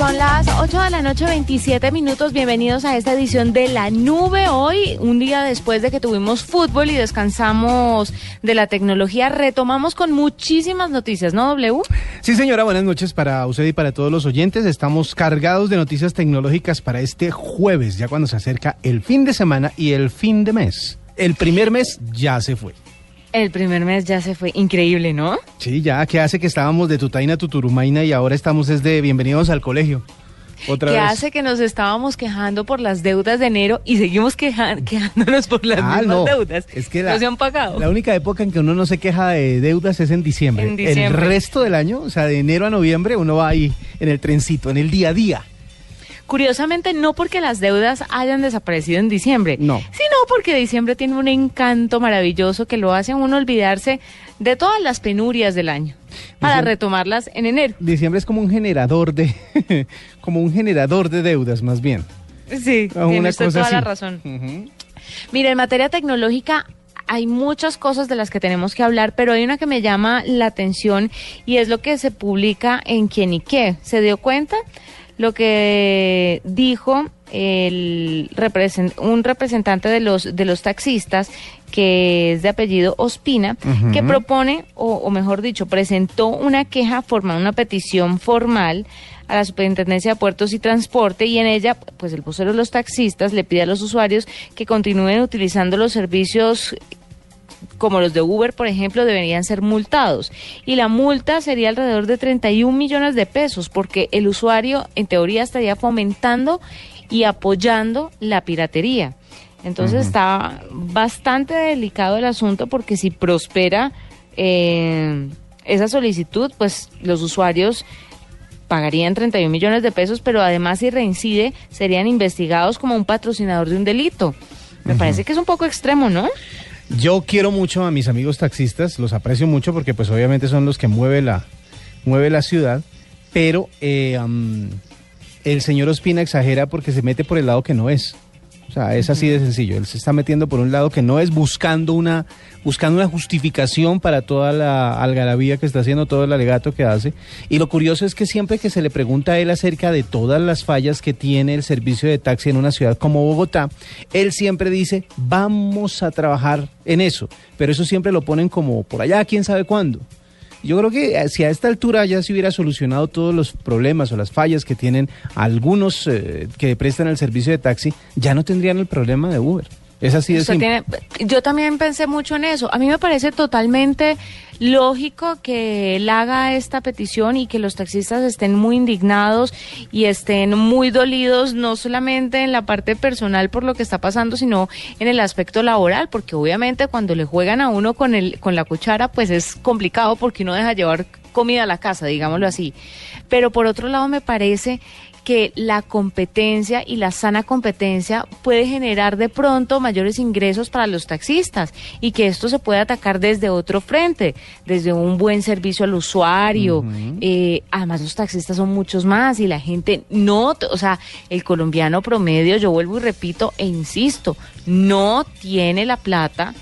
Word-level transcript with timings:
Son 0.00 0.16
las 0.16 0.48
8 0.58 0.80
de 0.80 0.88
la 0.88 1.02
noche, 1.02 1.26
27 1.26 1.92
minutos. 1.92 2.32
Bienvenidos 2.32 2.86
a 2.86 2.96
esta 2.96 3.12
edición 3.12 3.52
de 3.52 3.68
La 3.68 3.90
Nube. 3.90 4.48
Hoy, 4.48 4.96
un 4.98 5.18
día 5.18 5.42
después 5.42 5.82
de 5.82 5.90
que 5.90 6.00
tuvimos 6.00 6.42
fútbol 6.42 6.88
y 6.88 6.94
descansamos 6.94 8.14
de 8.42 8.54
la 8.54 8.66
tecnología, 8.66 9.28
retomamos 9.28 9.94
con 9.94 10.12
muchísimas 10.12 10.88
noticias, 10.88 11.34
¿no, 11.34 11.50
W? 11.50 11.82
Sí, 12.22 12.34
señora, 12.34 12.64
buenas 12.64 12.82
noches 12.82 13.12
para 13.12 13.46
usted 13.46 13.66
y 13.66 13.74
para 13.74 13.92
todos 13.92 14.10
los 14.10 14.24
oyentes. 14.24 14.64
Estamos 14.64 15.14
cargados 15.14 15.68
de 15.68 15.76
noticias 15.76 16.14
tecnológicas 16.14 16.80
para 16.80 17.02
este 17.02 17.30
jueves, 17.30 17.98
ya 17.98 18.08
cuando 18.08 18.26
se 18.26 18.36
acerca 18.36 18.78
el 18.82 19.02
fin 19.02 19.26
de 19.26 19.34
semana 19.34 19.70
y 19.76 19.92
el 19.92 20.08
fin 20.08 20.44
de 20.44 20.54
mes. 20.54 20.98
El 21.18 21.34
primer 21.34 21.70
mes 21.70 22.00
ya 22.10 22.40
se 22.40 22.56
fue. 22.56 22.72
El 23.32 23.50
primer 23.50 23.84
mes 23.84 24.04
ya 24.04 24.20
se 24.20 24.34
fue. 24.34 24.50
Increíble, 24.54 25.12
¿no? 25.12 25.38
Sí, 25.58 25.82
ya, 25.82 26.04
que 26.06 26.18
hace 26.20 26.38
que 26.40 26.46
estábamos 26.48 26.88
de 26.88 26.98
Tutaina 26.98 27.34
a 27.34 27.36
Tuturumaina 27.36 28.02
y 28.04 28.12
ahora 28.12 28.34
estamos 28.34 28.66
desde 28.66 29.00
bienvenidos 29.00 29.50
al 29.50 29.60
colegio. 29.60 30.02
Otra 30.68 30.90
que 30.90 30.98
vez. 31.00 31.10
hace 31.10 31.30
que 31.30 31.42
nos 31.42 31.58
estábamos 31.58 32.18
quejando 32.18 32.64
por 32.64 32.80
las 32.80 33.02
deudas 33.02 33.40
de 33.40 33.46
enero 33.46 33.80
y 33.86 33.96
seguimos 33.96 34.36
queja- 34.36 34.76
quejándonos 34.84 35.46
por 35.46 35.64
las 35.64 35.78
Ah, 35.80 35.98
mismas 36.00 36.06
no. 36.06 36.24
deudas. 36.26 36.66
Es 36.74 36.88
que 36.90 37.02
la, 37.02 37.14
no 37.14 37.18
se 37.18 37.24
han 37.26 37.36
pagado. 37.38 37.78
la 37.80 37.88
única 37.88 38.14
época 38.14 38.42
en 38.42 38.52
que 38.52 38.58
uno 38.58 38.74
no 38.74 38.84
se 38.84 38.98
queja 38.98 39.28
de 39.28 39.60
deudas 39.62 40.00
es 40.00 40.10
en 40.10 40.22
diciembre. 40.22 40.66
En 40.68 40.76
diciembre. 40.76 41.06
El 41.06 41.12
resto 41.14 41.62
del 41.62 41.74
año, 41.74 42.00
o 42.00 42.10
sea, 42.10 42.26
de 42.26 42.38
enero 42.40 42.66
a 42.66 42.70
noviembre, 42.70 43.16
uno 43.16 43.36
va 43.36 43.48
ahí 43.48 43.72
en 44.00 44.08
el 44.10 44.20
trencito, 44.20 44.68
en 44.68 44.76
el 44.76 44.90
día 44.90 45.10
a 45.10 45.14
día. 45.14 45.44
Curiosamente, 46.30 46.92
no 46.92 47.12
porque 47.12 47.40
las 47.40 47.58
deudas 47.58 48.04
hayan 48.08 48.40
desaparecido 48.40 49.00
en 49.00 49.08
diciembre, 49.08 49.56
No. 49.58 49.78
sino 49.80 50.16
porque 50.28 50.54
diciembre 50.54 50.94
tiene 50.94 51.14
un 51.16 51.26
encanto 51.26 51.98
maravilloso 51.98 52.66
que 52.68 52.76
lo 52.76 52.92
hace 52.94 53.10
a 53.10 53.16
uno 53.16 53.36
olvidarse 53.36 53.98
de 54.38 54.54
todas 54.54 54.80
las 54.80 55.00
penurias 55.00 55.56
del 55.56 55.68
año 55.68 55.96
para 56.38 56.54
Diciembre- 56.54 56.70
retomarlas 56.74 57.30
en 57.34 57.46
enero. 57.46 57.74
Diciembre 57.80 58.18
es 58.20 58.26
como 58.26 58.40
un 58.42 58.48
generador 58.48 59.12
de, 59.12 59.34
como 60.20 60.40
un 60.40 60.52
generador 60.52 61.08
de 61.08 61.22
deudas, 61.22 61.62
más 61.62 61.80
bien. 61.80 62.04
Sí, 62.48 62.88
tiene 62.92 63.28
usted 63.30 63.48
toda 63.48 63.62
así. 63.62 63.74
la 63.74 63.80
razón. 63.80 64.20
Mira, 65.32 65.50
en 65.50 65.56
materia 65.56 65.88
tecnológica 65.88 66.64
hay 67.08 67.26
muchas 67.26 67.76
cosas 67.76 68.06
de 68.06 68.14
las 68.14 68.30
que 68.30 68.38
tenemos 68.38 68.76
que 68.76 68.84
hablar, 68.84 69.16
pero 69.16 69.32
hay 69.32 69.42
una 69.42 69.58
que 69.58 69.66
me 69.66 69.82
llama 69.82 70.22
la 70.24 70.46
atención 70.46 71.10
y 71.44 71.56
es 71.56 71.68
lo 71.68 71.78
que 71.78 71.98
se 71.98 72.12
publica 72.12 72.80
en 72.86 73.08
Quién 73.08 73.32
y 73.32 73.40
qué. 73.40 73.74
¿Se 73.82 74.00
dio 74.00 74.16
cuenta? 74.16 74.54
Lo 75.20 75.32
que 75.34 76.40
dijo 76.44 77.04
el 77.30 78.30
represen- 78.34 78.98
un 78.98 79.22
representante 79.22 79.90
de 79.90 80.00
los 80.00 80.34
de 80.34 80.44
los 80.46 80.62
taxistas 80.62 81.30
que 81.70 82.32
es 82.32 82.42
de 82.42 82.48
apellido 82.48 82.94
Ospina, 82.96 83.56
que 83.92 84.02
propone, 84.02 84.64
o, 84.74 84.94
o 84.94 85.10
mejor 85.10 85.42
dicho, 85.42 85.66
presentó 85.66 86.28
una 86.28 86.64
queja 86.64 87.02
formando 87.02 87.40
una 87.42 87.52
petición 87.52 88.18
formal 88.18 88.86
a 89.28 89.36
la 89.36 89.44
Superintendencia 89.44 90.12
de 90.14 90.16
Puertos 90.18 90.52
y 90.54 90.58
Transporte 90.58 91.26
y 91.26 91.38
en 91.38 91.46
ella, 91.46 91.74
pues 91.98 92.12
el 92.14 92.22
vocero 92.22 92.50
de 92.52 92.56
los 92.56 92.70
taxistas 92.70 93.32
le 93.34 93.44
pide 93.44 93.62
a 93.62 93.66
los 93.66 93.82
usuarios 93.82 94.26
que 94.56 94.64
continúen 94.66 95.20
utilizando 95.20 95.76
los 95.76 95.92
servicios 95.92 96.74
como 97.78 98.00
los 98.00 98.12
de 98.12 98.22
Uber, 98.22 98.52
por 98.52 98.66
ejemplo, 98.66 99.04
deberían 99.04 99.44
ser 99.44 99.62
multados. 99.62 100.32
Y 100.66 100.76
la 100.76 100.88
multa 100.88 101.40
sería 101.40 101.68
alrededor 101.68 102.06
de 102.06 102.18
31 102.18 102.76
millones 102.76 103.14
de 103.14 103.26
pesos, 103.26 103.68
porque 103.68 104.08
el 104.12 104.28
usuario, 104.28 104.86
en 104.94 105.06
teoría, 105.06 105.42
estaría 105.42 105.76
fomentando 105.76 106.60
y 107.08 107.24
apoyando 107.24 108.10
la 108.20 108.42
piratería. 108.42 109.14
Entonces 109.62 110.06
está 110.06 110.62
bastante 110.70 111.54
delicado 111.54 112.16
el 112.16 112.24
asunto, 112.24 112.66
porque 112.66 112.96
si 112.96 113.10
prospera 113.10 113.92
eh, 114.36 115.28
esa 115.64 115.88
solicitud, 115.88 116.50
pues 116.56 116.88
los 117.02 117.20
usuarios 117.20 117.84
pagarían 118.68 119.14
31 119.14 119.50
millones 119.50 119.82
de 119.82 119.92
pesos, 119.92 120.20
pero 120.20 120.40
además 120.40 120.78
si 120.78 120.90
reincide 120.90 121.52
serían 121.70 122.06
investigados 122.06 122.78
como 122.78 122.94
un 122.94 123.04
patrocinador 123.04 123.68
de 123.68 123.76
un 123.76 123.84
delito. 123.84 124.34
Me 124.84 124.94
parece 124.94 125.24
que 125.24 125.32
es 125.32 125.38
un 125.38 125.44
poco 125.44 125.66
extremo, 125.66 126.08
¿no? 126.08 126.28
Yo 126.98 127.22
quiero 127.26 127.50
mucho 127.50 127.84
a 127.84 127.90
mis 127.90 128.08
amigos 128.08 128.38
taxistas, 128.38 128.98
los 128.98 129.12
aprecio 129.12 129.46
mucho 129.46 129.72
porque 129.72 129.94
pues 129.94 130.10
obviamente 130.10 130.48
son 130.48 130.66
los 130.66 130.76
que 130.76 130.88
mueve 130.88 131.22
la, 131.22 131.44
mueve 132.04 132.30
la 132.30 132.42
ciudad, 132.42 132.82
pero 133.32 133.68
eh, 133.80 134.18
el 135.44 135.60
señor 135.62 135.88
Ospina 135.88 136.20
exagera 136.20 136.66
porque 136.66 136.92
se 136.92 137.02
mete 137.02 137.24
por 137.24 137.38
el 137.38 137.46
lado 137.46 137.62
que 137.62 137.74
no 137.74 137.90
es. 137.90 138.16
O 138.68 138.72
sea, 138.72 138.96
es 138.96 139.10
así 139.10 139.28
de 139.28 139.40
sencillo. 139.40 139.76
Él 139.76 139.86
se 139.86 139.98
está 139.98 140.12
metiendo 140.12 140.48
por 140.48 140.60
un 140.60 140.70
lado 140.70 140.90
que 140.90 141.02
no 141.02 141.18
es 141.18 141.30
buscando 141.30 141.92
una, 141.92 142.26
buscando 142.64 142.98
una 142.98 143.08
justificación 143.08 144.00
para 144.00 144.22
toda 144.22 144.52
la 144.52 145.00
algarabía 145.02 145.56
que 145.56 145.66
está 145.66 145.80
haciendo, 145.80 146.06
todo 146.06 146.24
el 146.24 146.32
alegato 146.32 146.72
que 146.72 146.84
hace. 146.84 147.12
Y 147.48 147.58
lo 147.58 147.68
curioso 147.68 148.06
es 148.06 148.14
que 148.14 148.26
siempre 148.26 148.58
que 148.58 148.70
se 148.70 148.82
le 148.82 148.90
pregunta 148.90 149.32
a 149.32 149.38
él 149.38 149.50
acerca 149.50 149.92
de 149.92 150.02
todas 150.02 150.40
las 150.40 150.64
fallas 150.64 151.02
que 151.02 151.14
tiene 151.14 151.54
el 151.54 151.62
servicio 151.62 152.08
de 152.08 152.18
taxi 152.18 152.50
en 152.50 152.56
una 152.56 152.72
ciudad 152.72 152.98
como 152.98 153.24
Bogotá, 153.24 153.68
él 154.12 154.32
siempre 154.32 154.70
dice, 154.70 155.04
vamos 155.16 156.02
a 156.02 156.10
trabajar 156.10 156.68
en 156.84 157.00
eso. 157.00 157.28
Pero 157.56 157.72
eso 157.72 157.84
siempre 157.84 158.12
lo 158.12 158.22
ponen 158.22 158.48
como 158.48 158.82
por 158.82 159.02
allá, 159.02 159.24
quién 159.24 159.44
sabe 159.44 159.64
cuándo. 159.64 160.00
Yo 160.62 160.76
creo 160.78 160.90
que 160.90 161.16
eh, 161.16 161.28
si 161.28 161.42
a 161.42 161.50
esta 161.50 161.68
altura 161.68 162.04
ya 162.04 162.22
se 162.22 162.32
hubiera 162.32 162.50
solucionado 162.50 163.08
todos 163.08 163.34
los 163.34 163.52
problemas 163.52 164.12
o 164.12 164.16
las 164.16 164.30
fallas 164.30 164.64
que 164.64 164.74
tienen 164.74 165.08
algunos 165.34 166.06
eh, 166.06 166.48
que 166.58 166.76
prestan 166.76 167.08
el 167.08 167.16
servicio 167.16 167.52
de 167.52 167.58
taxi, 167.58 167.94
ya 168.14 168.34
no 168.34 168.44
tendrían 168.44 168.78
el 168.78 168.86
problema 168.86 169.30
de 169.30 169.38
Uber. 169.38 169.66
Es 170.00 170.14
así 170.14 170.34
de 170.34 170.44
simple. 170.44 170.82
tiene- 171.18 171.28
yo 171.30 171.42
también 171.42 171.76
pensé 171.78 172.06
mucho 172.06 172.36
en 172.36 172.44
eso. 172.44 172.72
A 172.72 172.78
mí 172.78 172.86
me 172.86 172.98
parece 172.98 173.32
totalmente 173.32 174.16
lógico 174.58 175.38
que 175.42 175.96
él 175.96 176.08
haga 176.08 176.54
esta 176.54 176.80
petición 176.82 177.36
y 177.36 177.46
que 177.46 177.58
los 177.58 177.74
taxistas 177.76 178.22
estén 178.22 178.54
muy 178.54 178.76
indignados 178.76 179.52
y 179.90 180.04
estén 180.04 180.56
muy 180.56 180.90
dolidos, 180.90 181.54
no 181.54 181.76
solamente 181.76 182.42
en 182.44 182.52
la 182.52 182.62
parte 182.62 182.94
personal 182.96 183.48
por 183.50 183.64
lo 183.64 183.74
que 183.74 183.82
está 183.82 183.98
pasando, 183.98 184.36
sino 184.36 184.68
en 184.98 185.08
el 185.08 185.18
aspecto 185.20 185.62
laboral, 185.62 186.08
porque 186.10 186.36
obviamente 186.36 186.88
cuando 186.88 187.14
le 187.14 187.24
juegan 187.24 187.60
a 187.62 187.68
uno 187.70 187.94
con, 187.94 188.14
el, 188.14 188.38
con 188.38 188.54
la 188.54 188.64
cuchara, 188.64 189.08
pues 189.08 189.30
es 189.30 189.56
complicado 189.56 190.16
porque 190.16 190.42
uno 190.42 190.54
deja 190.54 190.72
llevar 190.74 191.06
comida 191.32 191.62
a 191.62 191.66
la 191.66 191.78
casa, 191.78 192.06
digámoslo 192.06 192.46
así. 192.46 192.74
Pero 193.28 193.50
por 193.52 193.66
otro 193.66 193.88
lado 193.88 194.08
me 194.08 194.20
parece 194.20 194.80
que 195.24 195.52
la 195.54 195.82
competencia 195.82 196.82
y 196.86 196.96
la 196.96 197.10
sana 197.10 197.42
competencia 197.42 198.26
puede 198.42 198.66
generar 198.66 199.16
de 199.16 199.28
pronto 199.28 199.80
mayores 199.80 200.18
ingresos 200.18 200.70
para 200.70 200.86
los 200.86 201.06
taxistas 201.06 201.72
y 202.00 202.12
que 202.12 202.26
esto 202.26 202.48
se 202.48 202.58
puede 202.58 202.80
atacar 202.80 203.20
desde 203.20 203.50
otro 203.50 203.80
frente, 203.80 204.34
desde 204.66 204.92
un 204.92 205.18
buen 205.18 205.42
servicio 205.42 205.84
al 205.84 205.94
usuario. 205.94 206.84
Eh, 207.20 207.62
además, 207.70 208.00
los 208.00 208.14
taxistas 208.14 208.56
son 208.56 208.70
muchos 208.70 209.04
más 209.04 209.40
y 209.40 209.46
la 209.46 209.60
gente 209.60 210.02
no, 210.10 210.54
o 210.70 210.76
sea, 210.76 210.98
el 211.28 211.44
colombiano 211.44 212.02
promedio, 212.02 212.56
yo 212.56 212.70
vuelvo 212.70 212.98
y 212.98 213.00
repito 213.00 213.52
e 213.58 213.66
insisto, 213.66 214.36
no 214.66 215.24
tiene 215.40 215.86
la 215.86 215.96
plata 215.96 216.54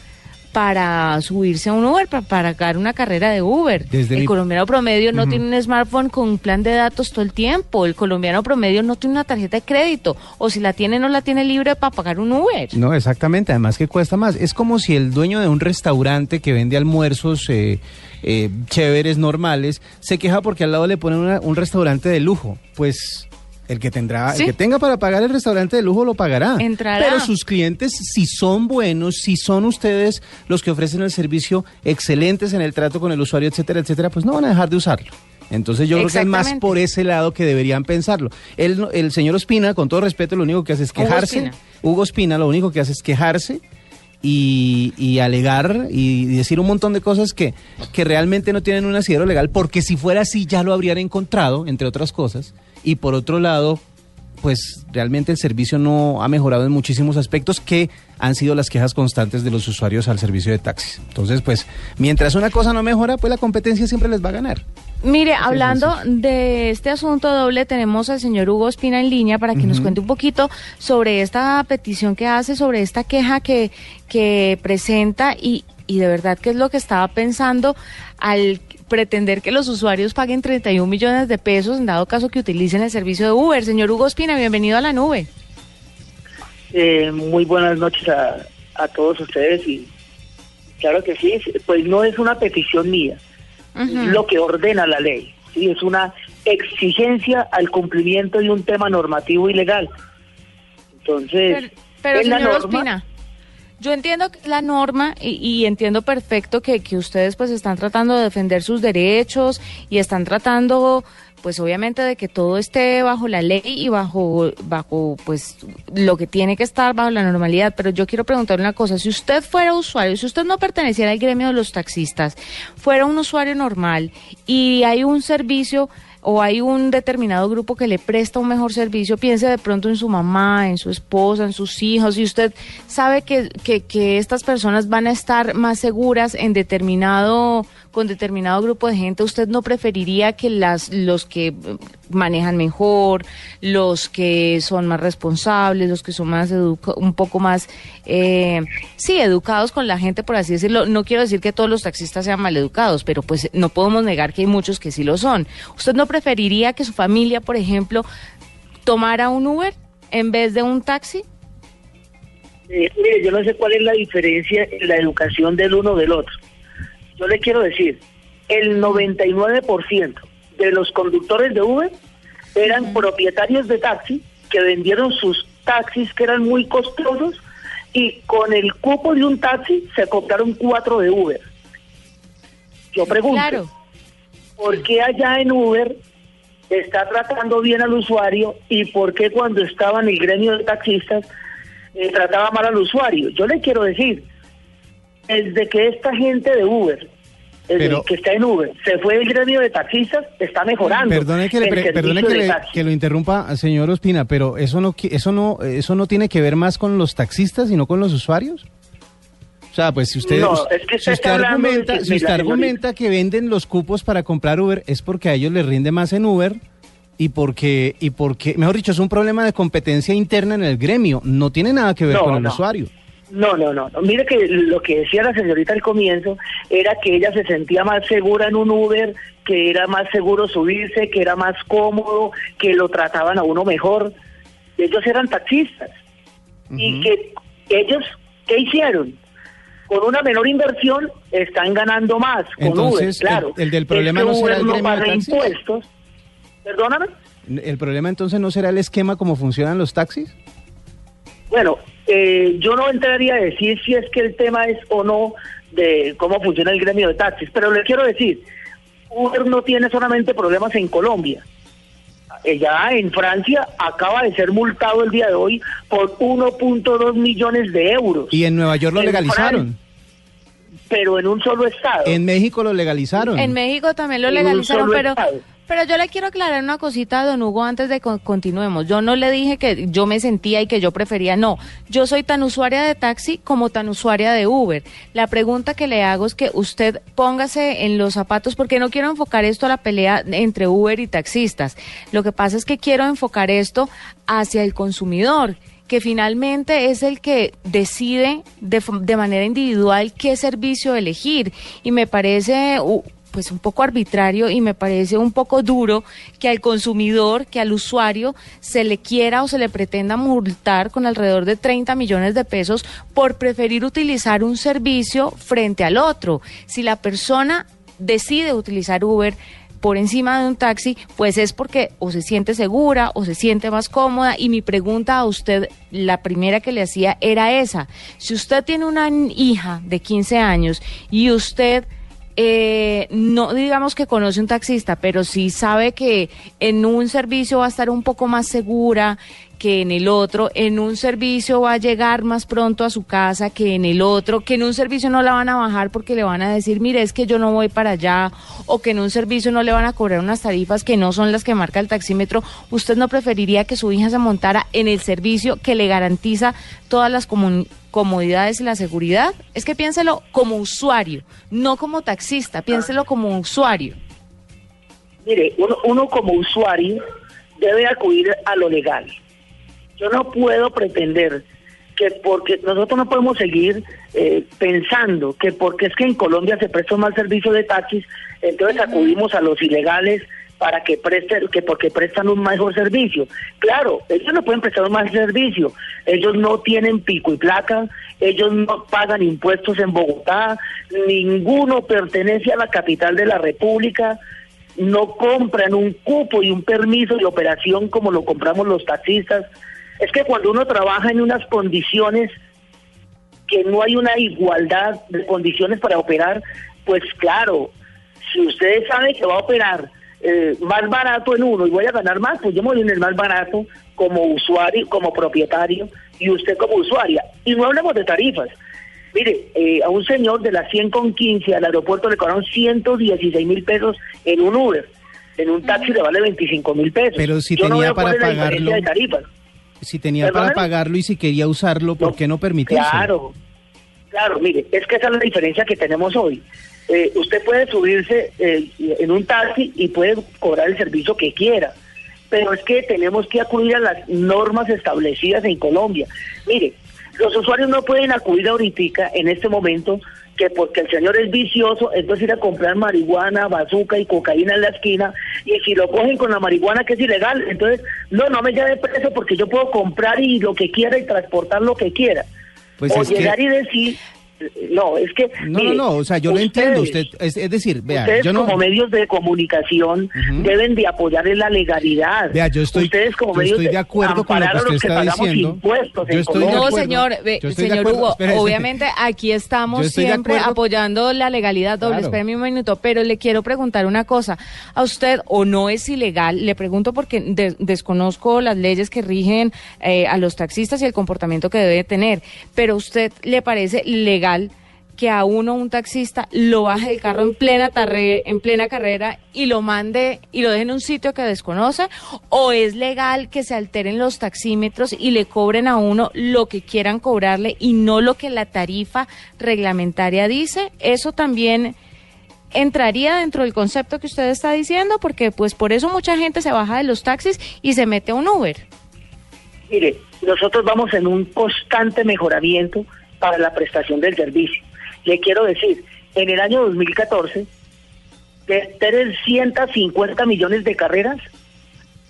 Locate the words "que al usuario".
307.47-308.35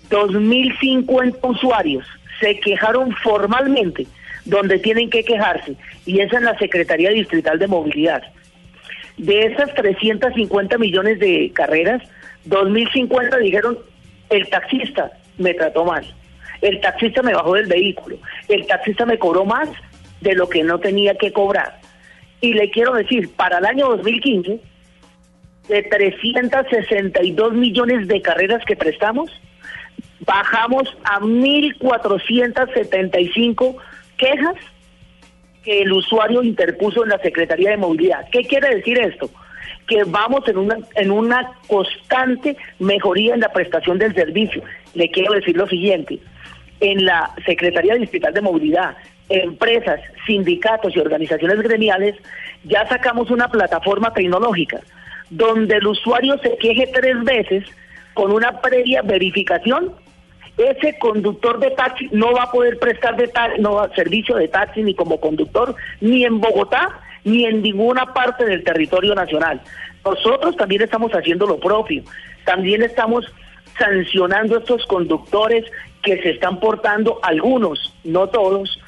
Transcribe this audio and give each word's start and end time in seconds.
2.050 0.09 1.37
usuarios 1.43 2.05
se 2.39 2.59
quejaron 2.59 3.13
formalmente 3.17 4.07
donde 4.45 4.79
tienen 4.79 5.09
que 5.09 5.23
quejarse, 5.23 5.75
y 6.05 6.21
es 6.21 6.33
en 6.33 6.45
la 6.45 6.57
Secretaría 6.57 7.11
Distrital 7.11 7.59
de 7.59 7.67
Movilidad. 7.67 8.23
De 9.17 9.45
esas 9.47 9.73
350 9.75 10.77
millones 10.77 11.19
de 11.19 11.51
carreras, 11.53 12.01
2.050 12.47 13.37
dijeron, 13.39 13.77
el 14.29 14.49
taxista 14.49 15.11
me 15.37 15.53
trató 15.53 15.85
mal, 15.85 16.05
el 16.61 16.79
taxista 16.79 17.21
me 17.21 17.33
bajó 17.33 17.53
del 17.55 17.67
vehículo, 17.67 18.17
el 18.47 18.65
taxista 18.65 19.05
me 19.05 19.19
cobró 19.19 19.45
más 19.45 19.69
de 20.21 20.35
lo 20.35 20.47
que 20.49 20.63
no 20.63 20.79
tenía 20.79 21.15
que 21.15 21.31
cobrar. 21.31 21.79
Y 22.41 22.53
le 22.53 22.69
quiero 22.69 22.93
decir, 22.93 23.33
para 23.35 23.59
el 23.59 23.65
año 23.65 23.87
2015, 23.89 24.59
de 25.67 25.83
362 25.83 27.53
millones 27.53 28.07
de 28.07 28.21
carreras 28.21 28.63
que 28.65 28.75
prestamos, 28.75 29.31
bajamos 30.25 30.97
a 31.03 31.19
1.475 31.19 33.75
quejas 34.17 34.55
que 35.63 35.81
el 35.81 35.91
usuario 35.91 36.41
interpuso 36.43 37.03
en 37.03 37.09
la 37.09 37.19
Secretaría 37.19 37.71
de 37.71 37.77
Movilidad. 37.77 38.27
¿Qué 38.31 38.43
quiere 38.43 38.75
decir 38.75 38.99
esto? 38.99 39.29
Que 39.87 40.03
vamos 40.03 40.47
en 40.47 40.57
una, 40.57 40.77
en 40.95 41.11
una 41.11 41.51
constante 41.67 42.57
mejoría 42.79 43.35
en 43.35 43.41
la 43.41 43.51
prestación 43.51 43.99
del 43.99 44.15
servicio. 44.15 44.63
Le 44.93 45.11
quiero 45.11 45.33
decir 45.33 45.57
lo 45.57 45.67
siguiente, 45.67 46.19
en 46.79 47.03
la 47.05 47.31
Secretaría 47.45 47.95
Distrital 47.95 48.33
de 48.33 48.41
Movilidad, 48.41 48.95
empresas, 49.29 50.01
sindicatos 50.25 50.95
y 50.95 50.99
organizaciones 50.99 51.61
gremiales, 51.61 52.15
ya 52.63 52.87
sacamos 52.87 53.31
una 53.31 53.47
plataforma 53.49 54.13
tecnológica 54.13 54.81
donde 55.29 55.77
el 55.77 55.87
usuario 55.87 56.37
se 56.39 56.57
queje 56.57 56.87
tres 56.91 57.23
veces 57.23 57.63
con 58.13 58.31
una 58.31 58.61
previa 58.61 59.01
verificación 59.03 59.93
ese 60.59 60.97
conductor 60.99 61.57
de 61.59 61.71
taxi 61.71 62.09
no 62.11 62.33
va 62.33 62.43
a 62.43 62.51
poder 62.51 62.77
prestar 62.79 63.15
de 63.15 63.31
no, 63.59 63.87
servicio 63.95 64.35
de 64.35 64.49
taxi 64.49 64.83
ni 64.83 64.93
como 64.93 65.19
conductor 65.19 65.73
ni 66.01 66.25
en 66.25 66.41
Bogotá 66.41 66.99
ni 67.23 67.45
en 67.45 67.61
ninguna 67.61 68.13
parte 68.13 68.45
del 68.45 68.63
territorio 68.63 69.15
nacional. 69.15 69.61
Nosotros 70.03 70.57
también 70.57 70.81
estamos 70.81 71.11
haciendo 71.11 71.45
lo 71.45 71.59
propio. 71.59 72.03
También 72.45 72.81
estamos 72.81 73.25
sancionando 73.77 74.55
a 74.55 74.59
estos 74.59 74.85
conductores 74.85 75.63
que 76.01 76.21
se 76.21 76.31
están 76.31 76.59
portando, 76.59 77.19
algunos, 77.23 77.95
no 78.03 78.27
todos, 78.27 78.79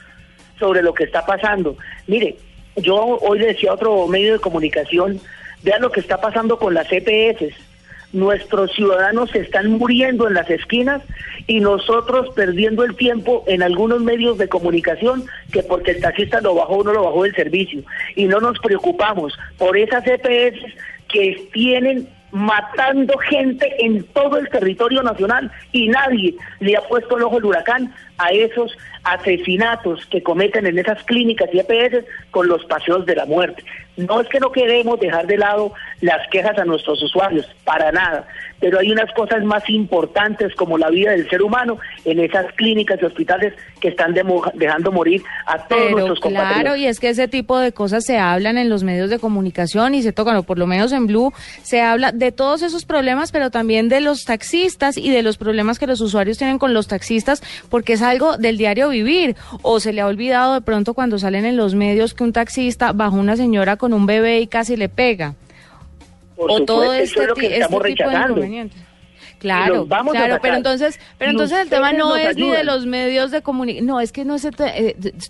sobre 0.61 0.83
lo 0.83 0.93
que 0.93 1.05
está 1.05 1.25
pasando. 1.25 1.75
Mire, 2.07 2.37
yo 2.77 2.95
hoy 2.95 3.39
le 3.39 3.47
decía 3.47 3.71
a 3.71 3.73
otro 3.73 4.07
medio 4.07 4.33
de 4.33 4.39
comunicación, 4.39 5.19
vean 5.63 5.81
lo 5.81 5.91
que 5.91 5.99
está 5.99 6.21
pasando 6.21 6.57
con 6.57 6.73
las 6.75 6.87
EPS. 6.89 7.53
Nuestros 8.13 8.71
ciudadanos 8.73 9.31
se 9.31 9.39
están 9.39 9.71
muriendo 9.71 10.27
en 10.27 10.35
las 10.35 10.49
esquinas 10.49 11.01
y 11.47 11.61
nosotros 11.61 12.29
perdiendo 12.35 12.83
el 12.83 12.95
tiempo 12.95 13.43
en 13.47 13.63
algunos 13.63 14.01
medios 14.01 14.37
de 14.37 14.47
comunicación 14.47 15.25
que 15.51 15.63
porque 15.63 15.91
el 15.91 16.01
taxista 16.01 16.41
lo 16.41 16.53
bajó 16.53 16.75
o 16.75 16.83
no 16.83 16.93
lo 16.93 17.03
bajó 17.05 17.23
del 17.23 17.35
servicio. 17.35 17.83
Y 18.15 18.25
no 18.25 18.39
nos 18.39 18.59
preocupamos 18.59 19.33
por 19.57 19.75
esas 19.77 20.05
EPS 20.05 20.59
que 21.07 21.49
tienen 21.53 22.07
matando 22.31 23.17
gente 23.17 23.67
en 23.79 24.03
todo 24.03 24.37
el 24.37 24.49
territorio 24.49 25.03
nacional 25.03 25.51
y 25.71 25.87
nadie 25.89 26.35
le 26.59 26.77
ha 26.77 26.81
puesto 26.81 27.17
el 27.17 27.23
ojo 27.23 27.37
el 27.37 27.45
huracán 27.45 27.93
a 28.21 28.29
esos 28.31 28.71
asesinatos 29.03 30.05
que 30.07 30.21
cometen 30.21 30.67
en 30.67 30.77
esas 30.77 31.03
clínicas 31.03 31.49
y 31.53 31.59
EPS 31.59 32.05
con 32.29 32.47
los 32.47 32.63
paseos 32.65 33.05
de 33.05 33.15
la 33.15 33.25
muerte. 33.25 33.63
No 33.97 34.21
es 34.21 34.27
que 34.29 34.39
no 34.39 34.51
queremos 34.51 34.99
dejar 34.99 35.27
de 35.27 35.37
lado 35.37 35.73
las 36.01 36.27
quejas 36.29 36.57
a 36.57 36.65
nuestros 36.65 37.01
usuarios, 37.03 37.45
para 37.65 37.91
nada, 37.91 38.25
pero 38.59 38.79
hay 38.79 38.91
unas 38.91 39.11
cosas 39.13 39.43
más 39.43 39.67
importantes 39.69 40.55
como 40.55 40.77
la 40.77 40.89
vida 40.89 41.11
del 41.11 41.29
ser 41.29 41.41
humano 41.41 41.77
en 42.05 42.19
esas 42.19 42.45
clínicas 42.53 42.99
y 43.01 43.05
hospitales 43.05 43.53
que 43.81 43.89
están 43.89 44.13
dejando 44.13 44.91
morir 44.91 45.21
a 45.45 45.57
todos 45.67 45.81
Pero 45.81 45.91
nuestros 45.91 46.19
compatriotas. 46.19 46.61
claro, 46.61 46.75
y 46.77 46.85
es 46.85 46.99
que 46.99 47.09
ese 47.09 47.27
tipo 47.27 47.57
de 47.57 47.73
cosas 47.73 48.05
se 48.05 48.17
hablan 48.17 48.57
en 48.57 48.69
los 48.69 48.83
medios 48.83 49.09
de 49.09 49.19
comunicación 49.19 49.93
y 49.93 50.03
se 50.03 50.13
tocan, 50.13 50.37
o 50.37 50.43
por 50.43 50.57
lo 50.57 50.67
menos 50.67 50.91
en 50.93 51.07
Blue, 51.07 51.33
se 51.63 51.81
habla 51.81 52.11
de 52.11 52.31
todos 52.31 52.61
esos 52.61 52.85
problemas, 52.85 53.31
pero 53.31 53.51
también 53.51 53.89
de 53.89 53.99
los 53.99 54.23
taxistas 54.23 54.97
y 54.97 55.09
de 55.09 55.21
los 55.21 55.37
problemas 55.37 55.79
que 55.79 55.87
los 55.87 55.99
usuarios 55.99 56.37
tienen 56.37 56.59
con 56.59 56.73
los 56.73 56.87
taxistas, 56.87 57.43
porque 57.69 57.93
es 57.93 58.01
algo 58.11 58.37
del 58.37 58.57
diario 58.57 58.89
vivir. 58.89 59.35
O 59.63 59.79
se 59.79 59.91
le 59.93 60.01
ha 60.01 60.07
olvidado 60.07 60.53
de 60.53 60.61
pronto 60.61 60.93
cuando 60.93 61.17
salen 61.17 61.45
en 61.45 61.57
los 61.57 61.73
medios 61.75 62.13
que 62.13 62.23
un 62.23 62.33
taxista 62.33 62.91
bajó 62.93 63.15
una 63.17 63.35
señora 63.35 63.77
con 63.77 63.93
un 63.93 64.05
bebé 64.05 64.39
y 64.41 64.47
casi 64.47 64.75
le 64.77 64.87
pega. 64.89 65.33
Por 66.35 66.51
o 66.51 66.57
supuesto, 66.57 66.65
todo 66.73 66.93
este, 66.93 67.19
es 67.57 67.61
este 67.61 67.77
tipo 67.95 68.09
de 68.09 68.15
inconvenientes. 68.17 68.81
Claro, 69.37 69.87
vamos 69.87 70.13
claro, 70.13 70.37
pero 70.39 70.55
entonces, 70.55 70.99
pero 71.17 71.31
entonces 71.31 71.57
el 71.61 71.69
tema 71.69 71.93
no 71.93 72.15
es 72.15 72.35
ni 72.35 72.51
de 72.51 72.63
los 72.63 72.85
medios 72.85 73.31
de 73.31 73.41
comunicación, 73.41 73.87
no, 73.87 73.99
es 73.99 74.11
que 74.11 74.23
no 74.23 74.37
se 74.37 74.51
trata, 74.51 74.73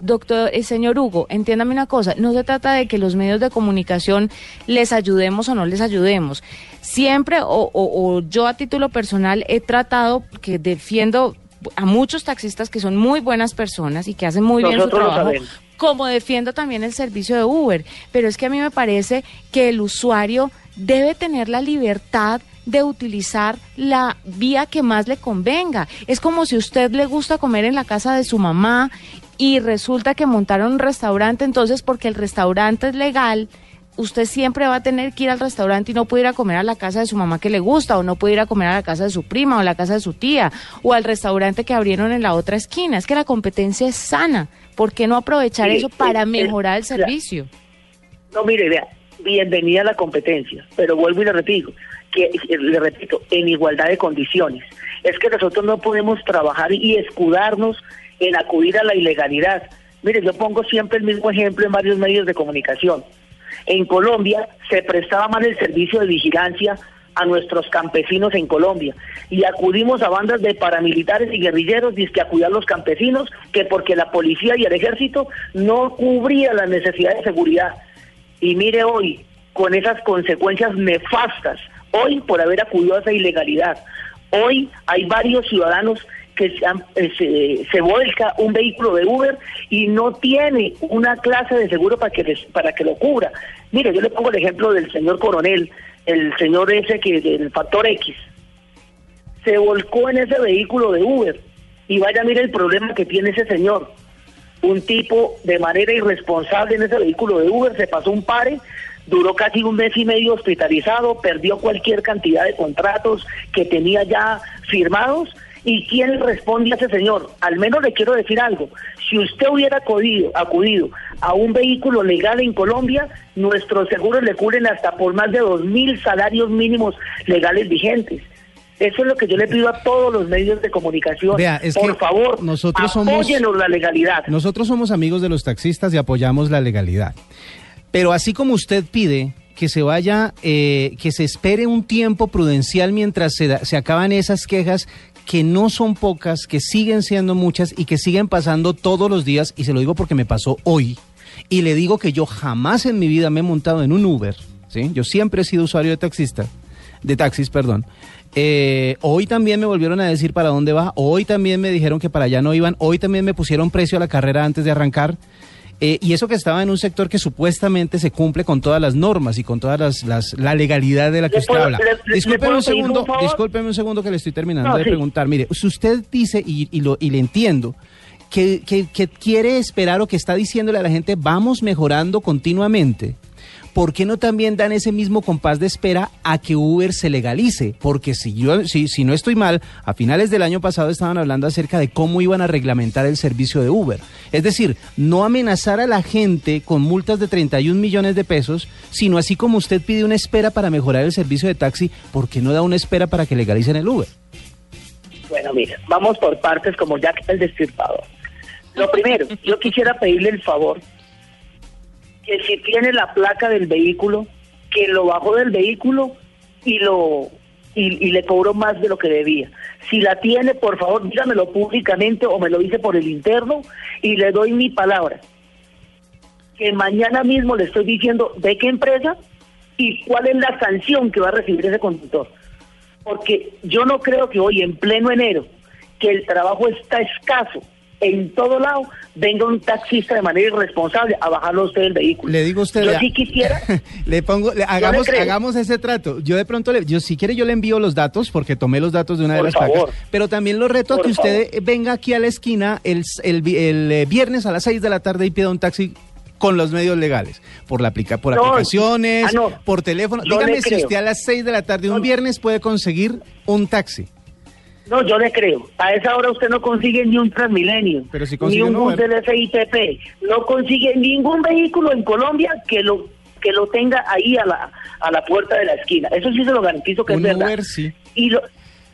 doctor, 0.02 0.50
eh, 0.52 0.64
señor 0.64 1.00
Hugo, 1.00 1.28
entiéndame 1.30 1.72
una 1.72 1.86
cosa, 1.86 2.14
no 2.18 2.34
se 2.34 2.44
trata 2.44 2.74
de 2.74 2.88
que 2.90 2.98
los 2.98 3.16
medios 3.16 3.40
de 3.40 3.50
comunicación 3.50 4.30
les 4.68 4.92
ayudemos 4.92 5.48
o 5.48 5.56
no 5.56 5.66
les 5.66 5.80
ayudemos. 5.80 6.44
Siempre, 6.82 7.40
o, 7.42 7.48
o- 7.72 7.72
o 8.18 8.20
yo 8.20 8.48
a 8.48 8.56
título 8.56 8.90
personal 8.90 9.46
he 9.48 9.62
tratado, 9.62 10.24
que 10.42 10.60
defiendo 10.60 11.38
a 11.75 11.86
muchos 11.86 12.24
taxistas 12.24 12.70
que 12.70 12.80
son 12.80 12.96
muy 12.96 13.20
buenas 13.20 13.53
personas 13.53 14.08
y 14.08 14.13
que 14.13 14.25
hacen 14.25 14.44
muy 14.44 14.63
bien 14.63 14.82
su 14.82 14.89
trabajo, 14.89 15.32
como 15.77 16.06
defiendo 16.06 16.53
también 16.53 16.84
el 16.84 16.94
servicio 16.94 17.36
de 17.36 17.44
Uber, 17.44 17.86
pero 18.12 18.27
es 18.27 18.38
que 18.38 18.46
a 18.46 18.50
mí 18.50 18.60
me 18.60 18.72
parece 18.72 19.24
que 19.51 19.70
el 19.70 19.82
usuario 19.82 20.51
debe 20.75 21.15
tener 21.15 21.50
la 21.50 21.62
libertad 21.62 22.41
de 22.65 22.84
utilizar 22.84 23.58
la 23.75 24.18
vía 24.24 24.65
que 24.65 24.84
más 24.84 25.08
le 25.08 25.18
convenga. 25.18 25.88
Es 26.08 26.20
como 26.20 26.46
si 26.46 26.58
usted 26.58 26.91
le 26.91 27.06
gusta 27.06 27.38
comer 27.38 27.65
en 27.65 27.75
la 27.75 27.84
casa 27.84 28.15
de 28.15 28.24
su 28.24 28.38
mamá 28.38 28.91
y 29.38 29.60
resulta 29.60 30.13
que 30.13 30.27
montaron 30.27 30.74
un 30.74 30.80
restaurante, 30.80 31.44
entonces 31.46 31.82
porque 31.82 32.08
el 32.08 32.13
restaurante 32.13 32.89
es 32.89 32.96
legal, 32.96 33.50
usted 33.98 34.25
siempre 34.25 34.67
va 34.67 34.75
a 34.75 34.83
tener 34.83 35.13
que 35.13 35.25
ir 35.25 35.29
al 35.29 35.39
restaurante 35.39 35.91
y 35.91 35.95
no 35.95 36.05
puede 36.05 36.24
ir 36.24 36.27
a 36.27 36.33
comer 36.33 36.57
a 36.57 36.63
la 36.63 36.75
casa 36.75 37.01
de 37.01 37.05
su 37.05 37.15
mamá 37.17 37.39
que 37.39 37.50
le 37.50 37.60
gusta, 37.60 37.98
o 37.98 38.03
no 38.03 38.15
puede 38.15 38.33
ir 38.33 38.39
a 38.39 38.45
comer 38.45 38.69
a 38.69 38.74
la 38.74 38.83
casa 38.83 39.03
de 39.03 39.10
su 39.10 39.24
prima, 39.24 39.57
o 39.57 39.60
a 39.60 39.63
la 39.63 39.75
casa 39.75 39.93
de 39.93 40.00
su 40.00 40.13
tía, 40.13 40.51
o 40.83 40.93
al 40.93 41.03
restaurante 41.03 41.63
que 41.63 41.74
abrieron 41.74 42.12
en 42.12 42.21
la 42.21 42.33
otra 42.33 42.55
esquina. 42.55 42.98
Es 42.98 43.07
que 43.07 43.15
la 43.15 43.24
competencia 43.24 43.88
es 43.88 43.95
sana. 43.95 44.48
¿Por 44.75 44.93
qué 44.93 45.07
no 45.07 45.15
aprovechar 45.15 45.69
Sí, 45.69 45.77
eso 45.77 45.89
para 45.89 46.25
mejorar 46.25 46.77
el 46.77 46.83
servicio? 46.83 47.48
No, 48.33 48.43
mire, 48.43 48.69
vea, 48.69 48.88
bienvenida 49.24 49.81
a 49.81 49.86
la 49.86 49.93
competencia, 49.95 50.65
pero 50.75 50.95
vuelvo 50.95 51.21
y 51.21 51.25
le 51.25 51.33
repito, 51.33 51.74
que 52.12 52.31
le 52.48 52.79
repito, 52.79 53.21
en 53.29 53.50
igualdad 53.50 53.88
de 53.88 53.98
condiciones. 53.98 54.63
Es 55.03 55.17
que 55.19 55.29
nosotros 55.29 55.65
no 55.65 55.77
podemos 55.77 56.24
trabajar 56.25 56.71
y 56.71 56.95
escudarnos 56.95 57.77
en 58.19 58.36
acudir 58.36 58.77
a 58.77 58.83
la 58.83 58.95
ilegalidad. 58.95 59.63
Mire, 60.03 60.21
yo 60.24 60.33
pongo 60.33 60.63
siempre 60.63 61.00
el 61.00 61.03
mismo 61.03 61.29
ejemplo 61.29 61.65
en 61.65 61.71
varios 61.71 61.98
medios 61.98 62.25
de 62.25 62.33
comunicación. 62.33 63.03
En 63.65 63.86
Colombia 63.86 64.48
se 64.70 64.82
prestaba 64.84 65.27
mal 65.27 65.46
el 65.46 65.58
servicio 65.58 66.00
de 66.00 66.08
vigilancia 66.08 66.77
a 67.15 67.25
nuestros 67.25 67.68
campesinos 67.70 68.34
en 68.34 68.48
Colombia 68.48 68.96
y 69.30 69.44
acudimos 69.44 70.01
a 70.01 70.10
bandas 70.10 70.41
de 70.41 70.56
paramilitares 70.56 71.34
y 71.34 71.39
guerrilleros 71.39 71.94
que 71.94 72.22
a 72.22 72.27
cuidar 72.27 72.51
los 72.51 72.65
campesinos 72.65 73.30
que 73.51 73.65
porque 73.65 73.96
la 73.96 74.12
policía 74.12 74.56
y 74.58 74.63
el 74.63 74.74
ejército 74.74 75.28
no 75.54 75.95
cubría 75.95 76.54
las 76.54 76.69
necesidades 76.69 77.19
de 77.19 77.24
seguridad. 77.26 77.76
Y 78.39 78.56
mire 78.56 78.84
hoy, 78.84 79.26
con 79.54 79.74
esas 79.74 80.02
consecuencias 80.04 80.74
nefastas, 80.76 81.60
hoy 81.91 82.21
por 82.21 82.41
haber 82.41 82.62
acudido 82.62 82.95
a 82.95 83.00
esa 83.00 83.12
ilegalidad, 83.12 83.78
hoy 84.32 84.69
hay 84.88 85.06
varios 85.06 85.47
ciudadanos 85.47 86.08
se, 86.49 86.65
eh, 86.95 87.12
se, 87.17 87.71
se 87.71 87.82
vuelca 87.82 88.34
un 88.38 88.54
vehículo 88.54 88.95
de 88.95 89.06
Uber 89.06 89.38
y 89.69 89.88
no 89.88 90.13
tiene 90.13 90.73
una 90.82 91.15
clase 91.17 91.56
de 91.56 91.69
seguro 91.69 91.97
para 91.97 92.12
que, 92.12 92.38
para 92.51 92.73
que 92.73 92.84
lo 92.84 92.95
cubra. 92.95 93.32
Mire, 93.71 93.93
yo 93.93 94.01
le 94.01 94.10
pongo 94.10 94.30
el 94.30 94.38
ejemplo 94.38 94.73
del 94.73 94.91
señor 94.91 95.19
coronel, 95.19 95.69
el 96.06 96.36
señor 96.38 96.71
ese 96.73 96.99
que 96.99 97.21
del 97.21 97.51
factor 97.51 97.88
X, 97.88 98.15
se 99.43 99.58
volcó 99.58 100.10
en 100.10 100.19
ese 100.19 100.39
vehículo 100.39 100.91
de 100.91 101.04
Uber 101.04 101.39
y 101.88 101.99
vaya, 101.99 102.23
mire 102.23 102.41
el 102.41 102.51
problema 102.51 102.93
que 102.93 103.06
tiene 103.06 103.32
ese 103.32 103.45
señor 103.45 103.91
un 104.62 104.82
tipo 104.82 105.36
de 105.43 105.60
manera 105.60 105.91
irresponsable 105.91 106.75
en 106.75 106.84
ese 106.84 106.97
vehículo 106.97 107.39
de 107.39 107.49
Uber, 107.49 107.75
se 107.75 107.88
pasó 107.88 108.12
un 108.12 108.23
pare, 108.23 108.60
duró 109.08 109.34
casi 109.34 109.63
un 109.63 109.75
mes 109.75 109.95
y 109.95 110.06
medio 110.06 110.36
hospitalizado, 110.36 111.19
perdió 111.19 111.58
cualquier 111.58 112.01
cantidad 112.01 112.45
de 112.45 112.56
contratos 112.56 113.25
que 113.54 113.65
tenía 113.65 114.04
ya 114.04 114.39
firmados. 114.69 115.36
¿Y 115.63 115.86
quién 115.86 116.19
responde 116.19 116.71
a 116.74 116.76
ese 116.76 116.88
señor? 116.89 117.30
Al 117.39 117.58
menos 117.58 117.84
le 117.84 117.93
quiero 117.93 118.13
decir 118.13 118.39
algo. 118.39 118.69
Si 119.10 119.19
usted 119.19 119.47
hubiera 119.52 119.78
acudido, 119.78 120.32
acudido 120.34 120.89
a 121.19 121.34
un 121.34 121.54
vehículo 121.54 122.02
legal 122.02 122.39
en 122.39 122.54
Colombia, 122.54 123.08
nuestros 123.36 123.88
seguros 123.89 124.24
le 124.24 124.34
cubren 124.34 124.65
hasta 124.65 124.91
por 124.97 125.13
más 125.13 125.32
de 125.32 125.39
dos 125.39 125.63
mil 125.63 126.02
salarios 126.02 126.50
mínimos 126.50 126.95
legales 127.28 127.69
vigentes. 127.69 128.24
Eso 128.80 129.04
es 129.04 129.08
lo 129.08 129.15
que 129.15 129.28
yo 129.28 129.38
le 129.38 129.47
pido 129.47 129.69
a 129.69 129.84
todos 129.84 130.12
los 130.12 130.28
medios 130.28 130.60
de 130.63 130.71
comunicación. 130.71 131.36
Vea, 131.38 131.58
es 131.58 131.76
por 131.76 131.93
que 131.93 132.00
favor, 132.00 132.41
nosotros 132.41 132.91
somos- 132.91 133.30
la 133.30 133.67
legalidad. 133.67 134.26
Nosotros 134.26 134.67
somos 134.67 134.89
amigos 134.89 135.21
de 135.21 135.30
los 135.30 135.43
taxistas 135.43 135.93
y 135.93 135.97
apoyamos 135.97 136.50
la 136.50 136.60
legalidad. 136.62 137.13
Pero 137.91 138.12
así 138.13 138.34
como 138.34 138.56
usted 138.56 138.84
pide 138.89 139.36
que 139.56 139.69
se 139.69 139.84
vaya, 139.84 140.34
eh, 140.41 140.95
que 141.00 141.12
se 141.12 141.24
espere 141.24 141.67
un 141.67 141.84
tiempo 141.84 142.28
prudencial 142.28 142.93
mientras 142.93 143.36
se, 143.36 143.47
da- 143.47 143.60
se 143.65 143.78
acaban 143.78 144.12
esas 144.12 144.47
quejas 144.47 144.88
que 145.25 145.43
no 145.43 145.69
son 145.69 145.95
pocas, 145.95 146.47
que 146.47 146.60
siguen 146.60 147.03
siendo 147.03 147.36
muchas 147.36 147.73
y 147.77 147.86
que 147.86 147.97
siguen 147.97 148.27
pasando 148.27 148.73
todos 148.73 149.10
los 149.10 149.25
días, 149.25 149.53
y 149.55 149.63
se 149.63 149.73
lo 149.73 149.79
digo 149.79 149.95
porque 149.95 150.15
me 150.15 150.25
pasó 150.25 150.57
hoy, 150.63 150.97
y 151.49 151.62
le 151.62 151.75
digo 151.75 151.97
que 151.97 152.13
yo 152.13 152.25
jamás 152.25 152.86
en 152.86 152.99
mi 152.99 153.07
vida 153.07 153.29
me 153.29 153.41
he 153.41 153.43
montado 153.43 153.84
en 153.84 153.91
un 153.91 154.05
Uber, 154.05 154.36
¿sí? 154.67 154.91
Yo 154.93 155.03
siempre 155.03 155.41
he 155.41 155.45
sido 155.45 155.63
usuario 155.63 155.91
de 155.91 155.97
taxista, 155.97 156.45
de 157.03 157.15
taxis, 157.15 157.49
perdón. 157.49 157.86
Eh, 158.34 158.95
hoy 159.01 159.27
también 159.27 159.60
me 159.60 159.65
volvieron 159.65 159.99
a 159.99 160.05
decir 160.05 160.31
para 160.31 160.49
dónde 160.49 160.71
va, 160.71 160.93
hoy 160.95 161.25
también 161.25 161.60
me 161.60 161.69
dijeron 161.69 161.99
que 161.99 162.10
para 162.10 162.25
allá 162.25 162.41
no 162.41 162.53
iban, 162.53 162.75
hoy 162.79 162.97
también 162.97 163.25
me 163.25 163.34
pusieron 163.34 163.69
precio 163.71 163.97
a 163.97 163.99
la 163.99 164.07
carrera 164.07 164.45
antes 164.45 164.63
de 164.63 164.71
arrancar. 164.71 165.17
Eh, 165.84 165.98
y 166.00 166.13
eso 166.13 166.28
que 166.28 166.36
estaba 166.36 166.62
en 166.62 166.70
un 166.70 166.78
sector 166.78 167.10
que 167.10 167.17
supuestamente 167.17 167.98
se 167.98 168.12
cumple 168.12 168.46
con 168.46 168.62
todas 168.62 168.80
las 168.80 168.94
normas 168.94 169.39
y 169.39 169.44
con 169.44 169.60
todas 169.60 169.80
las, 169.80 170.04
las- 170.04 170.34
la 170.38 170.54
legalidad 170.54 171.12
de 171.12 171.22
la 171.22 171.30
que 171.30 171.38
¿Le 171.38 171.39
usted 171.39 171.54
puedo- 171.54 171.63
habla. 171.63 171.80
le- 172.06 172.13
Discúlpeme 172.13 172.56
un 172.56 172.62
segundo, 172.62 173.06
discúlpeme 173.20 173.67
un 173.67 173.74
segundo 173.74 174.04
que 174.04 174.12
le 174.12 174.17
estoy 174.17 174.32
terminando 174.32 174.70
No, 174.70 174.78
de 174.78 174.84
sí. 174.84 174.89
preguntar. 174.91 175.28
Mire, 175.28 175.48
si 175.52 175.65
usted 175.65 176.04
dice 176.12 176.44
y, 176.46 176.67
y 176.72 176.82
lo, 176.82 176.98
y 177.00 177.10
le 177.10 177.17
entiendo 177.17 177.76
que, 178.30 178.62
que- 178.63 178.86
que 178.94 179.08
quiere 179.08 179.58
esperar 179.58 180.02
o 180.02 180.08
que 180.08 180.15
está 180.17 180.36
diciéndole 180.36 180.78
a 180.78 180.84
la 180.84 180.89
gente 180.91 181.15
vamos 181.17 181.63
mejorando 181.63 182.22
continuamente. 182.22 183.15
¿Por 183.73 183.93
qué 183.93 184.05
no 184.05 184.17
también 184.17 184.57
dan 184.57 184.73
ese 184.73 184.91
mismo 184.91 185.21
compás 185.21 185.60
de 185.60 185.67
espera 185.67 186.10
a 186.23 186.39
que 186.39 186.55
Uber 186.55 186.93
se 186.93 187.10
legalice? 187.10 187.73
Porque 187.79 188.13
si 188.15 188.34
yo, 188.34 188.65
si, 188.65 188.88
si 188.89 189.05
no 189.05 189.13
estoy 189.13 189.36
mal, 189.36 189.62
a 189.86 189.93
finales 189.93 190.29
del 190.29 190.41
año 190.41 190.60
pasado 190.60 190.89
estaban 190.89 191.17
hablando 191.17 191.47
acerca 191.47 191.79
de 191.79 191.89
cómo 191.89 192.21
iban 192.21 192.41
a 192.41 192.47
reglamentar 192.47 193.05
el 193.05 193.15
servicio 193.15 193.62
de 193.62 193.69
Uber. 193.69 193.99
Es 194.34 194.43
decir, 194.43 194.75
no 194.97 195.23
amenazar 195.23 195.79
a 195.79 195.88
la 195.88 196.03
gente 196.03 196.62
con 196.62 196.81
multas 196.81 197.19
de 197.19 197.27
31 197.27 197.79
millones 197.79 198.15
de 198.15 198.25
pesos, 198.25 198.67
sino 198.89 199.17
así 199.17 199.38
como 199.38 199.57
usted 199.57 199.81
pide 199.81 200.03
una 200.03 200.15
espera 200.15 200.51
para 200.51 200.69
mejorar 200.69 201.05
el 201.05 201.13
servicio 201.13 201.47
de 201.47 201.55
taxi, 201.55 201.91
¿por 202.12 202.27
qué 202.27 202.41
no 202.41 202.51
da 202.51 202.62
una 202.62 202.75
espera 202.75 203.07
para 203.07 203.25
que 203.25 203.36
legalicen 203.36 203.77
el 203.77 203.88
Uber? 203.88 204.07
Bueno, 205.29 205.53
mira, 205.53 205.77
vamos 205.88 206.17
por 206.17 206.38
partes 206.41 206.75
como 206.75 206.97
Jack 206.97 207.23
el 207.29 207.39
Destripador. 207.39 208.03
Lo 208.75 208.91
primero, 208.91 209.27
yo 209.43 209.57
quisiera 209.60 209.97
pedirle 209.97 210.29
el 210.29 210.41
favor 210.41 210.81
que 212.25 212.39
si 212.43 212.57
tiene 212.57 212.93
la 212.93 213.13
placa 213.13 213.49
del 213.49 213.67
vehículo, 213.67 214.27
que 214.69 214.88
lo 214.88 215.05
bajó 215.05 215.36
del 215.36 215.51
vehículo 215.51 216.15
y 216.63 216.79
lo 216.79 217.29
y, 217.73 218.12
le 218.12 218.25
cobró 218.25 218.53
más 218.53 218.79
de 218.81 218.89
lo 218.89 218.97
que 218.97 219.10
debía. 219.10 219.49
Si 219.89 220.01
la 220.01 220.19
tiene, 220.19 220.55
por 220.55 220.77
favor, 220.77 221.07
dígamelo 221.10 221.51
públicamente 221.51 222.25
o 222.25 222.38
me 222.38 222.49
lo 222.49 222.60
dice 222.60 222.79
por 222.79 222.95
el 222.95 223.07
interno 223.07 223.62
y 224.01 224.17
le 224.17 224.31
doy 224.31 224.51
mi 224.51 224.69
palabra. 224.69 225.21
Que 226.57 226.73
mañana 226.73 227.23
mismo 227.23 227.55
le 227.55 227.63
estoy 227.63 227.86
diciendo 227.86 228.34
de 228.38 228.57
qué 228.57 228.67
empresa 228.67 229.15
y 229.77 230.03
cuál 230.03 230.27
es 230.27 230.36
la 230.36 230.60
sanción 230.60 231.12
que 231.12 231.21
va 231.21 231.29
a 231.29 231.31
recibir 231.31 231.65
ese 231.65 231.79
conductor 231.79 232.27
porque 233.03 233.53
yo 233.63 233.86
no 233.86 233.99
creo 233.99 234.29
que 234.29 234.39
hoy 234.39 234.62
en 234.62 234.75
pleno 234.75 235.12
enero, 235.12 235.45
que 235.99 236.10
el 236.10 236.25
trabajo 236.25 236.67
está 236.67 236.99
escaso 236.99 237.62
en 238.02 238.34
todo 238.36 238.60
lado 238.60 238.82
venga 239.16 239.46
un 239.46 239.60
taxista 239.60 240.16
de 240.16 240.22
manera 240.22 240.48
irresponsable 240.48 241.16
a 241.22 241.30
bajarlo 241.30 241.62
a 241.62 241.66
usted 241.66 241.82
del 241.82 241.94
vehículo. 241.94 242.32
Le 242.32 242.44
digo 242.44 242.62
a 242.62 242.64
usted, 242.64 242.84
Yo 242.84 243.00
sí 243.00 243.12
quisiera... 243.14 243.62
le 244.06 244.24
pongo, 244.24 244.54
le- 244.54 244.64
hagamos, 244.64 245.08
hagamos 245.10 245.56
ese 245.56 245.78
trato. 245.78 246.20
Yo 246.20 246.36
de 246.36 246.46
pronto, 246.46 246.74
le, 246.74 246.86
yo 246.86 247.00
si 247.00 247.16
quiere 247.18 247.36
yo 247.36 247.46
le 247.46 247.54
envío 247.54 247.80
los 247.80 247.96
datos 247.96 248.32
porque 248.32 248.56
tomé 248.56 248.80
los 248.80 248.92
datos 248.92 249.20
de 249.20 249.26
una 249.26 249.36
de 249.36 249.44
las 249.44 249.54
favor. 249.54 249.86
placas. 249.86 250.08
Pero 250.12 250.28
también 250.28 250.60
lo 250.60 250.68
reto 250.68 250.96
a 250.96 251.02
que 251.02 251.10
usted 251.12 251.50
venga 251.62 251.92
aquí 251.94 252.14
a 252.14 252.20
la 252.20 252.28
esquina 252.28 252.82
el, 252.84 253.04
el 253.24 253.48
el, 253.48 253.92
eh, 253.92 254.06
viernes 254.08 254.46
a 254.46 254.52
las 254.52 254.64
6 254.64 254.82
de 254.82 254.90
la 254.90 255.00
tarde 255.02 255.26
y 255.26 255.32
pida 255.32 255.50
un 255.50 255.60
taxi 255.60 255.94
con 256.38 256.58
los 256.58 256.72
medios 256.72 256.98
legales, 256.98 257.40
por 257.68 257.82
la 257.82 257.90
aplica, 257.90 258.18
por 258.18 258.36
No, 258.36 258.46
aplicaciones, 258.46 259.26
ah, 259.28 259.32
no. 259.32 259.52
por 259.64 259.84
teléfono. 259.84 260.24
Yo 260.24 260.40
Dígame 260.40 260.56
si 260.62 260.70
creo. 260.70 260.80
usted 260.80 260.96
a 260.96 261.02
las 261.04 261.24
6 261.24 261.46
de 261.46 261.52
la 261.52 261.62
tarde 261.62 261.90
un 261.92 261.98
No. 261.98 262.02
viernes 262.02 262.40
puede 262.40 262.60
conseguir 262.60 263.20
un 263.46 263.68
taxi. 263.68 264.08
No, 264.91 265.01
yo 265.08 265.17
le 265.17 265.32
creo. 265.32 265.69
A 265.77 265.93
esa 265.93 266.17
hora 266.17 266.30
usted 266.30 266.49
no 266.49 266.62
consigue 266.62 267.06
ni 267.06 267.17
un 267.17 267.32
Transmilenio, 267.32 268.04
Pero 268.12 268.25
si 268.25 268.34
ni 268.34 268.38
consigue 268.38 268.63
un 268.63 268.75
un 268.75 268.84
bus 268.84 268.97
del 268.97 269.23
FIPP. 269.23 270.01
No 270.30 270.45
consigue 270.45 270.93
ningún 270.97 271.41
vehículo 271.41 271.93
en 271.93 272.04
Colombia 272.04 272.62
que 272.67 272.84
lo 272.84 273.08
que 273.41 273.54
lo 273.54 273.65
tenga 273.67 274.04
ahí 274.08 274.36
a 274.36 274.45
la 274.45 274.69
a 274.99 275.10
la 275.10 275.23
puerta 275.23 275.58
de 275.58 275.65
la 275.65 275.73
esquina. 275.75 276.10
Eso 276.10 276.30
sí 276.34 276.43
se 276.43 276.51
lo 276.51 276.62
garantizo 276.62 277.06
que 277.06 277.13
Un 277.13 277.25
es 277.25 277.38
verdad. 277.38 277.47
Uber, 277.47 277.63
sí. 277.63 277.93
Y 278.15 278.32
lo 278.32 278.41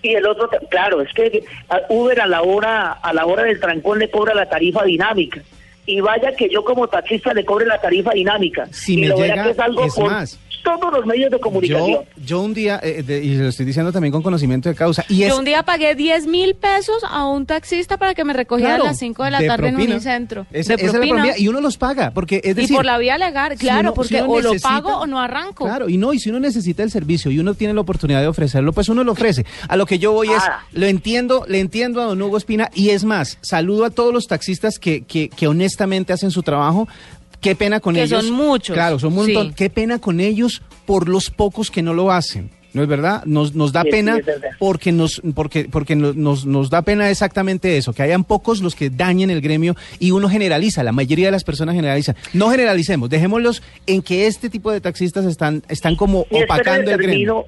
y 0.04 0.14
el 0.14 0.28
otro, 0.28 0.48
claro, 0.70 1.02
es 1.02 1.12
que 1.14 1.44
Uber 1.90 2.22
a 2.22 2.28
la 2.28 2.44
hora 2.44 2.92
a 2.92 3.12
la 3.12 3.26
hora 3.26 3.44
del 3.44 3.60
trancón 3.60 3.98
le 3.98 4.12
cobra 4.12 4.36
la 4.36 4.48
tarifa 4.48 4.84
dinámica. 4.84 5.42
Y 5.88 6.00
vaya 6.00 6.32
que 6.36 6.48
yo 6.50 6.64
como 6.64 6.88
taxista 6.88 7.34
le 7.34 7.44
cobre 7.44 7.66
la 7.66 7.82
tarifa 7.82 8.12
dinámica. 8.12 8.68
Si 8.72 8.94
y 8.94 9.02
me 9.02 9.08
lo 9.08 9.18
llega, 9.18 9.46
que 9.46 9.50
es 9.50 9.60
algo 9.60 9.84
es 9.86 9.96
por 9.96 10.12
más. 10.12 10.40
Todos 10.80 10.94
los 10.94 11.06
medios 11.06 11.32
de 11.32 11.40
comunicación. 11.40 11.88
Yo, 11.92 12.04
yo 12.26 12.42
un 12.42 12.54
día, 12.54 12.80
eh, 12.84 13.04
de- 13.04 13.24
y 13.24 13.36
lo 13.36 13.48
estoy 13.50 13.66
diciendo 13.66 13.92
también 13.92 14.12
con 14.12 14.22
conocimiento 14.22 14.70
de 14.70 14.76
causa, 14.76 15.06
y 15.10 15.24
es 15.24 15.30
Yo 15.30 15.40
un 15.40 15.46
día 15.46 15.64
pagué 15.64 15.96
10 15.96 16.28
mil 16.28 16.56
pesos 16.56 17.04
a 17.10 17.26
un 17.26 17.46
taxista 17.46 17.98
para 17.98 18.14
que 18.14 18.24
me 18.24 18.34
recogiera 18.34 18.72
Claro, 18.76 18.84
a 18.84 18.88
las 18.88 18.98
5 19.00 19.24
de 19.24 19.32
la 19.32 19.46
tarde 19.46 19.70
en. 19.70 19.76
Unicentro. 19.76 20.46
Esa- 20.52 20.76
de 20.76 20.82
esa 20.84 20.86
es 20.88 20.94
la 20.94 21.00
propina. 21.00 21.16
propina, 21.24 21.38
y 21.38 21.48
uno 21.48 21.62
los 21.62 21.78
paga, 21.78 22.12
porque 22.12 22.42
es 22.44 22.52
y 22.52 22.54
decir, 22.54 22.76
por 22.76 22.86
la 22.86 22.98
vía 22.98 23.18
legal, 23.18 23.52
si 23.54 23.58
claro, 23.60 23.80
uno- 23.82 23.94
porque 23.94 24.16
si 24.16 24.22
o 24.22 24.40
lo 24.42 24.54
pago 24.62 24.98
o 24.98 25.08
no 25.08 25.20
arranco. 25.20 25.66
Claro, 25.66 25.88
y 25.90 25.98
no, 25.98 26.14
y 26.14 26.20
si 26.20 26.30
uno 26.30 26.40
necesita 26.40 26.84
el 26.84 26.92
servicio 26.92 27.32
y 27.32 27.40
uno 27.40 27.54
tiene 27.54 27.74
la 27.74 27.82
oportunidad 27.82 28.22
de 28.22 28.28
ofrecerlo, 28.28 28.74
pues 28.74 28.90
uno 28.90 29.04
lo 29.04 29.12
ofrece. 29.14 29.46
A 29.68 29.76
lo 29.78 29.86
que 29.86 30.00
yo 30.00 30.12
voy 30.12 30.30
es, 30.30 30.44
Ah. 30.44 30.66
lo 30.74 30.86
entiendo, 30.86 31.46
le 31.48 31.60
entiendo 31.60 32.02
a 32.02 32.06
don 32.06 32.22
Hugo 32.22 32.38
Espina, 32.38 32.70
y 32.74 32.90
es 32.90 33.04
más, 33.04 33.38
saludo 33.42 33.86
a 33.86 33.90
todos 33.90 34.14
los 34.14 34.28
taxistas 34.28 34.80
que, 34.80 35.02
que, 35.04 35.30
que 35.30 35.48
honestamente 35.48 36.14
hacen 36.14 36.32
su 36.32 36.44
trabajo. 36.44 36.88
Qué 37.42 37.56
pena 37.56 37.80
con 37.80 37.96
Que 37.96 38.04
ellos. 38.04 38.26
son 38.26 38.36
muchos. 38.36 38.74
Claro, 38.74 39.00
son 39.00 39.10
un 39.12 39.16
montón. 39.26 39.48
Sí. 39.50 39.54
Qué 39.56 39.70
pena 39.70 40.00
con 40.00 40.20
ellos 40.20 40.62
por 40.86 41.08
los 41.08 41.30
pocos 41.30 41.70
que 41.72 41.82
no 41.82 41.94
lo 41.94 42.12
hacen. 42.12 42.50
¿No 42.74 42.84
es 42.84 42.90
verdad? 42.90 43.24
Nos, 43.26 43.56
nos 43.56 43.72
da 43.72 43.82
Sí, 43.84 43.90
pena 43.90 44.20
porque 44.60 44.92
nos 44.92 45.22
porque 45.34 45.68
porque 45.72 45.96
no- 45.96 46.14
nos, 46.14 46.46
nos 46.46 46.70
da 46.70 46.84
pena 46.84 47.10
exactamente 47.10 47.76
eso, 47.78 47.92
que 47.94 48.04
hayan 48.04 48.24
pocos 48.24 48.62
los 48.62 48.76
que 48.76 48.90
dañen 48.92 49.32
el 49.32 49.42
gremio 49.42 49.76
y 50.00 50.12
uno 50.12 50.30
generaliza, 50.30 50.84
la 50.84 50.92
mayoría 50.92 51.28
de 51.28 51.32
las 51.32 51.44
personas 51.44 51.74
generalizan. 51.74 52.16
No 52.34 52.50
generalicemos, 52.52 53.10
dejémoslos 53.10 53.64
en 53.88 54.02
que 54.04 54.28
este 54.28 54.50
tipo 54.50 54.72
de 54.72 54.82
taxistas 54.82 55.26
están 55.26 55.64
están 55.70 55.96
como 55.96 56.28
Y 56.30 56.44
opacando 56.44 56.92
el 56.92 56.98
gremio. 56.98 57.46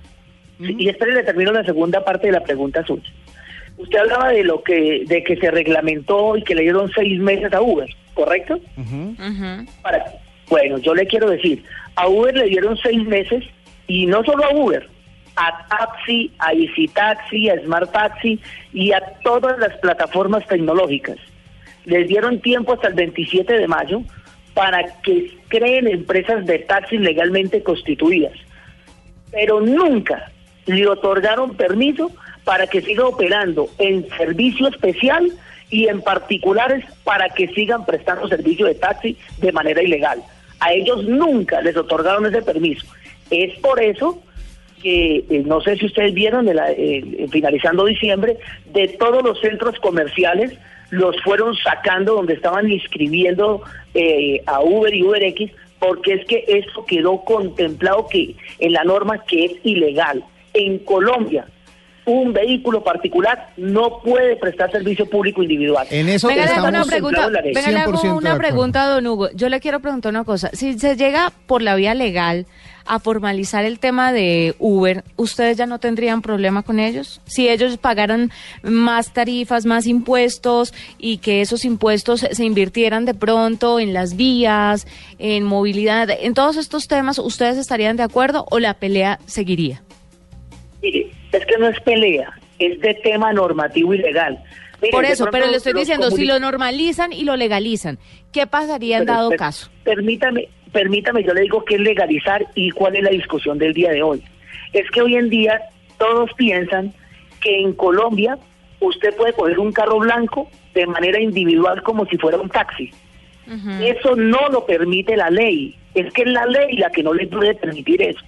termino, 0.58 0.67
sí, 0.67 0.75
y 0.80 0.89
espere, 0.89 1.13
le 1.13 1.23
termino 1.23 1.52
la 1.52 1.63
segunda 1.63 2.04
parte 2.04 2.28
de 2.28 2.34
la 2.34 2.41
pregunta 2.43 2.84
suya. 2.88 3.04
Usted 3.79 3.97
hablaba 3.97 4.29
de 4.29 4.43
lo 4.43 4.61
que 4.61 5.03
de 5.07 5.23
que 5.23 5.37
se 5.37 5.49
reglamentó 5.49 6.35
y 6.35 6.43
que 6.43 6.53
le 6.53 6.63
dieron 6.63 6.91
seis 6.91 7.17
meses 7.19 7.53
a 7.53 7.61
Uber, 7.61 7.89
¿correcto? 8.13 8.59
Para, 9.81 10.05
bueno, 10.49 10.77
yo 10.79 10.93
le 10.93 11.07
quiero 11.07 11.29
decir, 11.29 11.63
a 11.95 12.07
Uber 12.07 12.35
le 12.35 12.47
dieron 12.47 12.77
seis 12.77 13.01
meses 13.05 13.45
y 13.87 14.05
no 14.05 14.21
solo 14.25 14.43
a 14.43 14.53
Uber, 14.53 14.85
a 15.37 15.65
Taxi, 15.67 16.29
a 16.39 16.51
Easy 16.53 16.89
Taxi, 16.89 17.49
a 17.49 17.61
Smart 17.63 17.89
Taxi 17.91 18.39
y 18.73 18.91
a 18.91 18.99
todas 19.23 19.57
las 19.59 19.75
plataformas 19.77 20.45
tecnológicas. 20.47 21.17
Les 21.85 22.05
dieron 22.09 22.41
tiempo 22.41 22.73
hasta 22.73 22.89
el 22.89 22.95
27 22.95 23.53
de 23.53 23.67
mayo 23.67 24.01
para 24.53 24.83
que 25.03 25.37
creen 25.47 25.87
empresas 25.87 26.45
de 26.45 26.59
taxi 26.59 26.97
legalmente 26.97 27.63
constituidas. 27.63 28.33
Pero 29.31 29.61
nunca 29.61 30.29
le 30.65 30.85
otorgaron 30.85 31.55
permiso 31.55 32.11
para 32.49 32.65
que 32.65 32.81
siga 32.81 33.05
operando 33.05 33.69
en 33.77 34.09
servicio 34.17 34.67
especial 34.69 35.31
y 35.69 35.88
en 35.88 36.01
particulares 36.01 36.83
para 37.03 37.29
que 37.29 37.47
sigan 37.49 37.85
prestando 37.85 38.27
servicio 38.27 38.65
de 38.65 38.73
taxi 38.73 39.15
de 39.38 39.51
manera 39.51 39.83
ilegal. 39.83 40.19
A 40.59 40.73
ellos 40.73 41.03
nunca 41.05 41.62
les 41.62 41.77
otorgaron 41.77 42.25
ese 42.25 42.41
permiso. 42.41 42.88
Es 43.29 43.53
por 43.59 43.79
eso 43.79 44.23
que 44.81 45.17
eh, 45.29 45.43
no 45.45 45.62
sé 45.62 45.77
si 45.77 45.85
ustedes 45.85 46.12
vieron 46.15 46.47
de 46.47 46.55
la- 46.55 46.71
eh, 46.71 47.27
finalizando 47.31 47.85
diciembre 47.85 48.38
de 48.73 48.88
todos 48.88 49.21
los 49.23 49.39
centros 49.41 49.75
comerciales 49.79 50.53
los 50.89 51.21
fueron 51.21 51.55
sacando 51.55 52.15
donde 52.15 52.33
estaban 52.33 52.71
inscribiendo 52.71 53.62
eh, 53.93 54.41
a 54.47 54.62
Uber 54.62 54.91
y 54.91 55.03
UberX 55.03 55.51
porque 55.77 56.13
es 56.15 56.25
que 56.25 56.45
eso 56.47 56.83
quedó 56.88 57.23
contemplado 57.23 58.07
que 58.07 58.33
en 58.57 58.73
la 58.73 58.83
norma 58.83 59.23
que 59.25 59.45
es 59.45 59.51
ilegal 59.63 60.23
en 60.55 60.79
Colombia 60.79 61.45
un 62.10 62.34
vehículo 62.34 62.84
particular 62.84 63.54
no 63.58 64.02
puede 64.04 64.36
prestar 64.36 64.72
servicio 64.72 65.06
público 65.10 65.41
individual 65.43 65.88
En 65.89 66.10
eso 66.10 66.28
Venga, 66.28 66.45
le 66.45 66.52
hago 66.52 66.67
estamos 66.67 66.88
una 66.88 66.91
pregunta, 66.91 67.26
en 67.26 67.34
la 67.34 67.41
ley. 67.41 67.54
venga, 67.54 67.72
le 67.72 67.80
hago 67.80 67.91
100% 67.93 68.02
de 68.02 68.10
una 68.17 68.38
pregunta, 68.38 68.86
don 68.88 69.08
Hugo. 69.08 69.30
Yo 69.34 69.50
le 69.50 69.60
quiero 69.60 69.80
preguntar 69.80 70.12
una 70.12 70.24
cosa. 70.24 70.50
Si 70.54 70.78
se 70.80 70.95
llega 70.95 71.32
por 71.45 71.62
la 71.62 71.76
vía 71.76 71.93
legal 71.93 72.45
a 72.86 73.00
formalizar 73.00 73.65
el 73.65 73.78
tema 73.78 74.12
de 74.12 74.56
Uber, 74.58 75.04
¿ustedes 75.15 75.58
ya 75.58 75.67
no 75.67 75.78
tendrían 75.80 76.24
problema 76.24 76.63
con 76.63 76.80
ellos? 76.80 77.22
Si 77.26 77.48
ellos 77.48 77.78
pagaran 77.78 78.32
más 78.63 79.13
tarifas, 79.13 79.65
más 79.67 79.86
impuestos 79.86 80.74
y 80.98 81.17
que 81.17 81.41
esos 81.41 81.65
impuestos 81.65 82.22
se 82.32 82.43
invirtieran 82.43 83.06
de 83.06 83.13
pronto 83.13 83.80
en 83.80 83.93
las 83.93 84.15
vías, 84.15 84.88
en 85.19 85.43
movilidad, 85.43 86.10
en 86.10 86.34
todos 86.34 86.58
estos 86.58 86.88
temas, 86.88 87.19
¿ustedes 87.19 87.58
estarían 87.58 87.95
de 87.95 88.04
acuerdo 88.04 88.45
o 88.50 88.58
la 88.58 88.74
pelea 88.74 89.19
seguiría? 89.28 89.84
Mire, 90.81 91.11
es 91.31 91.45
que 91.45 91.57
no 91.57 91.67
es 91.67 91.79
pelea, 91.81 92.31
es 92.59 92.79
de 92.79 92.93
tema 92.95 93.33
normativo 93.33 93.93
y 93.93 93.99
legal. 93.99 94.39
Mire, 94.81 94.91
Por 94.93 95.05
eso, 95.05 95.27
pero 95.31 95.47
le 95.47 95.57
estoy 95.57 95.73
diciendo, 95.73 96.09
si 96.09 96.25
lo 96.25 96.39
normalizan 96.39 97.11
y 97.11 97.23
lo 97.25 97.35
legalizan, 97.35 97.99
¿qué 98.31 98.47
pasaría 98.47 98.97
en 98.97 99.03
Pero, 99.05 99.13
dado 99.13 99.29
per- 99.29 99.39
caso? 99.39 99.69
Permítame, 99.83 100.47
permítame, 100.71 101.23
yo 101.23 101.33
le 101.33 101.41
digo 101.41 101.65
qué 101.65 101.75
es 101.75 101.81
legalizar 101.81 102.45
y 102.55 102.71
cuál 102.71 102.95
es 102.95 103.03
la 103.03 103.09
discusión 103.09 103.57
del 103.57 103.73
día 103.73 103.91
de 103.91 104.01
hoy. 104.01 104.23
Es 104.71 104.89
que 104.91 105.01
hoy 105.01 105.15
en 105.15 105.29
día 105.29 105.59
todos 105.97 106.31
piensan 106.37 106.93
que 107.41 107.59
en 107.59 107.73
Colombia 107.73 108.37
usted 108.79 109.13
puede 109.15 109.33
coger 109.33 109.59
un 109.59 109.73
carro 109.73 109.99
blanco 109.99 110.49
de 110.73 110.87
manera 110.87 111.19
individual 111.19 111.83
como 111.83 112.05
si 112.05 112.17
fuera 112.17 112.37
un 112.37 112.49
taxi. 112.49 112.91
Eso 113.81 114.15
no 114.15 114.47
lo 114.49 114.65
permite 114.65 115.17
la 115.17 115.29
ley. 115.31 115.75
Es 115.95 116.13
que 116.13 116.21
es 116.21 116.27
la 116.29 116.45
ley 116.45 116.77
la 116.77 116.91
que 116.91 117.01
no 117.01 117.13
le 117.13 117.25
puede 117.27 117.55
permitir 117.55 118.01
eso. 118.01 118.19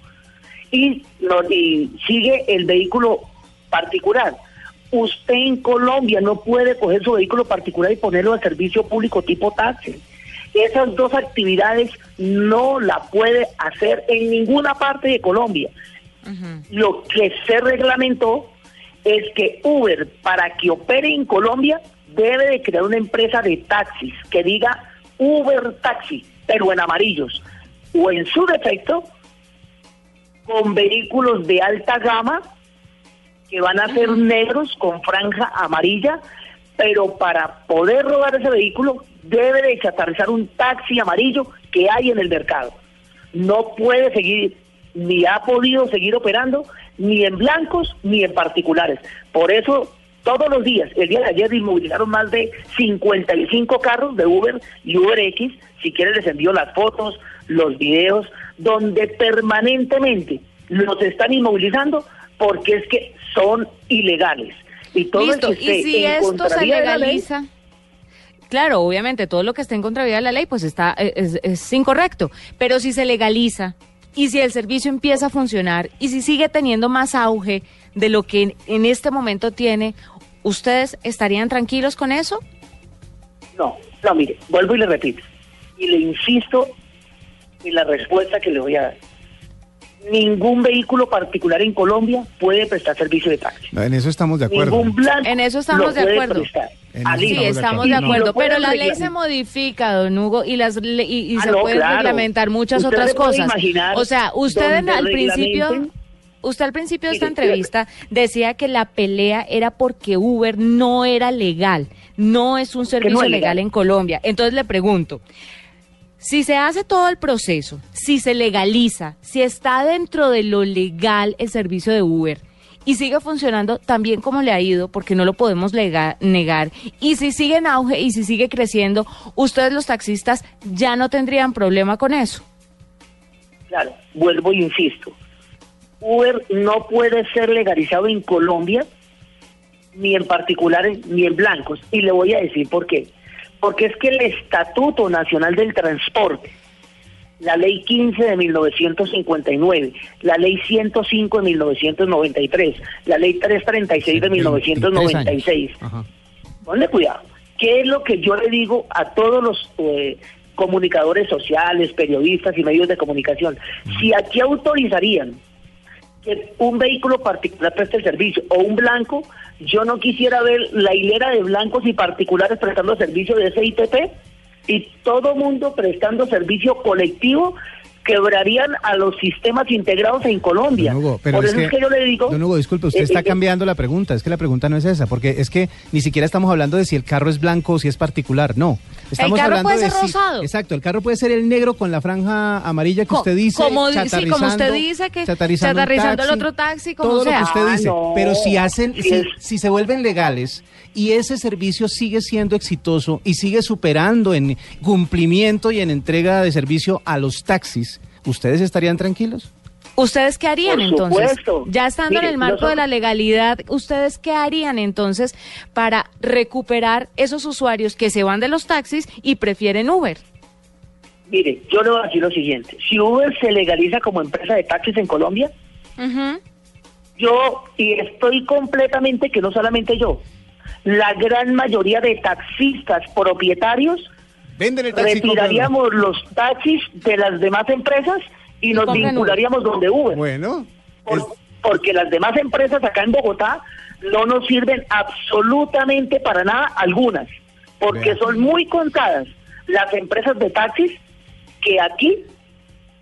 Y, 0.71 1.03
y 1.49 1.91
sigue 2.07 2.45
el 2.47 2.65
vehículo 2.65 3.21
particular. 3.69 4.35
Usted 4.91 5.33
en 5.33 5.57
Colombia 5.57 6.19
no 6.21 6.41
puede 6.41 6.77
coger 6.77 7.03
su 7.03 7.13
vehículo 7.13 7.45
particular 7.45 7.91
y 7.91 7.97
ponerlo 7.97 8.33
al 8.33 8.41
servicio 8.41 8.83
público 8.83 9.21
tipo 9.21 9.51
taxi. 9.51 10.01
Esas 10.53 10.95
dos 10.95 11.13
actividades 11.13 11.91
no 12.17 12.79
la 12.79 12.99
puede 13.03 13.47
hacer 13.57 14.03
en 14.09 14.29
ninguna 14.31 14.75
parte 14.75 15.07
de 15.07 15.21
Colombia. 15.21 15.69
Lo 16.69 17.03
que 17.03 17.33
se 17.47 17.59
reglamentó 17.59 18.49
es 19.03 19.23
que 19.33 19.59
Uber, 19.63 20.07
para 20.21 20.55
que 20.57 20.69
opere 20.69 21.13
en 21.13 21.25
Colombia, 21.25 21.81
debe 22.15 22.49
de 22.49 22.61
crear 22.61 22.83
una 22.83 22.97
empresa 22.97 23.41
de 23.41 23.57
taxis 23.57 24.13
que 24.29 24.43
diga 24.43 24.83
Uber 25.17 25.73
Taxi, 25.81 26.25
pero 26.45 26.71
en 26.71 26.79
amarillos. 26.79 27.41
O 27.93 28.11
en 28.11 28.25
su 28.25 28.45
defecto, 28.45 29.03
con 30.45 30.73
vehículos 30.73 31.47
de 31.47 31.61
alta 31.61 31.97
gama 31.99 32.41
que 33.49 33.61
van 33.61 33.79
a 33.79 33.93
ser 33.93 34.09
negros 34.09 34.75
con 34.77 35.01
franja 35.03 35.51
amarilla, 35.53 36.19
pero 36.77 37.17
para 37.17 37.65
poder 37.67 38.05
robar 38.05 38.33
ese 38.35 38.49
vehículo 38.49 39.03
debe 39.23 39.61
de 39.61 39.79
chatarrizar 39.79 40.29
un 40.29 40.47
taxi 40.47 40.99
amarillo 40.99 41.47
que 41.71 41.89
hay 41.89 42.11
en 42.11 42.19
el 42.19 42.29
mercado. 42.29 42.73
No 43.33 43.75
puede 43.75 44.13
seguir, 44.13 44.57
ni 44.93 45.25
ha 45.25 45.39
podido 45.39 45.87
seguir 45.87 46.15
operando, 46.15 46.65
ni 46.97 47.25
en 47.25 47.37
blancos 47.37 47.95
ni 48.03 48.23
en 48.23 48.33
particulares. 48.33 48.99
Por 49.31 49.51
eso, 49.51 49.93
todos 50.23 50.49
los 50.49 50.63
días, 50.63 50.89
el 50.95 51.09
día 51.09 51.19
de 51.19 51.27
ayer 51.27 51.53
inmovilizaron 51.53 52.09
más 52.09 52.31
de 52.31 52.51
55 52.77 53.79
carros 53.79 54.15
de 54.15 54.25
Uber 54.25 54.61
y 54.83 54.97
UberX. 54.97 55.53
Si 55.81 55.91
quieren 55.91 56.13
les 56.15 56.27
envío 56.27 56.53
las 56.53 56.73
fotos, 56.73 57.19
los 57.47 57.77
videos, 57.77 58.27
donde 58.61 59.07
permanentemente 59.07 60.39
los 60.69 61.01
están 61.01 61.33
inmovilizando 61.33 62.05
porque 62.37 62.75
es 62.75 62.87
que 62.89 63.15
son 63.33 63.67
ilegales. 63.89 64.55
Y 64.93 65.05
todo 65.05 65.25
Listo, 65.25 65.49
el 65.49 65.57
que 65.57 65.77
esté 65.77 65.79
y 65.79 65.83
si 65.83 66.05
en 66.05 66.11
esto 66.11 66.49
se 66.49 66.59
ley, 66.61 66.69
legaliza, 66.69 67.45
claro, 68.49 68.81
obviamente 68.81 69.27
todo 69.27 69.43
lo 69.43 69.53
que 69.53 69.61
esté 69.61 69.75
en 69.75 69.81
contravía 69.81 70.15
de 70.15 70.21
la 70.21 70.31
ley 70.31 70.45
pues 70.45 70.63
está 70.63 70.93
eh, 70.97 71.13
es, 71.15 71.39
es 71.43 71.73
incorrecto, 71.73 72.29
pero 72.57 72.79
si 72.79 72.93
se 72.93 73.05
legaliza 73.05 73.75
y 74.15 74.29
si 74.29 74.39
el 74.41 74.51
servicio 74.51 74.89
empieza 74.89 75.27
a 75.27 75.29
funcionar 75.29 75.89
y 75.99 76.09
si 76.09 76.21
sigue 76.21 76.49
teniendo 76.49 76.89
más 76.89 77.15
auge 77.15 77.63
de 77.95 78.09
lo 78.09 78.23
que 78.23 78.41
en, 78.41 78.55
en 78.67 78.85
este 78.85 79.11
momento 79.11 79.51
tiene, 79.51 79.95
¿ustedes 80.43 80.97
estarían 81.03 81.47
tranquilos 81.47 81.95
con 81.95 82.11
eso? 82.11 82.39
No, 83.57 83.77
no, 84.03 84.15
mire, 84.15 84.37
vuelvo 84.49 84.75
y 84.75 84.79
le 84.79 84.85
repito. 84.87 85.23
Y 85.77 85.87
le 85.87 85.97
insisto 85.97 86.67
en 87.63 87.75
la 87.75 87.83
respuesta 87.83 88.39
que 88.39 88.51
le 88.51 88.59
voy 88.59 88.75
a 88.75 88.81
dar. 88.83 88.97
Ningún 90.11 90.63
vehículo 90.63 91.07
particular 91.09 91.61
en 91.61 91.73
Colombia 91.73 92.23
puede 92.39 92.65
prestar 92.65 92.97
servicio 92.97 93.29
de 93.29 93.37
taxi. 93.37 93.67
No, 93.71 93.83
en 93.83 93.93
eso 93.93 94.09
estamos 94.09 94.39
de 94.39 94.45
acuerdo. 94.45 94.71
Ningún 94.77 94.95
blanco 94.95 95.29
En 95.29 95.39
eso 95.39 95.59
estamos 95.59 95.93
de 95.93 96.01
acuerdo. 96.01 96.43
Sí, 97.19 97.35
estamos 97.43 97.85
de 97.87 97.93
acuerdo, 97.95 98.33
pero 98.33 98.57
la 98.57 98.73
ley 98.73 98.95
se 98.95 99.11
modifica, 99.11 99.93
don 99.93 100.17
Hugo, 100.17 100.43
y 100.43 100.55
las 100.57 100.77
le- 100.77 101.03
y, 101.03 101.33
y 101.33 101.37
Ah, 101.37 101.41
se 101.43 101.51
no, 101.51 101.61
pueden 101.61 101.77
claro. 101.77 101.97
reglamentar 101.97 102.49
muchas 102.49 102.83
Usted 102.83 102.95
otras 102.95 103.09
se 103.11 103.15
puede 103.15 103.29
cosas. 103.29 103.45
imaginar 103.45 103.95
O 103.95 104.03
sea, 104.03 104.31
usted 104.33 104.77
en- 104.77 104.85
donde 104.87 104.91
al 104.93 105.03
principio, 105.05 105.87
usted 106.41 106.65
al 106.65 106.73
principio 106.73 107.09
de 107.09 107.15
esta 107.15 107.27
entrevista 107.27 107.87
decía 108.09 108.55
que 108.55 108.67
la 108.67 108.85
pelea 108.85 109.45
era 109.47 109.69
porque 109.69 110.17
Uber 110.17 110.57
no 110.57 111.05
era 111.05 111.31
legal, 111.31 111.87
no 112.17 112.57
es 112.57 112.75
un 112.75 112.87
servicio 112.87 113.19
es 113.21 113.29
legal 113.29 113.31
legal? 113.55 113.59
en 113.59 113.69
Colombia. 113.69 114.19
Entonces 114.23 114.53
le 114.55 114.65
pregunto, 114.65 115.21
si 116.21 116.43
se 116.43 116.55
hace 116.55 116.83
todo 116.83 117.09
el 117.09 117.17
proceso, 117.17 117.81
si 117.93 118.19
se 118.19 118.35
legaliza, 118.35 119.15
si 119.21 119.41
está 119.41 119.83
dentro 119.83 120.29
de 120.29 120.43
lo 120.43 120.63
legal 120.63 121.35
el 121.39 121.49
servicio 121.49 121.91
de 121.91 122.03
Uber 122.03 122.39
y 122.85 122.95
sigue 122.95 123.19
funcionando 123.19 123.79
tan 123.79 124.03
bien 124.03 124.21
como 124.21 124.43
le 124.43 124.51
ha 124.51 124.61
ido, 124.61 124.87
porque 124.87 125.15
no 125.15 125.25
lo 125.25 125.33
podemos 125.33 125.73
negar, 125.73 126.71
y 126.99 127.15
si 127.15 127.31
sigue 127.31 127.57
en 127.57 127.67
auge 127.67 127.99
y 127.99 128.11
si 128.11 128.23
sigue 128.23 128.49
creciendo, 128.49 129.05
ustedes 129.35 129.73
los 129.73 129.87
taxistas 129.87 130.45
ya 130.63 130.95
no 130.95 131.09
tendrían 131.09 131.53
problema 131.53 131.97
con 131.97 132.13
eso. 132.13 132.43
Claro, 133.67 133.93
vuelvo 134.13 134.53
y 134.53 134.63
insisto. 134.63 135.11
Uber 135.99 136.43
no 136.49 136.87
puede 136.87 137.25
ser 137.33 137.49
legalizado 137.49 138.07
en 138.07 138.21
Colombia, 138.21 138.85
ni 139.93 140.15
en 140.15 140.25
particulares, 140.25 141.05
ni 141.05 141.25
en 141.25 141.35
blancos. 141.35 141.79
Y 141.91 142.01
le 142.01 142.11
voy 142.11 142.33
a 142.33 142.41
decir 142.41 142.67
por 142.67 142.87
qué. 142.87 143.07
Porque 143.61 143.85
es 143.85 143.95
que 143.97 144.09
el 144.09 144.19
Estatuto 144.19 145.09
Nacional 145.09 145.55
del 145.55 145.73
Transporte, 145.73 146.51
la 147.39 147.55
Ley 147.55 147.83
15 147.83 148.21
de 148.21 148.35
1959, 148.35 149.93
la 150.21 150.35
Ley 150.35 150.59
105 150.67 151.37
de 151.37 151.43
1993, 151.43 152.75
la 153.05 153.17
Ley 153.17 153.35
336 153.35 154.21
de 154.21 154.29
1996. 154.29 155.71
Ajá. 155.79 156.03
Ponle 156.65 156.87
cuidado. 156.89 157.21
¿Qué 157.57 157.81
es 157.81 157.87
lo 157.87 158.03
que 158.03 158.19
yo 158.19 158.35
le 158.35 158.49
digo 158.49 158.87
a 158.89 159.13
todos 159.13 159.43
los 159.43 159.71
eh, 159.77 160.17
comunicadores 160.55 161.29
sociales, 161.29 161.93
periodistas 161.93 162.57
y 162.57 162.63
medios 162.63 162.87
de 162.87 162.97
comunicación? 162.97 163.57
Si 163.99 164.13
aquí 164.13 164.39
autorizarían 164.39 165.35
que 166.23 166.53
un 166.59 166.77
vehículo 166.77 167.19
particular 167.19 167.73
preste 167.73 167.97
el 167.97 168.03
servicio 168.03 168.43
o 168.49 168.59
un 168.59 168.75
blanco, 168.75 169.23
yo 169.59 169.85
no 169.85 169.99
quisiera 169.99 170.41
ver 170.41 170.69
la 170.71 170.93
hilera 170.95 171.31
de 171.31 171.43
blancos 171.43 171.85
y 171.85 171.93
particulares 171.93 172.59
prestando 172.59 172.95
servicio 172.95 173.35
de 173.35 173.51
SITP 173.51 174.11
y 174.67 174.87
todo 175.03 175.35
mundo 175.35 175.73
prestando 175.75 176.27
servicio 176.27 176.75
colectivo 176.77 177.55
quebrarían 178.05 178.71
a 178.83 178.95
los 178.95 179.15
sistemas 179.19 179.69
integrados 179.71 180.25
en 180.25 180.39
Colombia. 180.39 180.93
Don 180.93 181.03
Hugo, 181.03 181.19
pero 181.23 181.37
Por 181.37 181.45
es 181.45 181.51
eso 181.51 181.59
que, 181.59 181.65
es 181.65 181.71
que 181.71 181.81
yo 181.81 181.89
le 181.89 182.03
digo... 182.05 182.29
Don 182.29 182.41
Hugo, 182.43 182.57
disculpe, 182.57 182.87
usted 182.87 183.01
eh, 183.01 183.03
está 183.03 183.19
eh, 183.19 183.23
cambiando 183.23 183.65
la 183.65 183.75
pregunta. 183.75 184.13
Es 184.13 184.23
que 184.23 184.29
la 184.29 184.37
pregunta 184.37 184.69
no 184.69 184.77
es 184.77 184.85
esa, 184.85 185.05
porque 185.07 185.35
es 185.39 185.49
que 185.49 185.69
ni 185.91 186.01
siquiera 186.01 186.25
estamos 186.25 186.49
hablando 186.51 186.77
de 186.77 186.85
si 186.85 186.95
el 186.95 187.03
carro 187.03 187.29
es 187.29 187.39
blanco 187.39 187.73
o 187.73 187.79
si 187.79 187.87
es 187.87 187.97
particular. 187.97 188.57
No. 188.57 188.79
Estamos 189.11 189.37
carro 189.37 189.57
hablando 189.57 189.69
puede 189.69 189.83
de 189.83 189.89
ser 189.89 189.99
si- 189.99 190.07
rosado. 190.07 190.41
exacto, 190.43 190.73
el 190.75 190.81
carro 190.81 191.01
puede 191.01 191.17
ser 191.17 191.31
el 191.31 191.47
negro 191.49 191.73
con 191.75 191.91
la 191.91 192.01
franja 192.01 192.59
amarilla 192.59 193.03
que 193.03 193.09
Co- 193.09 193.17
usted 193.19 193.35
dice. 193.35 193.61
como 193.61 193.89
di- 193.89 194.09
sí, 194.09 194.25
como 194.27 194.47
usted 194.47 194.73
dice 194.73 195.09
que 195.09 195.25
chatarrizando 195.25 195.81
el 196.23 196.29
otro 196.31 196.53
taxi, 196.53 196.95
como 196.95 197.09
todo 197.11 197.23
sea. 197.23 197.39
lo 197.41 197.45
que 197.45 197.51
usted 197.59 197.67
Ah, 197.67 197.71
dice. 197.77 197.87
no. 197.89 198.11
Pero 198.15 198.35
si 198.35 198.57
hacen, 198.57 198.95
Si 199.01 199.23
si 199.39 199.57
se 199.57 199.69
vuelven 199.69 200.01
legales 200.03 200.63
y 200.93 201.11
ese 201.11 201.37
servicio 201.37 201.87
sigue 201.87 202.21
siendo 202.21 202.55
exitoso 202.55 203.21
y 203.23 203.33
sigue 203.35 203.61
superando 203.61 204.33
en 204.33 204.57
cumplimiento 204.81 205.71
y 205.71 205.79
en 205.81 205.89
entrega 205.91 206.41
de 206.41 206.51
servicio 206.51 207.01
a 207.05 207.17
los 207.17 207.43
taxis, 207.43 207.90
¿ustedes 208.25 208.61
estarían 208.61 208.97
tranquilos? 208.97 209.51
¿Ustedes 209.95 210.37
qué 210.37 210.47
harían 210.47 210.75
Por 210.77 210.83
entonces? 210.87 211.29
supuesto. 211.29 211.65
Ya 211.67 211.85
estando 211.87 212.19
en 212.19 212.25
el 212.25 212.37
marco 212.37 212.53
nosotros- 212.53 212.69
de 212.71 212.75
la 212.77 212.87
legalidad, 212.87 213.59
¿ustedes 213.67 214.17
qué 214.17 214.31
harían 214.31 214.79
entonces 214.79 215.35
para 215.73 216.09
recuperar 216.21 217.09
esos 217.17 217.45
usuarios 217.45 217.95
que 217.95 218.09
se 218.09 218.23
van 218.23 218.39
de 218.39 218.47
los 218.47 218.65
taxis 218.67 219.07
y 219.21 219.35
prefieren 219.35 219.89
Uber? 219.89 220.17
Mire, 221.29 221.61
yo 221.71 221.81
le 221.81 221.89
voy 221.89 221.99
a 221.99 222.03
decir 222.03 222.21
lo 222.21 222.29
siguiente. 222.31 222.77
Si 222.89 222.99
Uber 222.99 223.33
se 223.39 223.51
legaliza 223.51 223.99
como 223.99 224.21
empresa 224.21 224.55
de 224.55 224.63
taxis 224.63 224.95
en 224.97 225.07
Colombia, 225.07 225.51
yo, 227.17 227.63
y 227.77 227.93
estoy 227.93 228.45
completamente 228.45 229.29
que 229.29 229.41
no 229.41 229.51
solamente 229.51 229.97
yo, 229.97 230.21
la 230.83 231.13
gran 231.13 231.53
mayoría 231.53 232.01
de 232.01 232.15
taxistas 232.15 233.03
propietarios 233.13 233.99
Venden 234.61 234.85
el 234.85 234.93
retiraríamos 234.95 235.93
los 235.93 236.23
taxis 236.35 236.81
de 236.93 237.17
las 237.17 237.39
demás 237.39 237.67
empresas 237.69 238.19
y 238.61 238.69
Y 238.71 238.73
nos 238.73 238.85
vincularíamos 238.93 239.63
donde 239.63 239.89
Uber. 239.89 240.15
Bueno, 240.15 240.65
Por- 241.03 241.17
es- 241.17 241.25
porque 241.63 241.93
las 241.93 242.09
demás 242.11 242.37
empresas 242.37 242.83
acá 242.83 243.03
en 243.03 243.11
Bogotá 243.11 243.61
no 244.11 244.25
nos 244.27 244.45
sirven 244.47 244.83
absolutamente 244.89 246.19
para 246.19 246.43
nada 246.43 246.67
algunas, 246.75 247.27
porque 247.79 248.15
son 248.15 248.39
muy 248.39 248.65
contadas 248.67 249.27
las 249.67 249.91
empresas 249.93 250.37
de 250.37 250.49
taxis 250.51 250.91
que 251.61 251.79
aquí 251.79 252.17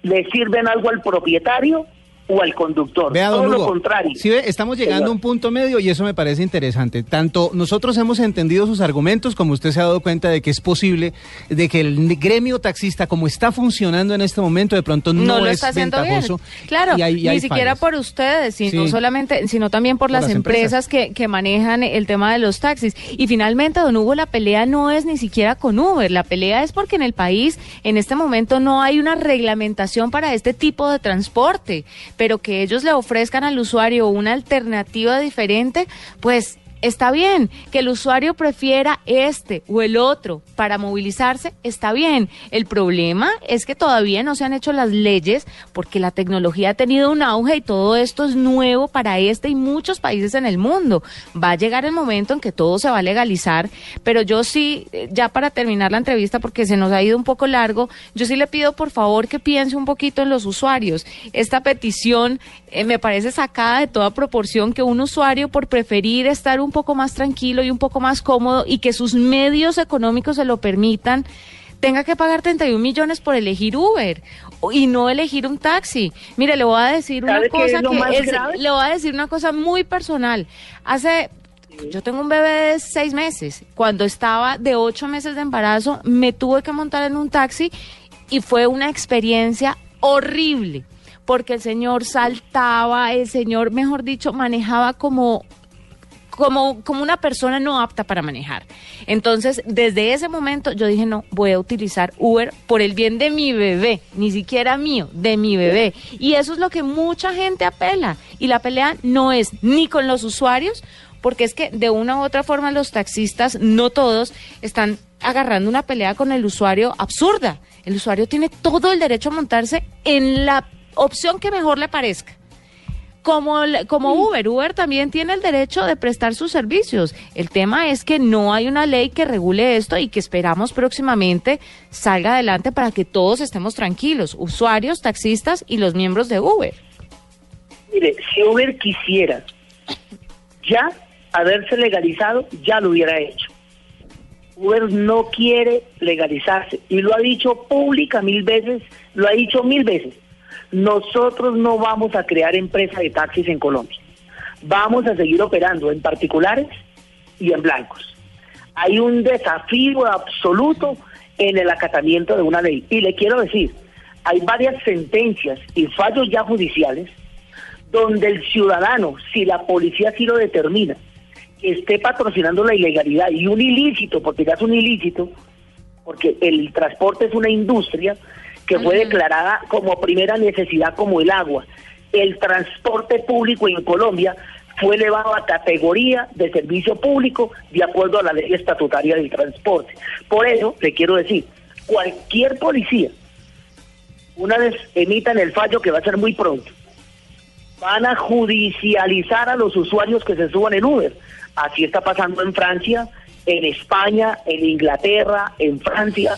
le 0.04 0.26
sirven 0.32 0.67
algo 0.67 0.89
al 0.89 1.02
propietario 1.02 1.86
o 2.30 2.42
al 2.42 2.54
conductor. 2.54 3.12
Vea, 3.12 3.30
Todo 3.30 3.42
don 3.42 3.52
lo 3.52 3.58
Hugo, 3.58 3.68
contrario. 3.68 4.12
sí 4.15 4.30
ve, 4.30 4.44
estamos 4.46 4.78
llegando 4.78 5.08
a 5.08 5.12
un 5.12 5.20
punto 5.20 5.50
medio 5.52 5.80
y 5.80 5.89
eso 5.89 6.04
me 6.04 6.13
parece 6.13 6.44
interesante. 6.44 7.04
Tanto 7.04 7.50
nosotros 7.54 7.98
hemos 7.98 8.20
entendido 8.20 8.65
sus 8.68 8.82
argumentos, 8.82 9.36
como 9.36 9.54
usted 9.54 9.72
se 9.72 9.80
ha 9.80 9.84
dado 9.84 10.00
cuenta 10.00 10.30
de 10.30 10.42
que 10.42 10.50
es 10.52 10.62
posible, 10.62 11.13
de 11.50 11.68
que 11.68 11.82
el 11.82 12.15
gremio 12.18 12.60
taxista, 12.60 13.08
como 13.08 13.26
está 13.28 13.52
funcionando 13.52 14.13
en 14.13 14.22
este 14.22 14.42
momento, 14.42 14.76
de 14.76 14.84
pronto 14.84 15.12
no, 15.12 15.24
no, 15.24 15.39
lo 15.39 15.48
es 15.48 15.56
está 15.56 15.70
haciendo 15.70 15.98
ventajoso. 16.02 16.38
bien. 16.38 16.68
Claro, 16.68 16.98
y 16.98 17.02
hay- 17.02 17.20
y 17.20 17.24
ni 17.24 17.28
hay 17.30 17.39
siquiera 17.42 17.76
fallas. 17.76 17.80
por 17.80 17.96
ustedes, 17.96 18.56
sino 18.56 18.86
Sí. 18.86 18.92
solamente, 18.92 19.48
sino 19.48 19.70
también 19.70 19.98
por, 19.98 20.10
Por 20.10 20.12
las, 20.12 20.24
las 20.24 20.32
empresas, 20.36 20.88
que, 20.88 21.12
que 21.13 21.28
manejan 21.28 21.84
el 21.84 22.06
tema 22.06 22.32
de 22.32 22.39
los 22.39 22.60
taxis. 22.60 22.96
Y 23.18 23.28
finalmente, 23.28 23.80
don 23.80 23.98
Hugo, 23.98 24.13
la 24.15 24.28
pelea 24.28 24.65
no 24.68 24.92
es 24.92 25.06
ni 25.06 25.18
siquiera 25.18 25.56
con 25.56 25.80
Uber, 25.80 26.10
la 26.12 26.24
pelea 26.24 26.63
es 26.63 26.72
porque 26.74 26.96
en 26.96 27.02
el 27.02 27.13
país 27.13 27.58
en 27.84 27.98
este 27.98 28.15
momento 28.15 28.60
no 28.60 28.82
hay 28.82 29.00
una 29.00 29.15
reglamentación 29.15 30.12
para 30.12 30.34
este 30.34 30.54
tipo 30.54 30.89
de 30.89 31.00
transporte, 31.00 31.86
pero 32.19 32.39
que 32.39 32.62
ellos 32.62 32.84
le 32.84 32.91
ofrezcan 32.91 33.45
al 33.45 33.58
usuario 33.58 34.10
una 34.10 34.34
alternativa 34.34 35.21
diferente, 35.21 35.88
pues 36.19 36.60
está 36.82 37.12
bien. 37.12 37.50
Que 37.72 37.80
el 37.80 37.89
usuario 37.89 38.34
prefiera 38.34 39.00
este 39.06 39.63
o 39.68 39.82
el 39.82 39.98
otro 39.98 40.42
para 40.56 40.78
movilizarse, 40.78 41.54
está 41.63 41.94
bien. 41.94 42.30
El 42.52 42.65
problema 42.65 43.30
es 43.48 43.65
que 43.65 43.76
todavía 43.76 44.24
no 44.24 44.36
se 44.36 44.46
han 44.46 44.54
hecho 44.54 44.74
las 44.74 44.89
leyes 44.89 45.46
porque 45.74 46.00
la 46.00 46.12
tecnología 46.12 46.72
ha 46.72 46.74
tenido 46.74 47.12
un 47.12 47.22
auge 47.22 47.58
y 47.58 47.62
todo 47.62 47.96
esto 47.96 48.26
es 48.26 48.36
nuevo 48.36 48.88
para 48.88 49.20
este 49.20 49.50
y 49.50 49.56
muchos 49.56 50.00
países 50.00 50.34
en 50.34 50.46
el 50.46 50.58
mundo. 50.58 51.04
Va 51.42 51.52
a 51.52 51.56
llegar 51.56 51.86
el 51.86 51.92
momento 51.92 52.34
en 52.34 52.39
que 52.39 52.52
todo 52.52 52.80
se 52.80 52.89
va 52.89 53.00
a 53.00 53.04
legalizar, 53.04 53.70
pero 54.04 54.22
yo 54.22 54.44
sí, 54.44 54.88
eh, 54.92 55.10
ya 55.12 55.30
para 55.30 55.50
terminar 55.50 55.92
la 55.92 55.98
entrevista, 55.98 56.39
porque 56.39 56.65
se 56.65 56.78
nos 56.78 56.92
ha 56.92 57.02
ido 57.02 57.18
un 57.18 57.24
poco 57.24 57.48
largo, 57.48 57.89
yo 58.15 58.26
sí 58.26 58.36
le 58.36 58.48
pido 58.48 58.74
por 58.74 58.89
favor 58.89 59.28
que 59.28 59.39
piense 59.39 59.76
un 59.76 59.86
poquito 59.86 60.22
en 60.22 60.30
los 60.30 60.46
usuarios. 60.46 61.06
Esta 61.34 61.62
petición 61.62 62.39
eh, 62.72 62.84
me 62.84 63.00
parece 63.00 63.32
sacada 63.32 63.80
de 63.80 63.88
toda 63.88 64.12
proporción 64.12 64.74
que 64.74 64.84
un 64.84 65.00
usuario 65.02 65.50
por 65.50 65.68
preferir 65.68 66.28
estar 66.28 66.60
un 66.60 66.68
poco 66.71 66.95
más 66.95 67.13
tranquilo 67.13 67.63
y 67.63 67.71
un 67.71 67.77
poco 67.77 67.99
más 67.99 68.21
cómodo 68.21 68.63
y 68.67 68.79
que 68.79 68.93
sus 68.93 69.13
medios 69.13 69.77
económicos 69.77 70.36
se 70.38 70.45
lo 70.45 70.58
permitan, 70.58 71.25
tenga 71.79 72.03
que 72.03 72.15
pagar 72.15 72.41
31 72.41 72.79
millones 72.79 73.21
por 73.21 73.36
elegir 73.36 73.77
Uber 73.77 74.21
y 74.71 74.88
no 74.88 75.10
elegir 75.10 75.47
un 75.47 75.58
taxi. 75.58 76.12
Mire, 76.36 76.58
le 76.58 76.63
voy 76.65 76.79
a 76.82 76.86
decir 76.88 77.23
una 77.23 77.34
¿Sabe 77.36 77.45
qué 77.45 77.49
cosa 77.51 77.82
que 78.10 78.17
es- 78.17 78.60
le 78.60 78.69
voy 78.69 78.84
a 78.86 78.89
decir 78.89 79.13
una 79.13 79.27
cosa 79.27 79.51
muy 79.51 79.84
personal. 79.84 80.45
Hace 80.84 81.29
yo 81.91 82.03
tengo 82.03 82.19
un 82.19 82.27
bebé 82.27 82.49
de 82.73 82.79
seis 82.79 83.13
meses. 83.13 83.63
Cuando 83.75 84.03
estaba 84.03 84.58
de 84.58 84.75
ocho 84.75 85.08
meses 85.08 85.36
de 85.36 85.41
embarazo, 85.41 86.01
me 86.03 86.34
tuve 86.34 86.62
que 86.62 86.73
montar 86.73 87.03
en 87.10 87.15
un 87.15 87.29
taxi 87.29 87.71
y 88.29 88.41
fue 88.41 88.67
una 88.67 88.89
experiencia 88.89 89.77
horrible. 90.01 90.84
Porque 91.23 91.53
el 91.53 91.62
señor 91.62 92.03
saltaba, 92.03 93.13
el 93.13 93.29
señor, 93.29 93.71
mejor 93.71 94.03
dicho, 94.03 94.34
manejaba 94.34 94.93
como 94.93 95.45
como, 96.39 96.82
como 96.84 97.04
una 97.04 97.17
persona 97.17 97.60
no 97.60 97.82
apta 97.82 98.06
para 98.06 98.21
manejar. 98.21 98.65
Entonces, 99.08 99.62
desde 99.65 100.13
ese 100.13 100.30
momento 100.30 100.71
yo 100.71 100.88
dije, 100.88 101.06
no, 101.06 101.25
voy 101.32 101.52
a 101.52 101.60
utilizar 101.60 102.13
Uber 102.17 102.54
por 102.65 102.82
el 102.82 102.93
bien 102.93 103.17
de 103.17 103.30
mi 103.30 103.52
bebé, 103.52 104.02
ni 104.13 104.32
siquiera 104.32 104.78
mío, 104.78 105.10
de 105.12 105.36
mi 105.36 105.58
bebé. 105.58 105.93
Y 106.17 106.36
eso 106.36 106.54
es 106.54 106.60
lo 106.60 106.69
que 106.69 106.82
mucha 106.82 107.34
gente 107.34 107.65
apela. 107.65 108.15
Y 108.39 108.47
la 108.47 108.60
pelea 108.60 108.95
no 109.04 109.34
es 109.34 109.52
ni 109.62 109.88
con 109.88 110.08
los 110.08 110.23
usuarios, 110.23 110.82
porque 111.19 111.43
es 111.43 111.54
que 111.54 111.71
de 111.71 111.89
una 111.89 112.17
u 112.17 112.23
otra 112.23 112.43
forma 112.43 112.71
los 112.71 112.91
taxistas, 112.91 113.60
no 113.60 113.89
todos, 113.89 114.34
están 114.62 114.97
agarrando 115.19 115.69
una 115.69 115.84
pelea 115.84 116.15
con 116.15 116.32
el 116.32 116.45
usuario 116.45 116.95
absurda. 116.97 117.60
El 117.84 117.95
usuario 117.95 118.28
tiene 118.28 118.47
todo 118.47 118.93
el 118.93 118.99
derecho 118.99 119.28
a 119.28 119.34
montarse 119.34 119.84
en 120.06 120.45
la 120.45 120.69
opción 120.95 121.39
que 121.39 121.52
mejor 121.52 121.78
le 121.78 121.89
parezca. 121.89 122.38
Como, 123.21 123.62
como 123.88 124.13
Uber. 124.13 124.47
Uber 124.47 124.73
también 124.73 125.12
tiene 125.12 125.34
el 125.34 125.41
derecho 125.41 125.86
de 125.86 125.95
prestar 125.95 126.36
sus 126.36 126.51
servicios. 126.51 127.15
El 127.36 127.49
tema 127.49 127.89
es 127.89 128.03
que 128.03 128.19
no 128.19 128.53
hay 128.53 128.67
una 128.67 128.86
ley 128.86 129.10
que 129.10 129.25
regule 129.25 129.77
esto 129.77 129.97
y 129.97 130.08
que 130.08 130.19
esperamos 130.19 130.73
próximamente 130.73 131.60
salga 131.89 132.34
adelante 132.34 132.71
para 132.71 132.91
que 132.91 133.05
todos 133.05 133.41
estemos 133.41 133.75
tranquilos, 133.75 134.36
usuarios, 134.38 135.01
taxistas 135.01 135.63
y 135.67 135.77
los 135.77 135.95
miembros 135.95 136.29
de 136.29 136.39
Uber. 136.39 136.73
Mire, 137.93 138.15
si 138.34 138.43
Uber 138.43 138.77
quisiera 138.77 139.43
ya 140.67 140.89
haberse 141.32 141.77
legalizado, 141.77 142.47
ya 142.63 142.79
lo 142.79 142.91
hubiera 142.91 143.19
hecho. 143.19 143.47
Uber 144.55 144.91
no 144.91 145.25
quiere 145.25 145.84
legalizarse 145.99 146.79
y 146.89 147.01
lo 147.01 147.15
ha 147.15 147.19
dicho 147.19 147.63
pública 147.69 148.21
mil 148.21 148.43
veces, 148.43 148.84
lo 149.13 149.27
ha 149.27 149.32
dicho 149.32 149.63
mil 149.63 149.84
veces. 149.84 150.13
Nosotros 150.71 151.58
no 151.58 151.77
vamos 151.77 152.15
a 152.15 152.23
crear 152.23 152.55
empresa 152.55 152.99
de 152.99 153.10
taxis 153.10 153.47
en 153.47 153.60
Colombia. 153.60 153.97
Vamos 154.62 155.05
a 155.08 155.15
seguir 155.15 155.41
operando 155.41 155.91
en 155.91 156.01
particulares 156.01 156.67
y 157.39 157.53
en 157.53 157.62
blancos. 157.62 158.15
Hay 158.75 158.99
un 158.99 159.23
desafío 159.23 160.05
absoluto 160.05 160.95
en 161.38 161.58
el 161.58 161.69
acatamiento 161.69 162.36
de 162.36 162.41
una 162.41 162.62
ley. 162.62 162.86
Y 162.89 163.01
le 163.01 163.15
quiero 163.15 163.41
decir, 163.41 163.73
hay 164.23 164.39
varias 164.41 164.82
sentencias 164.84 165.60
y 165.73 165.88
fallos 165.88 166.29
ya 166.29 166.43
judiciales 166.43 167.10
donde 167.91 168.27
el 168.27 168.45
ciudadano, 168.51 169.15
si 169.34 169.45
la 169.45 169.65
policía 169.65 170.10
así 170.10 170.25
lo 170.25 170.38
determina, 170.38 170.95
esté 171.62 171.99
patrocinando 171.99 172.63
la 172.63 172.75
ilegalidad 172.75 173.32
y 173.32 173.47
un 173.47 173.60
ilícito, 173.60 174.21
porque 174.21 174.45
ya 174.45 174.53
es 174.53 174.62
un 174.62 174.73
ilícito, 174.73 175.29
porque 176.03 176.38
el 176.41 176.71
transporte 176.71 177.25
es 177.25 177.34
una 177.34 177.49
industria 177.49 178.15
que 178.69 178.79
fue 178.79 178.99
declarada 178.99 179.62
como 179.67 179.99
primera 179.99 180.38
necesidad 180.38 180.93
como 180.93 181.19
el 181.21 181.32
agua. 181.32 181.65
El 182.13 182.38
transporte 182.38 183.17
público 183.17 183.67
en 183.67 183.84
Colombia 183.84 184.36
fue 184.79 184.95
elevado 184.95 185.36
a 185.36 185.43
categoría 185.43 186.27
de 186.36 186.51
servicio 186.51 186.95
público 186.95 187.51
de 187.71 187.84
acuerdo 187.84 188.19
a 188.19 188.23
la 188.23 188.32
ley 188.32 188.53
estatutaria 188.53 189.15
del 189.15 189.32
transporte. 189.32 189.95
Por 190.27 190.47
eso, 190.47 190.75
le 190.82 190.93
quiero 190.93 191.15
decir, 191.15 191.45
cualquier 191.88 192.60
policía, 192.60 193.10
una 194.36 194.60
vez 194.60 194.75
emitan 194.93 195.39
el 195.39 195.51
fallo 195.51 195.82
que 195.82 195.89
va 195.89 195.97
a 195.97 196.03
ser 196.03 196.17
muy 196.17 196.34
pronto, 196.34 196.71
van 197.82 198.05
a 198.05 198.15
judicializar 198.15 199.49
a 199.49 199.55
los 199.55 199.75
usuarios 199.75 200.23
que 200.23 200.36
se 200.36 200.47
suban 200.49 200.75
en 200.75 200.86
Uber. 200.86 201.12
Así 201.55 201.86
está 201.86 202.01
pasando 202.01 202.43
en 202.43 202.53
Francia, 202.53 203.10
en 203.47 203.65
España, 203.65 204.38
en 204.45 204.63
Inglaterra, 204.63 205.53
en 205.58 205.79
Francia. 205.79 206.36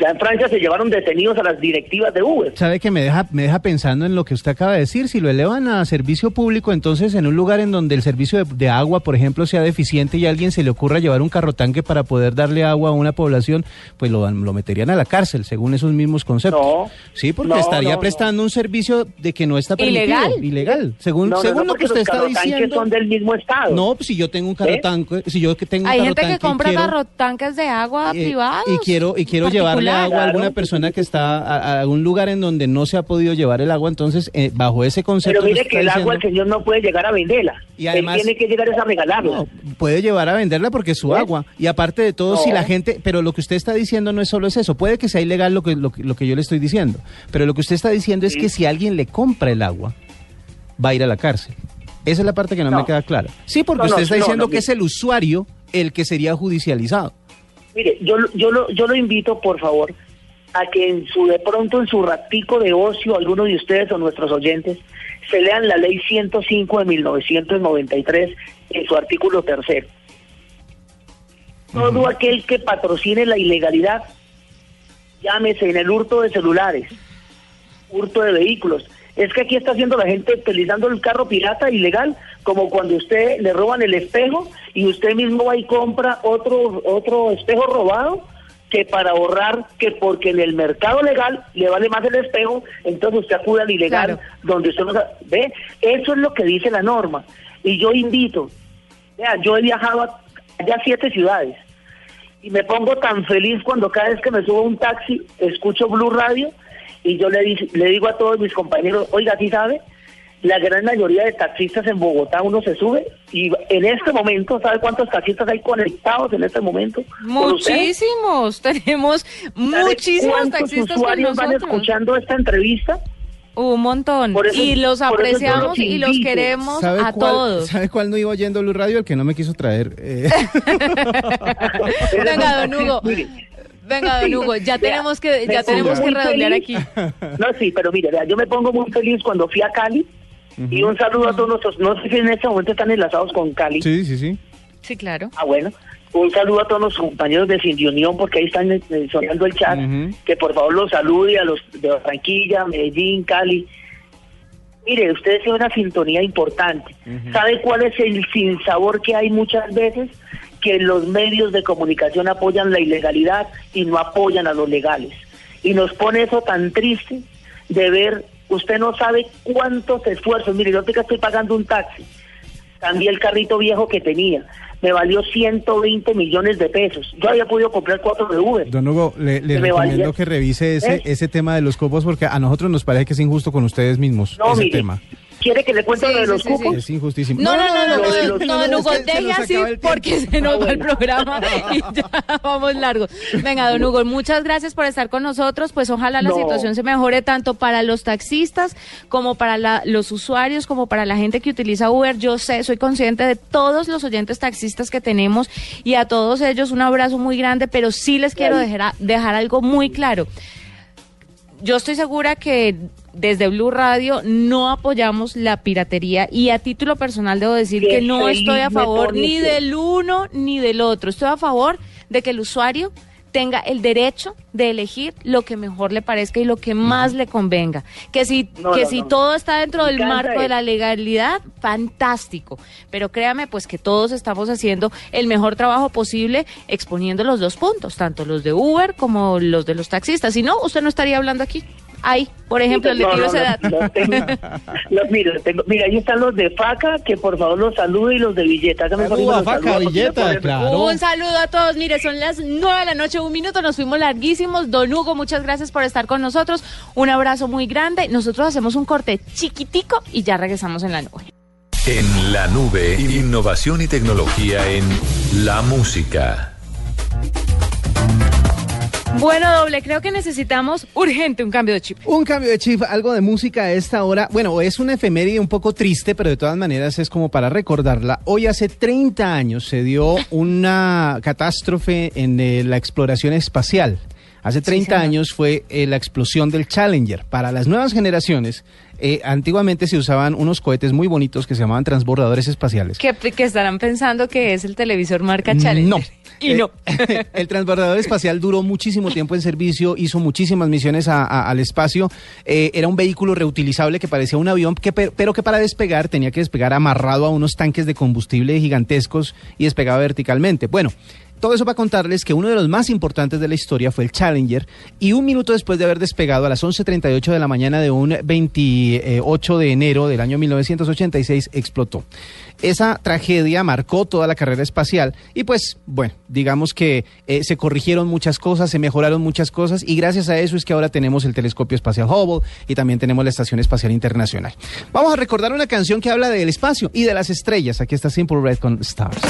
Ya 0.00 0.10
en 0.10 0.18
Francia 0.18 0.48
se 0.48 0.58
llevaron 0.58 0.90
detenidos 0.90 1.36
a 1.38 1.42
las 1.42 1.60
directivas 1.60 2.14
de 2.14 2.22
Uber. 2.22 2.52
¿Sabe 2.56 2.78
que 2.78 2.90
me 2.90 3.02
deja, 3.02 3.26
me 3.32 3.42
deja 3.42 3.58
pensando 3.60 4.06
en 4.06 4.14
lo 4.14 4.24
que 4.24 4.34
usted 4.34 4.52
acaba 4.52 4.72
de 4.74 4.80
decir? 4.80 5.08
Si 5.08 5.18
lo 5.20 5.28
elevan 5.28 5.66
a 5.68 5.84
servicio 5.84 6.30
público, 6.30 6.72
entonces 6.72 7.14
en 7.14 7.26
un 7.26 7.34
lugar 7.34 7.58
en 7.60 7.72
donde 7.72 7.94
el 7.96 8.02
servicio 8.02 8.44
de, 8.44 8.54
de 8.54 8.68
agua, 8.68 9.00
por 9.00 9.16
ejemplo, 9.16 9.44
sea 9.46 9.60
deficiente 9.62 10.16
y 10.16 10.26
a 10.26 10.30
alguien 10.30 10.52
se 10.52 10.62
le 10.62 10.70
ocurra 10.70 11.00
llevar 11.00 11.20
un 11.20 11.28
carro 11.28 11.52
tanque 11.52 11.82
para 11.82 12.04
poder 12.04 12.34
darle 12.34 12.62
agua 12.64 12.90
a 12.90 12.92
una 12.92 13.12
población, 13.12 13.64
pues 13.96 14.10
lo, 14.12 14.30
lo 14.30 14.52
meterían 14.52 14.90
a 14.90 14.96
la 14.96 15.04
cárcel, 15.04 15.44
según 15.44 15.74
esos 15.74 15.92
mismos 15.92 16.24
conceptos. 16.24 16.60
No, 16.60 16.90
sí, 17.14 17.32
porque 17.32 17.54
no, 17.54 17.58
estaría 17.58 17.94
no, 17.94 18.00
prestando 18.00 18.42
un 18.42 18.50
servicio 18.50 19.08
de 19.18 19.32
que 19.32 19.46
no 19.46 19.58
está 19.58 19.76
permitido. 19.76 20.04
Ilegal. 20.04 20.44
Ilegal. 20.44 20.94
Según, 20.98 21.34
según 21.42 21.66
no, 21.66 21.72
lo 21.72 21.74
que 21.74 21.86
usted 21.86 22.06
los 22.06 22.08
está 22.08 22.24
diciendo. 22.44 22.74
son 22.76 22.88
del 22.90 23.06
mismo 23.08 23.34
estado. 23.34 23.74
No, 23.74 23.94
pues 23.96 24.06
si 24.06 24.14
yo 24.16 24.30
tengo 24.30 24.48
un 24.48 24.54
carro 24.54 24.70
¿Eh? 24.70 24.80
tanque, 24.80 25.22
si 25.26 25.40
yo 25.40 25.56
que 25.56 25.66
tengo 25.66 25.84
un 25.86 25.90
Hay 25.90 25.98
carro 25.98 26.06
gente 26.06 26.20
que 26.22 26.26
tanque 26.28 26.46
compra 26.46 26.68
quiero- 26.70 26.82
garrotanques 26.84 27.56
de 27.56 27.66
agua 27.68 28.12
eh, 28.14 28.24
privados. 28.24 28.64
y 28.72 28.78
quiero 28.84 29.14
y 29.16 29.24
quiero 29.24 29.48
llevarle 29.48 29.87
agua 29.88 30.22
a 30.22 30.24
alguna 30.24 30.50
persona 30.50 30.90
que 30.92 31.00
está 31.00 31.38
a, 31.38 31.80
a 31.82 31.86
un 31.86 32.02
lugar 32.02 32.28
en 32.28 32.40
donde 32.40 32.66
no 32.66 32.86
se 32.86 32.96
ha 32.96 33.02
podido 33.02 33.34
llevar 33.34 33.60
el 33.60 33.70
agua 33.70 33.88
entonces 33.88 34.30
eh, 34.34 34.50
bajo 34.54 34.84
ese 34.84 35.02
concepto 35.02 35.40
Pero 35.40 35.52
mire 35.54 35.66
que 35.68 35.80
el 35.80 35.88
agua 35.88 36.14
el 36.14 36.20
señor 36.20 36.46
no 36.46 36.62
puede 36.64 36.80
llegar 36.80 37.06
a 37.06 37.12
venderla. 37.12 37.54
Y 37.76 37.86
además- 37.86 38.16
Él 38.16 38.22
tiene 38.22 38.38
que 38.38 38.46
llegar 38.46 38.68
es 38.68 38.78
a 38.78 38.84
regalarla. 38.84 39.36
no, 39.36 39.48
puede 39.76 40.02
llevar 40.02 40.28
a 40.28 40.34
venderla 40.34 40.70
porque 40.70 40.92
es 40.92 40.98
su 40.98 41.14
¿Eh? 41.14 41.18
agua 41.18 41.44
y 41.58 41.66
aparte 41.66 42.02
de 42.02 42.12
todo 42.12 42.34
No. 42.34 42.40
si 42.42 42.50
la 42.52 42.64
gente 42.64 43.00
pero 43.02 43.22
lo 43.22 43.32
que 43.32 43.40
usted 43.40 43.56
está 43.56 43.74
diciendo 43.74 44.12
no 44.12 44.20
es 44.22 44.28
solo 44.28 44.46
es 44.46 44.56
eso 44.56 44.74
puede 44.76 44.98
que 44.98 45.08
sea 45.08 45.20
ilegal 45.20 45.54
lo 45.54 45.62
que 45.62 45.76
lo, 45.76 45.90
que- 45.90 46.02
lo 46.04 46.14
que 46.14 46.26
yo 46.26 46.34
le 46.34 46.40
estoy 46.42 46.58
diciendo 46.58 46.98
pero 47.30 47.46
lo 47.46 47.54
que 47.54 47.60
usted 47.60 47.74
está 47.74 47.90
diciendo 47.90 48.26
es 48.26 48.32
Sí. 48.34 48.40
que 48.40 48.48
si 48.48 48.66
alguien 48.66 48.96
le 48.96 49.06
compra 49.06 49.50
el 49.50 49.62
agua 49.62 49.94
va 50.84 50.90
a 50.90 50.94
ir 50.94 51.02
a 51.02 51.06
la 51.06 51.16
cárcel 51.16 51.54
esa 52.04 52.22
es 52.22 52.26
la 52.26 52.32
parte 52.32 52.56
que 52.56 52.64
no, 52.64 52.70
No. 52.70 52.78
me 52.78 52.84
queda 52.84 53.02
clara 53.02 53.28
sí 53.46 53.62
porque 53.64 53.86
usted 53.86 54.02
está 54.02 54.14
diciendo 54.16 54.48
que 54.48 54.58
es 54.58 54.68
el 54.68 54.80
usuario 54.82 55.46
el 55.72 55.92
que 55.92 56.04
sería 56.04 56.34
judicializado 56.34 57.12
Mire, 57.78 57.96
yo, 58.00 58.18
lo- 58.18 58.28
yo, 58.34 58.50
lo, 58.50 58.68
yo 58.70 58.88
lo 58.88 58.96
invito, 58.96 59.40
por 59.40 59.60
favor, 59.60 59.94
a 60.52 60.66
que 60.66 60.88
en 60.88 61.06
su 61.06 61.28
de 61.28 61.38
pronto 61.38 61.78
en 61.80 61.86
su 61.86 62.02
ratico 62.02 62.58
de 62.58 62.72
ocio, 62.72 63.16
alguno 63.16 63.44
de 63.44 63.54
ustedes 63.54 63.92
o 63.92 63.98
nuestros 63.98 64.32
oyentes, 64.32 64.78
se 65.30 65.40
lean 65.40 65.68
la 65.68 65.76
ley 65.76 66.00
105 66.08 66.80
de 66.80 66.84
1993 66.86 68.34
en 68.70 68.84
su 68.84 68.96
artículo 68.96 69.44
tercero. 69.44 69.86
Todo 71.72 72.08
aquel 72.08 72.44
que 72.46 72.58
patrocine 72.58 73.24
la 73.26 73.38
ilegalidad, 73.38 74.02
llámese 75.22 75.70
en 75.70 75.76
el 75.76 75.88
hurto 75.88 76.22
de 76.22 76.30
celulares, 76.30 76.90
hurto 77.90 78.22
de 78.22 78.32
vehículos. 78.32 78.90
Es 79.18 79.32
que 79.34 79.40
aquí 79.42 79.56
está 79.56 79.72
haciendo 79.72 79.96
la 79.96 80.06
gente 80.06 80.32
utilizando 80.34 80.86
el 80.88 81.00
carro 81.00 81.28
pirata 81.28 81.70
ilegal, 81.70 82.16
como 82.44 82.70
cuando 82.70 82.94
usted 82.96 83.40
le 83.40 83.52
roban 83.52 83.82
el 83.82 83.92
espejo 83.92 84.48
y 84.74 84.86
usted 84.86 85.14
mismo 85.14 85.44
va 85.44 85.56
y 85.56 85.64
compra 85.64 86.20
otro 86.22 86.80
otro 86.84 87.32
espejo 87.32 87.66
robado 87.66 88.22
que 88.70 88.84
para 88.84 89.10
ahorrar 89.10 89.64
que 89.78 89.90
porque 89.90 90.30
en 90.30 90.40
el 90.40 90.54
mercado 90.54 91.02
legal 91.02 91.42
le 91.54 91.68
vale 91.68 91.88
más 91.88 92.04
el 92.04 92.14
espejo, 92.14 92.62
entonces 92.84 93.20
usted 93.20 93.36
acude 93.36 93.62
al 93.62 93.70
ilegal 93.70 94.06
Claro. 94.06 94.20
donde 94.44 94.68
usted 94.70 94.84
no 94.84 94.92
sabe. 94.92 95.06
ve, 95.26 95.52
eso 95.80 96.12
es 96.12 96.18
lo 96.18 96.32
que 96.32 96.44
dice 96.44 96.70
la 96.70 96.82
norma. 96.82 97.24
Y 97.64 97.76
yo 97.78 97.92
invito, 97.92 98.50
vea, 99.16 99.34
yo 99.42 99.56
he 99.56 99.62
viajado 99.62 100.02
a 100.02 100.20
allá 100.60 100.74
a 100.76 100.82
siete 100.84 101.10
ciudades 101.10 101.56
y 102.42 102.50
me 102.50 102.62
pongo 102.62 102.96
tan 102.98 103.24
feliz 103.24 103.62
cuando 103.64 103.90
cada 103.90 104.10
vez 104.10 104.20
que 104.20 104.30
me 104.30 104.44
subo 104.44 104.58
a 104.58 104.62
un 104.62 104.76
taxi 104.78 105.20
escucho 105.38 105.88
Blue 105.88 106.10
Radio 106.10 106.50
y 107.08 107.18
yo 107.18 107.28
le, 107.30 107.40
di- 107.42 107.70
le 107.72 107.86
digo 107.86 108.08
a 108.08 108.16
todos 108.18 108.38
mis 108.38 108.52
compañeros, 108.52 109.08
oiga, 109.12 109.36
¿sí 109.38 109.48
sabe? 109.48 109.80
La 110.42 110.60
gran 110.60 110.84
mayoría 110.84 111.24
de 111.24 111.32
taxistas 111.32 111.84
en 111.88 111.98
Bogotá 111.98 112.42
uno 112.42 112.62
se 112.62 112.76
sube 112.76 113.04
y 113.32 113.50
en 113.70 113.84
este 113.84 114.12
momento, 114.12 114.60
¿sabe 114.60 114.78
cuántos 114.78 115.08
taxistas 115.10 115.48
hay 115.48 115.60
conectados 115.60 116.32
en 116.32 116.44
este 116.44 116.60
momento? 116.60 117.02
con? 117.22 117.24
Muchísimos, 117.52 118.60
tenemos 118.62 119.22
¿Sabe 119.22 119.84
muchísimos 119.84 120.36
cuántos 120.36 120.60
taxistas 120.60 120.88
con 120.94 121.02
usuarios 121.02 121.34
van 121.36 121.46
nosotros. 121.50 121.70
escuchando 121.72 122.16
esta 122.16 122.34
entrevista? 122.36 123.00
Un 123.56 123.80
montón. 123.80 124.32
Por 124.32 124.46
eso- 124.46 124.62
y 124.62 124.76
los 124.76 125.00
por 125.00 125.08
eso 125.08 125.10
yo 125.10 125.14
apreciamos 125.16 125.76
los 125.76 125.78
y 125.80 125.98
los 125.98 126.16
queremos 126.22 126.80
¿Sabe 126.80 127.00
a 127.00 127.12
cuál, 127.12 127.32
todos. 127.32 127.66
¿Sabe 127.66 127.88
cuál 127.88 128.08
no 128.08 128.16
iba 128.16 128.30
oyendo 128.30 128.60
Blue 128.60 128.72
Radio? 128.72 128.98
El 128.98 129.04
que 129.04 129.16
no 129.16 129.24
me 129.24 129.34
quiso 129.34 129.52
traer. 129.54 129.96
eh. 129.98 130.28
Venga, 132.24 132.66
don 132.66 132.74
Hugo. 132.74 133.02
Venga, 133.88 134.20
don 134.20 134.34
Hugo, 134.34 134.56
ya 134.56 134.76
Vea, 134.76 134.90
tenemos 134.90 135.20
que 135.20 135.46
ya 135.46 135.62
tenemos 135.62 136.00
que 136.00 136.10
redondear 136.10 136.52
feliz. 136.52 136.76
aquí. 136.76 136.76
No, 137.38 137.46
sí, 137.58 137.72
pero 137.72 137.90
mire, 137.92 138.10
vea, 138.10 138.24
yo 138.24 138.36
me 138.36 138.46
pongo 138.46 138.72
muy 138.72 138.90
feliz 138.92 139.22
cuando 139.22 139.48
fui 139.48 139.62
a 139.62 139.70
Cali 139.70 140.06
y 140.70 140.82
un 140.82 140.96
saludo 140.98 141.28
a 141.28 141.32
todos 141.36 141.48
nuestros, 141.48 141.78
no 141.78 142.00
sé 142.02 142.08
si 142.08 142.16
en 142.16 142.28
este 142.28 142.48
momento 142.48 142.72
están 142.72 142.90
enlazados 142.90 143.32
con 143.32 143.52
Cali. 143.54 143.80
sí, 143.82 144.04
sí, 144.04 144.18
sí. 144.18 144.38
Sí, 144.82 144.96
claro. 144.96 145.30
Ah, 145.36 145.44
bueno. 145.44 145.70
Un 146.12 146.30
saludo 146.30 146.62
a 146.62 146.66
todos 146.66 146.80
los 146.80 146.96
compañeros 146.96 147.46
de 147.48 147.60
Cindy 147.60 147.86
Unión, 147.86 148.16
porque 148.16 148.38
ahí 148.38 148.46
están 148.46 148.72
eh, 148.72 148.80
sonando 149.12 149.44
el 149.44 149.52
chat. 149.54 149.78
Que 150.24 150.36
por 150.36 150.54
favor 150.54 150.72
los 150.72 150.90
salude 150.90 151.38
a 151.38 151.44
los 151.44 151.60
de 151.74 151.88
Barranquilla, 151.88 152.64
Medellín, 152.64 153.22
Cali. 153.24 153.66
Mire, 154.86 155.12
ustedes 155.12 155.42
tienen 155.42 155.60
una 155.62 155.74
sintonía 155.74 156.22
importante. 156.22 156.94
¿Sabe 157.32 157.60
cuál 157.60 157.82
es 157.82 157.92
el 158.00 158.24
sinsabor 158.32 159.02
que 159.02 159.14
hay 159.14 159.28
muchas 159.28 159.74
veces? 159.74 160.08
Que 160.68 160.78
los 160.78 161.06
medios 161.06 161.52
de 161.52 161.62
comunicación 161.62 162.28
apoyan 162.28 162.70
la 162.70 162.78
ilegalidad 162.80 163.46
y 163.72 163.84
no 163.86 163.96
apoyan 163.96 164.46
a 164.46 164.52
los 164.52 164.68
legales. 164.68 165.12
Y 165.62 165.72
nos 165.72 165.94
pone 165.94 166.22
eso 166.24 166.42
tan 166.42 166.72
triste 166.72 167.20
de 167.70 167.90
ver, 167.90 168.26
usted 168.50 168.78
no 168.78 168.94
sabe 168.96 169.26
cuántos 169.44 170.06
esfuerzos. 170.06 170.54
Mire, 170.54 170.72
yo 170.72 170.80
ahorita 170.80 171.00
estoy 171.00 171.18
pagando 171.18 171.54
un 171.56 171.64
taxi 171.64 172.04
cambié 172.80 173.10
el 173.10 173.18
carrito 173.18 173.58
viejo 173.58 173.88
que 173.88 174.00
tenía. 174.00 174.44
Me 174.82 174.92
valió 174.92 175.22
120 175.22 176.14
millones 176.14 176.58
de 176.58 176.68
pesos. 176.68 177.12
Yo 177.20 177.30
había 177.30 177.46
podido 177.46 177.72
comprar 177.72 178.00
cuatro 178.00 178.28
de 178.28 178.38
Uber. 178.38 178.70
Don 178.70 178.86
Hugo, 178.86 179.12
le, 179.18 179.40
Que 179.42 179.58
recomiendo 179.58 179.74
valía. 179.74 180.12
que 180.12 180.24
revise 180.24 180.76
ese, 180.76 180.94
¿Eh? 180.96 181.02
ese 181.04 181.26
tema 181.26 181.56
de 181.56 181.62
los 181.62 181.76
cupos 181.76 182.04
porque 182.04 182.26
a 182.26 182.38
nosotros 182.38 182.70
nos 182.70 182.84
parece 182.84 183.06
que 183.06 183.14
es 183.14 183.18
injusto 183.20 183.50
con 183.50 183.64
ustedes 183.64 183.98
mismos 183.98 184.38
No, 184.38 184.52
ese 184.52 184.64
mire, 184.64 184.78
tema. 184.78 185.00
¿Quiere 185.48 185.64
que 185.64 185.72
le 185.72 185.82
cuente 185.82 186.12
lo 186.12 186.20
de 186.20 186.26
los 186.26 186.42
sí. 186.84 186.98
No, 187.38 187.56
no, 187.56 187.66
no, 187.72 187.86
no, 187.86 187.96
no, 187.96 188.38
no, 188.44 188.68
no, 188.68 188.78
Hugo, 188.80 188.90
deje 189.06 189.32
así 189.32 189.56
porque 189.80 190.20
se 190.20 190.42
nos 190.42 190.60
va 190.60 190.72
el 190.72 190.78
programa 190.78 191.40
y 191.72 191.80
ya 191.94 192.10
vamos 192.42 192.74
largo. 192.74 193.06
Venga, 193.42 193.70
don 193.70 193.82
Hugo, 193.82 194.04
muchas 194.04 194.44
gracias 194.44 194.74
por 194.74 194.84
estar 194.84 195.08
con 195.08 195.22
nosotros. 195.22 195.72
Pues 195.72 195.88
ojalá 195.88 196.20
la 196.20 196.32
situación 196.32 196.74
se 196.74 196.82
mejore 196.82 197.22
tanto 197.22 197.54
para 197.54 197.82
los 197.82 198.02
taxistas 198.02 198.76
como 199.08 199.36
para 199.36 199.86
los 199.86 200.12
usuarios, 200.12 200.66
como 200.66 200.86
para 200.86 201.06
la 201.06 201.16
gente 201.16 201.40
que 201.40 201.48
utiliza 201.48 201.90
Uber. 201.90 202.18
Yo 202.18 202.36
sé, 202.36 202.62
soy 202.62 202.76
consciente 202.76 203.24
de 203.24 203.36
todos 203.36 203.88
los 203.88 204.04
oyentes 204.04 204.38
taxistas 204.38 204.90
que 204.90 205.00
tenemos 205.00 205.48
y 205.82 205.94
a 205.94 206.04
todos 206.04 206.42
ellos 206.42 206.72
un 206.72 206.82
abrazo 206.82 207.16
muy 207.16 207.38
grande, 207.38 207.68
pero 207.68 207.90
sí 207.90 208.18
les 208.18 208.34
quiero 208.34 208.58
dejar 208.58 209.34
algo 209.34 209.62
muy 209.62 209.88
claro 209.88 210.26
yo 211.60 211.76
estoy 211.76 211.94
segura 211.94 212.36
que 212.36 212.76
desde 213.18 213.48
Blue 213.48 213.70
Radio 213.70 214.22
no 214.24 214.70
apoyamos 214.70 215.36
la 215.36 215.58
piratería 215.58 216.28
y 216.30 216.50
a 216.50 216.58
título 216.58 216.96
personal 216.96 217.40
debo 217.40 217.54
decir 217.54 217.82
que 217.82 218.00
no 218.00 218.28
estoy 218.28 218.60
a 218.60 218.70
favor 218.70 219.12
ni 219.12 219.38
del 219.38 219.74
uno 219.74 220.28
ni 220.32 220.60
del 220.60 220.80
otro. 220.80 221.10
Estoy 221.10 221.28
a 221.28 221.36
favor 221.36 221.78
de 222.08 222.22
que 222.22 222.30
el 222.30 222.40
usuario 222.40 222.92
tenga 223.32 223.60
el 223.60 223.82
derecho 223.82 224.34
de 224.52 224.70
elegir 224.70 225.14
lo 225.22 225.42
que 225.42 225.56
mejor 225.56 225.92
le 225.92 226.02
parezca 226.02 226.40
y 226.40 226.44
lo 226.44 226.56
que 226.56 226.74
más 226.74 227.12
le 227.12 227.26
convenga. 227.26 227.84
Que 228.10 228.24
si, 228.24 228.50
No, 228.58 228.72
que 228.72 228.82
no, 228.82 228.88
si 228.88 229.02
todo 229.02 229.34
está 229.34 229.58
dentro 229.58 229.84
del 229.84 229.98
marco 229.98 230.40
de 230.40 230.48
la 230.48 230.62
legalidad, 230.62 231.42
fantástico. 231.60 232.58
Pero 232.90 233.10
créame, 233.10 233.46
pues 233.46 233.66
que 233.66 233.78
todos 233.78 234.12
estamos 234.12 234.48
haciendo 234.48 234.90
el 235.12 235.26
mejor 235.26 235.56
trabajo 235.56 235.88
posible 235.90 236.46
exponiendo 236.68 237.22
los 237.22 237.40
dos 237.40 237.56
puntos, 237.56 237.96
tanto 237.96 238.24
los 238.24 238.42
de 238.44 238.52
Uber 238.52 238.94
como 238.94 239.38
los 239.40 239.66
de 239.66 239.74
los 239.74 239.88
taxistas. 239.88 240.34
Si 240.34 240.42
no, 240.42 240.60
usted 240.62 240.82
no 240.82 240.88
estaría 240.88 241.18
hablando 241.18 241.44
aquí. 241.44 241.64
Ahí, 242.02 242.28
por 242.48 242.62
ejemplo, 242.62 242.92
le 242.94 243.02
No, 243.04 243.10
tiro 243.10 243.22
no, 243.22 243.28
ese 243.28 243.38
no, 243.38 243.44
dato. 243.44 243.68
no 243.70 243.90
tengo- 243.90 244.26
los 244.90 245.10
miro, 245.10 245.32
tengo- 245.42 245.64
mira, 245.66 245.86
ahí 245.86 245.96
están 245.98 246.20
los 246.20 246.34
de 246.36 246.50
Faca, 246.50 246.96
que 247.04 247.16
por 247.16 247.36
favor 247.36 247.58
los 247.58 247.74
salude 247.74 248.14
y 248.14 248.18
los 248.18 248.34
de 248.34 248.44
Villeta. 248.44 248.84
Hágame 248.86 249.08
Saludo 249.08 249.26
favor 249.26 249.44
y 249.44 249.48
a 249.50 249.54
los 249.56 249.64
Faca, 249.64 249.78
Villeta, 249.78 250.38
claro. 250.40 250.84
Un 250.84 250.98
saludo 250.98 251.38
a 251.38 251.46
todos. 251.48 251.76
Mire, 251.76 251.98
son 252.00 252.18
las 252.20 252.38
nueve 252.38 252.80
de 252.80 252.84
la 252.86 252.94
noche, 252.94 253.18
un 253.20 253.32
minuto. 253.32 253.60
Nos 253.62 253.76
fuimos 253.76 253.98
larguísimos. 253.98 254.70
Don 254.70 254.92
Hugo, 254.92 255.14
muchas 255.14 255.42
gracias 255.42 255.70
por 255.72 255.82
estar 255.82 256.06
con 256.06 256.22
nosotros. 256.22 256.62
Un 256.94 257.10
abrazo 257.10 257.48
muy 257.48 257.66
grande. 257.66 258.08
Nosotros 258.08 258.46
hacemos 258.46 258.74
un 258.76 258.84
corte 258.84 259.20
chiquitico 259.34 260.02
y 260.12 260.22
ya 260.22 260.36
regresamos 260.36 260.82
en 260.84 260.92
la 260.92 261.02
nube. 261.02 261.24
En 261.86 262.32
la 262.32 262.46
nube, 262.48 262.96
innovación 263.00 263.80
y 263.80 263.88
tecnología 263.88 264.66
en 264.70 264.84
la 265.44 265.62
música. 265.62 266.52
Bueno, 269.16 269.52
doble, 269.58 269.82
creo 269.82 270.00
que 270.00 270.12
necesitamos 270.12 270.86
urgente 270.94 271.42
un 271.42 271.50
cambio 271.50 271.74
de 271.74 271.80
chip. 271.80 271.98
Un 272.06 272.24
cambio 272.24 272.50
de 272.50 272.58
chip, 272.58 272.82
algo 272.88 273.12
de 273.12 273.20
música 273.20 273.64
a 273.64 273.72
esta 273.72 274.04
hora. 274.04 274.28
Bueno, 274.30 274.60
es 274.60 274.78
una 274.78 274.94
efeméride 274.94 275.40
un 275.40 275.48
poco 275.48 275.72
triste, 275.72 276.14
pero 276.14 276.30
de 276.30 276.36
todas 276.36 276.56
maneras 276.56 276.98
es 277.00 277.10
como 277.10 277.28
para 277.28 277.48
recordarla. 277.48 278.20
Hoy 278.24 278.46
hace 278.46 278.68
30 278.68 279.34
años 279.34 279.66
se 279.66 279.82
dio 279.82 280.16
una 280.30 281.18
catástrofe 281.22 282.12
en 282.14 282.38
eh, 282.38 282.62
la 282.64 282.76
exploración 282.76 283.32
espacial. 283.32 283.98
Hace 284.42 284.62
30 284.62 284.86
señor. 284.86 285.00
años 285.02 285.32
fue 285.32 285.64
eh, 285.68 285.86
la 285.86 285.96
explosión 285.96 286.50
del 286.50 286.68
Challenger. 286.68 287.24
Para 287.24 287.50
las 287.50 287.66
nuevas 287.66 287.92
generaciones, 287.92 288.64
eh, 288.98 289.20
antiguamente 289.24 289.86
se 289.86 289.96
usaban 289.96 290.34
unos 290.34 290.60
cohetes 290.60 290.92
muy 290.92 291.06
bonitos 291.06 291.46
que 291.46 291.54
se 291.54 291.60
llamaban 291.60 291.84
transbordadores 291.84 292.48
espaciales. 292.48 292.98
Que, 292.98 293.12
que 293.14 293.44
estarán 293.44 293.78
pensando 293.78 294.28
que 294.28 294.54
es 294.54 294.64
el 294.64 294.74
televisor 294.76 295.22
marca 295.22 295.56
Challenger. 295.56 295.88
No. 295.88 295.98
Y 296.40 296.52
Eh, 296.52 296.56
no. 296.56 296.70
el 297.32 297.48
transbordador 297.48 297.98
espacial 297.98 298.38
duró 298.38 298.62
muchísimo 298.62 299.10
tiempo 299.10 299.34
en 299.34 299.42
servicio, 299.42 299.96
hizo 299.98 300.20
muchísimas 300.20 300.68
misiones 300.68 301.08
a- 301.08 301.24
a- 301.24 301.50
al 301.50 301.58
espacio. 301.58 302.12
Eh, 302.44 302.70
era 302.74 302.86
un 302.86 302.94
vehículo 302.94 303.34
reutilizable 303.34 303.98
que 303.98 304.06
parecía 304.06 304.38
un 304.38 304.46
avión, 304.46 304.76
que, 304.76 304.92
pe- 304.92 305.10
pero 305.10 305.32
que 305.32 305.42
para 305.42 305.58
despegar 305.58 306.08
tenía 306.08 306.30
que 306.30 306.38
despegar 306.38 306.72
amarrado 306.72 307.26
a 307.26 307.30
unos 307.30 307.54
tanques 307.56 307.86
de 307.86 307.94
combustible 307.94 308.60
gigantescos 308.60 309.34
y 309.58 309.64
despegaba 309.64 309.98
verticalmente. 309.98 310.68
Bueno. 310.68 310.92
Todo 311.40 311.54
eso 311.54 311.64
para 311.64 311.76
contarles 311.76 312.24
que 312.24 312.34
uno 312.34 312.48
de 312.48 312.56
los 312.56 312.68
más 312.68 312.90
importantes 312.90 313.38
de 313.38 313.46
la 313.46 313.54
historia 313.54 313.92
fue 313.92 314.04
el 314.04 314.10
Challenger 314.10 314.66
y 314.98 315.12
un 315.12 315.24
minuto 315.24 315.52
después 315.52 315.78
de 315.78 315.84
haber 315.84 316.00
despegado 316.00 316.46
a 316.46 316.48
las 316.48 316.64
11.38 316.64 317.32
de 317.32 317.38
la 317.38 317.46
mañana 317.46 317.80
de 317.80 317.92
un 317.92 318.16
28 318.24 319.58
de 319.58 319.72
enero 319.72 320.08
del 320.08 320.20
año 320.20 320.38
1986 320.38 321.50
explotó. 321.52 322.04
Esa 322.60 322.98
tragedia 323.00 323.62
marcó 323.62 324.04
toda 324.04 324.26
la 324.26 324.34
carrera 324.34 324.64
espacial 324.64 325.14
y 325.32 325.44
pues 325.44 325.76
bueno, 325.86 326.14
digamos 326.26 326.74
que 326.74 327.04
eh, 327.28 327.44
se 327.44 327.56
corrigieron 327.56 328.08
muchas 328.08 328.40
cosas, 328.40 328.70
se 328.70 328.80
mejoraron 328.80 329.22
muchas 329.22 329.52
cosas 329.52 329.84
y 329.86 329.94
gracias 329.94 330.28
a 330.28 330.38
eso 330.40 330.56
es 330.56 330.64
que 330.64 330.72
ahora 330.72 330.88
tenemos 330.88 331.24
el 331.24 331.34
telescopio 331.34 331.76
espacial 331.76 332.08
Hubble 332.10 332.44
y 332.66 332.74
también 332.74 332.98
tenemos 332.98 333.24
la 333.24 333.30
Estación 333.30 333.60
Espacial 333.60 333.92
Internacional. 333.92 334.54
Vamos 334.92 335.12
a 335.12 335.16
recordar 335.16 335.52
una 335.52 335.68
canción 335.68 336.00
que 336.00 336.10
habla 336.10 336.30
del 336.30 336.48
espacio 336.48 336.90
y 336.92 337.04
de 337.04 337.14
las 337.14 337.30
estrellas. 337.30 337.80
Aquí 337.80 337.94
está 337.94 338.10
Simple 338.10 338.40
Red 338.40 338.58
con 338.58 338.80
Stars. 338.80 339.20